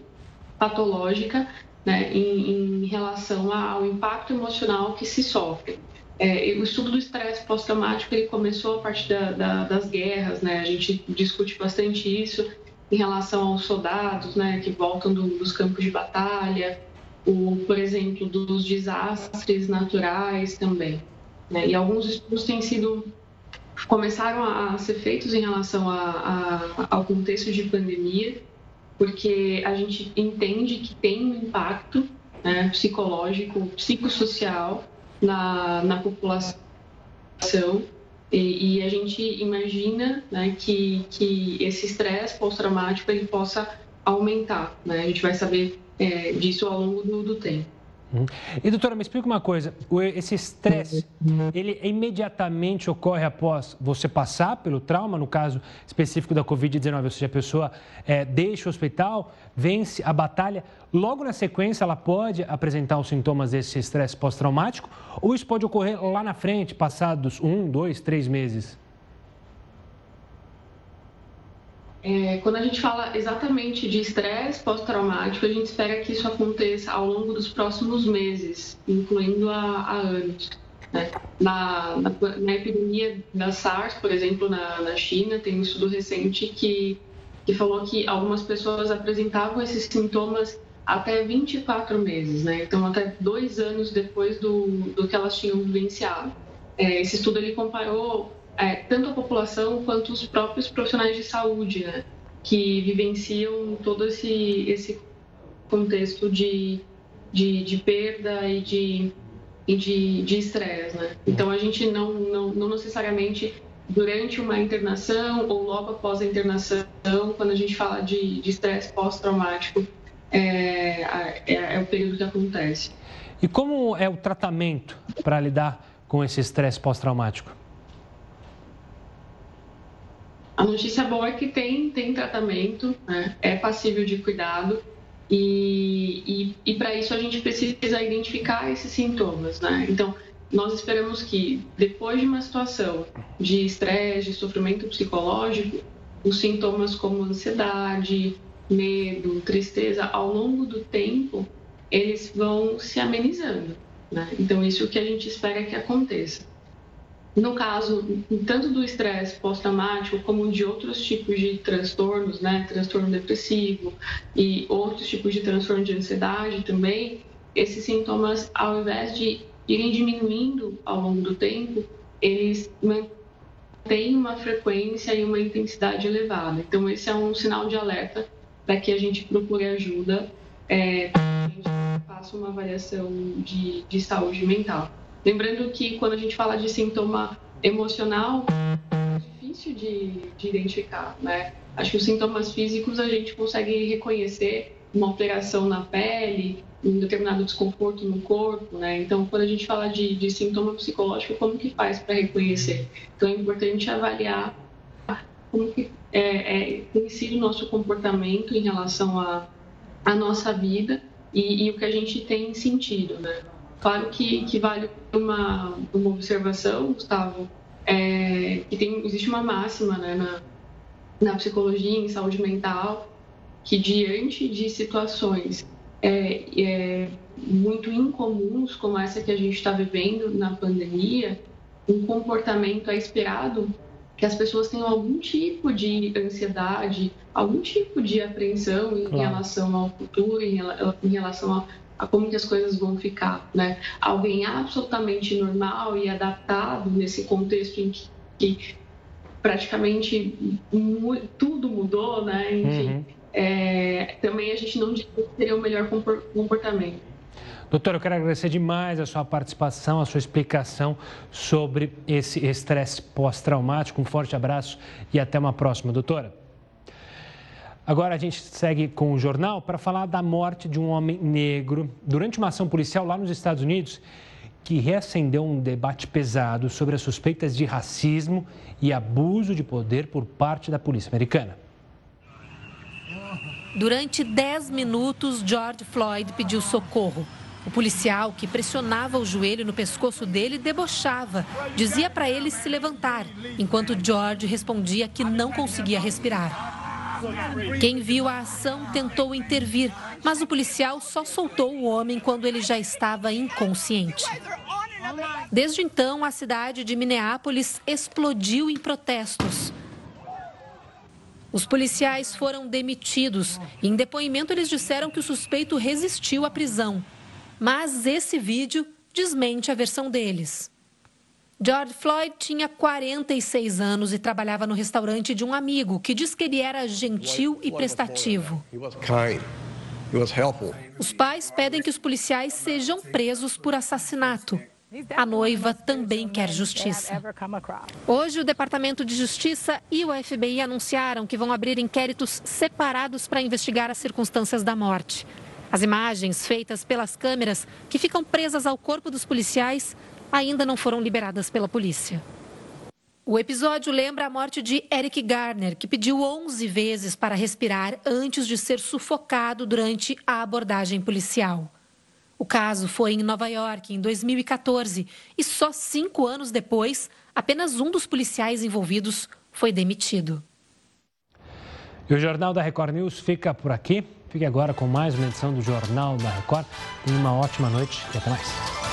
patológica 0.59 1.49
né, 1.85 2.13
em, 2.13 2.83
em, 2.83 2.87
relação 2.87 3.53
ao 3.53 3.85
impacto 3.85 4.33
emocional 4.33 4.95
que 4.95 5.05
se 5.05 5.23
sofre. 5.23 5.79
É, 6.19 6.55
o 6.59 6.63
estudo 6.63 6.93
do 6.93 6.99
estresse 6.99 7.45
pós-traumático 7.45 8.15
ele 8.15 8.27
começou 8.29 8.77
a 8.77 8.83
partir 8.83 9.09
da, 9.09 9.33
da, 9.33 9.65
das 9.65 9.91
guerras, 9.91 10.41
né? 10.43 10.61
A 10.61 10.65
gente 10.65 11.05
discute 11.09 11.59
bastante 11.59 12.23
isso 12.23 12.49
em 12.91 12.97
relação 12.97 13.49
aos 13.49 13.65
soldados, 13.65 14.37
né, 14.37 14.61
que 14.61 14.71
voltam 14.71 15.13
do, 15.13 15.23
dos 15.39 15.53
campos 15.53 15.83
de 15.83 15.91
batalha, 15.91 16.79
o, 17.27 17.57
por 17.67 17.79
exemplo, 17.79 18.29
dos 18.29 18.65
desastres 18.65 19.69
naturais 19.69 20.57
também. 20.57 21.03
Né? 21.51 21.69
E 21.69 21.75
alguns 21.75 22.07
estudos 22.07 22.45
têm 22.45 22.61
sido 22.63 23.05
começaram 23.89 24.45
a 24.45 24.79
ser 24.79 24.95
feitos 24.95 25.35
em 25.35 25.41
relação 25.41 25.91
a, 25.91 26.71
a, 26.79 26.97
ao 26.97 27.05
contexto 27.05 27.51
de 27.51 27.65
pandemia 27.65 28.41
porque 28.99 29.63
a 29.67 29.75
gente 29.75 30.13
entende 30.17 30.77
que 30.77 30.95
tem 30.95 31.25
um 31.25 31.35
impacto 31.35 32.09
né, 32.43 32.69
psicológico, 32.69 33.67
psicossocial 33.69 34.85
na, 35.21 35.83
na 35.83 35.97
população 35.99 36.55
e, 38.31 38.79
e, 38.79 38.83
a 38.83 38.89
gente 38.89 39.23
imagina 39.41 40.25
né, 40.31 40.57
que, 40.59 41.07
que 41.11 41.57
esse 41.61 41.87
estresse 41.87 42.39
pós-traumático 42.39 43.11
ele 43.11 43.27
possa 43.27 43.69
aumentar. 44.05 44.77
Né? 44.85 45.01
A 45.01 45.07
gente 45.07 45.23
vai 45.23 45.35
saber 45.35 45.79
é, 45.99 46.33
disso 46.33 46.67
ao 46.67 46.81
longo 46.81 47.03
do, 47.03 47.23
do 47.23 47.35
tempo. 47.37 47.67
Uhum. 48.15 48.27
E 48.63 48.71
doutora, 48.71 48.95
me 48.95 49.03
explica 49.03 49.27
uma 49.27 49.41
coisa, 49.41 49.75
esse 50.15 50.37
estresse, 50.37 51.05
ele 51.53 51.81
imediatamente 51.83 52.89
ocorre 52.89 53.25
após 53.25 53.77
você 53.81 54.07
passar 54.07 54.57
pelo 54.59 54.81
trauma, 54.81 55.19
no 55.19 55.27
caso 55.27 55.61
específico 55.85 56.33
da 56.33 56.45
Covid-19, 56.45 57.05
ou 57.05 57.11
seja, 57.11 57.27
a 57.27 57.29
pessoa 57.29 57.73
é, 58.07 58.25
deixa 58.25 58.69
o 58.69 58.71
hospital, 58.71 59.35
vence 59.57 60.03
a 60.05 60.13
batalha, 60.13 60.63
logo 60.93 61.25
na 61.25 61.33
sequência 61.33 61.83
ela 61.83 61.97
pode 61.97 62.45
apresentar 62.45 62.99
os 62.99 63.09
sintomas 63.09 63.51
desse 63.51 63.79
estresse 63.81 64.17
pós-traumático, 64.17 64.89
ou 65.21 65.35
isso 65.35 65.47
pode 65.47 65.67
ocorrer 65.67 66.01
lá 66.03 66.23
na 66.23 66.35
frente, 66.35 66.75
passados 66.75 67.41
um, 67.41 67.69
dois, 67.69 68.01
três 68.01 68.29
meses? 68.29 68.79
É, 72.05 72.37
quando 72.43 72.57
a 72.57 72.63
gente 72.63 72.83
fala 72.83 73.17
exatamente 73.17 73.89
de 73.89 73.99
estresse 73.99 74.63
pós-traumático, 74.63 75.47
a 75.47 75.49
gente 75.49 75.65
espera 75.65 76.03
que 76.03 76.13
isso 76.13 76.29
aconteça 76.29 76.93
ao 76.93 77.07
longo 77.07 77.33
dos 77.33 77.49
próximos 77.49 78.05
meses, 78.05 78.79
incluindo 78.87 79.49
a 79.49 79.91
anos. 79.91 80.51
Né? 80.93 81.11
Na, 81.41 81.97
na, 81.97 82.11
na, 82.37 82.53
epidemia 82.53 83.25
da 83.33 83.51
SARS, 83.51 83.95
por 83.95 84.13
exemplo, 84.13 84.51
na, 84.51 84.83
na 84.83 84.95
China, 84.97 85.39
tem 85.39 85.59
um 85.59 85.63
estudo 85.63 85.89
recente 85.89 86.49
que, 86.49 87.01
que 87.47 87.55
falou 87.55 87.81
que 87.85 88.07
algumas 88.07 88.43
pessoas 88.43 88.91
apresentavam 88.91 89.63
esses 89.63 89.85
sintomas 89.85 90.61
até 90.85 91.25
24 91.25 91.99
meses, 91.99 92.45
né? 92.45 92.65
Então, 92.65 92.85
até 92.87 93.17
dois 93.19 93.59
anos 93.59 93.91
depois 93.91 94.39
do, 94.39 94.67
do 94.95 95.09
que 95.09 95.17
elas 95.17 95.39
tinham 95.39 95.57
vivenciado. 95.57 96.31
É, 96.77 97.01
esse 97.01 97.17
estudo 97.17 97.39
ele 97.39 97.53
comparou 97.53 98.31
é, 98.57 98.77
tanto 98.77 99.11
a 99.11 99.13
população 99.13 99.85
quanto 99.85 100.13
os 100.13 100.25
próprios 100.27 100.69
profissionais 100.69 101.17
de 101.17 101.25
saúde, 101.25 101.85
né, 101.85 102.05
que 102.43 102.81
vivenciam 102.83 103.77
todo 103.83 104.07
esse, 104.07 104.69
esse 104.69 105.01
contexto 105.69 106.31
de, 106.31 106.81
de, 107.33 107.65
de 107.65 107.77
perda 107.79 108.47
e 108.47 108.61
de 108.61 109.13
e 109.67 109.77
de 109.77 110.39
estresse, 110.39 110.97
né? 110.97 111.17
Então 111.27 111.51
a 111.51 111.57
gente 111.57 111.91
não, 111.91 112.13
não, 112.13 112.49
não 112.55 112.69
necessariamente 112.69 113.63
durante 113.89 114.41
uma 114.41 114.59
internação 114.59 115.49
ou 115.49 115.63
logo 115.63 115.93
após 115.93 116.21
a 116.21 116.25
internação, 116.25 116.85
quando 117.37 117.51
a 117.51 117.55
gente 117.55 117.75
fala 117.75 118.01
de 118.01 118.41
estresse 118.45 118.93
pós-traumático, 118.93 119.87
é, 120.31 121.03
é, 121.47 121.75
é, 121.77 121.81
o 121.81 121.87
período 121.87 122.17
que 122.17 122.25
acontece. 122.25 122.91
E 123.41 123.49
como 123.49 123.97
é 123.97 124.09
o 124.09 124.17
tratamento 124.17 124.99
para 125.23 125.39
lidar 125.41 125.85
com 126.09 126.25
esse 126.25 126.41
estresse 126.41 126.81
pós-traumático? 126.81 127.53
A 130.65 130.67
notícia 130.67 131.05
boa 131.05 131.29
é 131.29 131.33
que 131.33 131.49
tem, 131.49 131.91
tem 131.91 132.15
tratamento, 132.15 132.97
né? 133.07 133.37
é 133.43 133.55
passível 133.55 134.03
de 134.03 134.17
cuidado 134.17 134.83
e, 135.31 136.23
e, 136.27 136.55
e 136.65 136.75
para 136.77 136.95
isso 136.95 137.13
a 137.13 137.19
gente 137.19 137.39
precisa 137.43 138.03
identificar 138.03 138.71
esses 138.73 138.91
sintomas. 138.91 139.61
Né? 139.61 139.87
Então, 139.91 140.15
nós 140.51 140.73
esperamos 140.73 141.23
que 141.23 141.63
depois 141.77 142.19
de 142.19 142.25
uma 142.25 142.41
situação 142.41 143.05
de 143.39 143.67
estresse, 143.67 144.31
de 144.31 144.33
sofrimento 144.33 144.87
psicológico, 144.87 145.85
os 146.25 146.41
sintomas 146.41 146.95
como 146.95 147.23
ansiedade, 147.23 148.35
medo, 148.71 149.43
tristeza, 149.43 150.05
ao 150.05 150.33
longo 150.33 150.65
do 150.65 150.81
tempo, 150.81 151.47
eles 151.91 152.33
vão 152.35 152.79
se 152.79 152.99
amenizando. 152.99 153.77
Né? 154.11 154.31
Então, 154.41 154.65
isso 154.65 154.89
que 154.89 154.99
a 154.99 155.05
gente 155.05 155.29
espera 155.29 155.63
que 155.63 155.77
aconteça. 155.77 156.54
No 157.37 157.55
caso, 157.55 158.07
tanto 158.47 158.69
do 158.69 158.85
estresse 158.85 159.41
pós-traumático 159.41 160.21
como 160.21 160.53
de 160.53 160.65
outros 160.65 161.05
tipos 161.05 161.39
de 161.41 161.59
transtornos, 161.59 162.41
né, 162.41 162.65
transtorno 162.69 163.11
depressivo 163.11 163.93
e 164.37 164.67
outros 164.69 165.09
tipos 165.09 165.35
de 165.35 165.41
transtorno 165.41 165.83
de 165.83 165.95
ansiedade 165.95 166.63
também, 166.65 167.23
esses 167.55 167.85
sintomas, 167.85 168.51
ao 168.55 168.81
invés 168.81 169.19
de 169.19 169.41
irem 169.67 169.91
diminuindo 169.91 170.79
ao 170.85 171.01
longo 171.01 171.21
do 171.23 171.35
tempo, 171.35 171.85
eles 172.23 172.71
mantêm 172.81 174.15
uma 174.15 174.37
frequência 174.37 175.13
e 175.13 175.25
uma 175.25 175.39
intensidade 175.39 176.07
elevada. 176.07 176.61
Então, 176.61 176.89
esse 176.89 177.11
é 177.11 177.15
um 177.15 177.35
sinal 177.35 177.67
de 177.67 177.77
alerta 177.77 178.29
para 178.65 178.81
que 178.81 178.93
a 178.93 178.99
gente 178.99 179.25
procure 179.25 179.67
ajuda, 179.67 180.31
é, 180.69 181.09
para 181.09 181.21
que 181.23 181.69
a 181.69 181.95
gente 181.95 182.07
faça 182.07 182.37
uma 182.37 182.49
avaliação 182.49 183.11
de, 183.39 183.83
de 183.89 184.01
saúde 184.01 184.47
mental. 184.47 184.91
Lembrando 185.25 185.71
que 185.71 185.99
quando 185.99 186.13
a 186.13 186.17
gente 186.17 186.37
fala 186.37 186.57
de 186.57 186.69
sintoma 186.69 187.39
emocional, 187.63 188.45
é 188.91 189.19
difícil 189.41 189.75
de, 189.75 190.11
de 190.37 190.49
identificar, 190.49 191.17
né? 191.23 191.55
Acho 191.77 191.93
que 191.93 191.97
os 191.97 192.05
sintomas 192.05 192.53
físicos 192.53 193.01
a 193.01 193.09
gente 193.09 193.35
consegue 193.35 193.87
reconhecer 193.87 194.77
uma 194.95 195.09
alteração 195.09 195.67
na 195.67 195.81
pele, 195.81 196.63
um 196.85 197.01
determinado 197.01 197.43
desconforto 197.43 198.05
no 198.05 198.21
corpo, 198.21 198.77
né? 198.77 199.01
Então, 199.01 199.25
quando 199.25 199.43
a 199.43 199.47
gente 199.47 199.67
fala 199.67 199.89
de, 199.89 200.15
de 200.15 200.31
sintoma 200.31 200.75
psicológico, 200.75 201.35
como 201.35 201.57
que 201.57 201.71
faz 201.71 201.99
para 201.99 202.15
reconhecer? 202.15 202.87
Então, 203.17 203.29
é 203.29 203.33
importante 203.33 203.89
avaliar 203.89 204.55
como 205.51 205.73
que 205.73 205.91
é, 206.13 206.77
é, 206.77 206.83
o 206.95 207.39
nosso 207.39 207.69
comportamento 207.69 208.55
em 208.55 208.61
relação 208.61 209.19
à 210.05 210.15
nossa 210.15 210.53
vida 210.53 211.03
e, 211.33 211.65
e 211.65 211.71
o 211.71 211.79
que 211.79 211.85
a 211.85 211.91
gente 211.91 212.21
tem 212.21 212.53
sentido, 212.53 213.19
né? 213.19 213.43
Claro 213.85 214.09
que, 214.09 214.47
que 214.47 214.59
vale 214.59 214.89
uma, 215.13 215.75
uma 215.93 216.09
observação, 216.09 216.95
Gustavo, 216.95 217.47
é, 217.85 218.63
que 218.71 218.79
tem, 218.79 219.05
existe 219.05 219.29
uma 219.29 219.43
máxima 219.43 219.99
né, 219.99 220.15
na, 220.15 220.41
na 221.21 221.37
psicologia, 221.37 221.99
em 221.99 222.09
saúde 222.09 222.41
mental, 222.41 223.07
que 223.63 223.77
diante 223.77 224.49
de 224.49 224.71
situações 224.71 225.67
é, 226.01 226.63
é, 226.63 227.09
muito 227.37 227.91
incomuns, 227.91 228.75
como 228.75 228.99
essa 228.99 229.21
que 229.21 229.31
a 229.31 229.37
gente 229.37 229.53
está 229.59 229.73
vivendo 229.73 230.31
na 230.31 230.57
pandemia, 230.57 231.39
um 231.87 232.07
comportamento 232.07 232.91
é 232.91 232.97
esperado 232.97 233.69
que 234.17 234.25
as 234.25 234.35
pessoas 234.35 234.69
tenham 234.69 234.89
algum 234.89 235.19
tipo 235.19 235.71
de 235.71 236.11
ansiedade, 236.17 237.13
algum 237.35 237.61
tipo 237.61 238.01
de 238.01 238.23
apreensão 238.23 238.97
em 238.97 239.05
claro. 239.05 239.19
relação 239.19 239.77
ao 239.77 239.91
futuro, 239.91 240.41
em, 240.41 240.63
relação 241.11 241.67
como 242.11 242.29
que 242.29 242.37
as 242.37 242.45
coisas 242.45 242.79
vão 242.79 242.97
ficar, 242.97 243.49
né? 243.55 243.79
Alguém 244.01 244.45
absolutamente 244.45 245.37
normal 245.37 245.97
e 245.97 246.09
adaptado 246.09 246.91
nesse 246.91 247.25
contexto 247.25 247.79
em 247.81 247.91
que, 247.91 248.09
que 248.39 248.75
praticamente 249.43 250.59
tudo 251.39 251.69
mudou, 251.69 252.25
né? 252.25 252.55
Enfim, 252.55 252.89
uhum. 252.89 253.05
é, 253.33 254.17
também 254.21 254.53
a 254.53 254.57
gente 254.57 254.79
não 254.79 254.95
teria 255.37 255.55
o 255.55 255.61
melhor 255.61 255.89
comportamento. 256.33 257.15
Doutora, 257.71 257.97
eu 257.97 258.01
quero 258.01 258.15
agradecer 258.15 258.49
demais 258.49 259.01
a 259.01 259.07
sua 259.07 259.25
participação, 259.25 260.01
a 260.01 260.07
sua 260.07 260.19
explicação 260.19 260.97
sobre 261.31 261.93
esse 262.07 262.45
estresse 262.47 263.03
pós-traumático. 263.03 264.01
Um 264.01 264.05
forte 264.05 264.37
abraço 264.37 264.79
e 265.13 265.19
até 265.19 265.39
uma 265.39 265.53
próxima, 265.53 265.93
doutora. 265.93 266.44
Agora 267.87 268.15
a 268.15 268.19
gente 268.19 268.41
segue 268.41 268.89
com 268.89 269.13
o 269.13 269.19
jornal 269.19 269.61
para 269.61 269.77
falar 269.77 270.07
da 270.07 270.23
morte 270.23 270.69
de 270.69 270.81
um 270.81 270.89
homem 270.89 271.19
negro 271.21 271.91
durante 272.03 272.39
uma 272.39 272.49
ação 272.49 272.67
policial 272.67 273.05
lá 273.05 273.19
nos 273.19 273.31
Estados 273.31 273.63
Unidos 273.63 274.01
que 274.65 274.79
reacendeu 274.79 275.45
um 275.45 275.61
debate 275.61 276.07
pesado 276.07 276.71
sobre 276.71 276.95
as 276.95 277.03
suspeitas 277.03 277.55
de 277.55 277.67
racismo 277.67 278.47
e 278.81 278.95
abuso 278.95 279.55
de 279.55 279.63
poder 279.63 280.07
por 280.07 280.25
parte 280.25 280.71
da 280.71 280.79
polícia 280.79 281.11
americana. 281.11 281.59
Durante 283.77 284.25
10 284.25 284.71
minutos, 284.71 285.43
George 285.45 285.85
Floyd 285.85 286.33
pediu 286.33 286.63
socorro. 286.63 287.27
O 287.67 287.71
policial, 287.71 288.33
que 288.33 288.47
pressionava 288.47 289.19
o 289.19 289.25
joelho 289.27 289.65
no 289.65 289.73
pescoço 289.73 290.25
dele, 290.25 290.57
debochava. 290.57 291.45
Dizia 291.77 292.09
para 292.09 292.31
ele 292.31 292.51
se 292.51 292.69
levantar, 292.69 293.27
enquanto 293.59 293.97
George 294.03 294.47
respondia 294.47 295.09
que 295.09 295.25
não 295.25 295.53
conseguia 295.53 296.01
respirar. 296.01 296.84
Quem 297.81 298.01
viu 298.01 298.29
a 298.29 298.39
ação 298.39 298.87
tentou 298.93 299.35
intervir, 299.35 299.93
mas 300.23 300.41
o 300.41 300.47
policial 300.47 301.01
só 301.01 301.25
soltou 301.25 301.75
o 301.75 301.85
homem 301.85 302.19
quando 302.19 302.47
ele 302.47 302.61
já 302.61 302.79
estava 302.79 303.33
inconsciente. 303.33 304.25
Desde 305.53 305.83
então, 305.83 306.25
a 306.25 306.31
cidade 306.31 306.83
de 306.83 306.97
Minneapolis 306.97 307.81
explodiu 307.87 308.71
em 308.71 308.77
protestos. 308.77 309.73
Os 311.53 311.65
policiais 311.65 312.35
foram 312.35 312.67
demitidos 312.67 313.61
em 313.81 313.95
depoimento, 313.95 314.53
eles 314.53 314.69
disseram 314.69 315.11
que 315.11 315.21
o 315.21 315.23
suspeito 315.23 315.77
resistiu 315.77 316.45
à 316.45 316.51
prisão. 316.51 317.05
Mas 317.61 318.07
esse 318.07 318.39
vídeo 318.39 318.85
desmente 319.15 319.71
a 319.71 319.75
versão 319.75 320.11
deles. 320.11 320.74
George 321.61 321.95
Floyd 321.95 322.35
tinha 322.39 322.69
46 322.69 323.81
anos 323.81 324.13
e 324.13 324.19
trabalhava 324.19 324.67
no 324.67 324.75
restaurante 324.75 325.35
de 325.35 325.45
um 325.45 325.55
amigo 325.55 326.01
que 326.01 326.15
diz 326.15 326.35
que 326.35 326.45
ele 326.45 326.61
era 326.61 326.87
gentil 326.89 327.59
e 327.63 327.71
prestativo. 327.71 328.63
Os 330.99 331.13
pais 331.13 331.51
pedem 331.51 331.81
que 331.81 331.91
os 331.91 331.99
policiais 331.99 332.53
sejam 332.53 333.01
presos 333.01 333.57
por 333.57 333.75
assassinato. 333.75 334.61
A 335.17 335.27
noiva 335.27 335.75
também 335.75 336.29
quer 336.29 336.49
justiça. 336.49 337.21
Hoje, 338.07 338.39
o 338.39 338.45
Departamento 338.45 339.05
de 339.05 339.15
Justiça 339.17 339.83
e 339.91 340.05
o 340.05 340.13
FBI 340.23 340.61
anunciaram 340.61 341.27
que 341.27 341.37
vão 341.37 341.53
abrir 341.53 341.81
inquéritos 341.81 342.41
separados 342.45 343.27
para 343.27 343.43
investigar 343.43 343.91
as 343.91 343.99
circunstâncias 343.99 344.63
da 344.63 344.77
morte. 344.77 345.27
As 345.73 345.83
imagens 345.83 346.47
feitas 346.47 346.85
pelas 346.85 347.17
câmeras 347.17 347.67
que 347.91 347.99
ficam 347.99 348.23
presas 348.23 348.67
ao 348.67 348.79
corpo 348.79 349.11
dos 349.11 349.25
policiais 349.25 349.97
ainda 350.35 350.67
não 350.67 350.77
foram 350.77 351.01
liberadas 351.01 351.49
pela 351.49 351.69
polícia. 351.69 352.21
O 353.25 353.39
episódio 353.39 353.93
lembra 353.93 354.27
a 354.27 354.31
morte 354.31 354.61
de 354.61 354.85
Eric 354.93 355.23
Garner, 355.23 355.77
que 355.77 355.87
pediu 355.87 356.21
11 356.21 356.67
vezes 356.67 357.15
para 357.15 357.37
respirar 357.37 357.99
antes 358.05 358.47
de 358.47 358.59
ser 358.59 358.81
sufocado 358.81 359.65
durante 359.65 360.17
a 360.27 360.43
abordagem 360.43 361.01
policial. 361.01 361.73
O 362.37 362.45
caso 362.45 362.89
foi 362.89 363.13
em 363.13 363.23
Nova 363.23 363.47
York, 363.49 363.95
em 363.95 364.01
2014, 364.01 365.07
e 365.39 365.45
só 365.45 365.71
cinco 365.73 366.27
anos 366.27 366.51
depois, 366.51 367.09
apenas 367.33 367.81
um 367.81 367.91
dos 367.91 368.05
policiais 368.05 368.65
envolvidos 368.65 369.29
foi 369.53 369.71
demitido. 369.73 370.43
E 372.11 372.13
o 372.13 372.19
Jornal 372.19 372.53
da 372.53 372.61
Record 372.61 372.93
News 372.93 373.21
fica 373.21 373.55
por 373.55 373.71
aqui. 373.71 374.05
Fique 374.29 374.45
agora 374.45 374.75
com 374.75 374.87
mais 374.87 375.15
uma 375.15 375.27
edição 375.27 375.55
do 375.55 375.63
Jornal 375.63 376.17
da 376.17 376.29
Record. 376.29 376.67
Tenha 377.07 377.19
uma 377.19 377.33
ótima 377.33 377.71
noite 377.71 378.03
e 378.13 378.19
até 378.19 378.29
mais. 378.29 378.84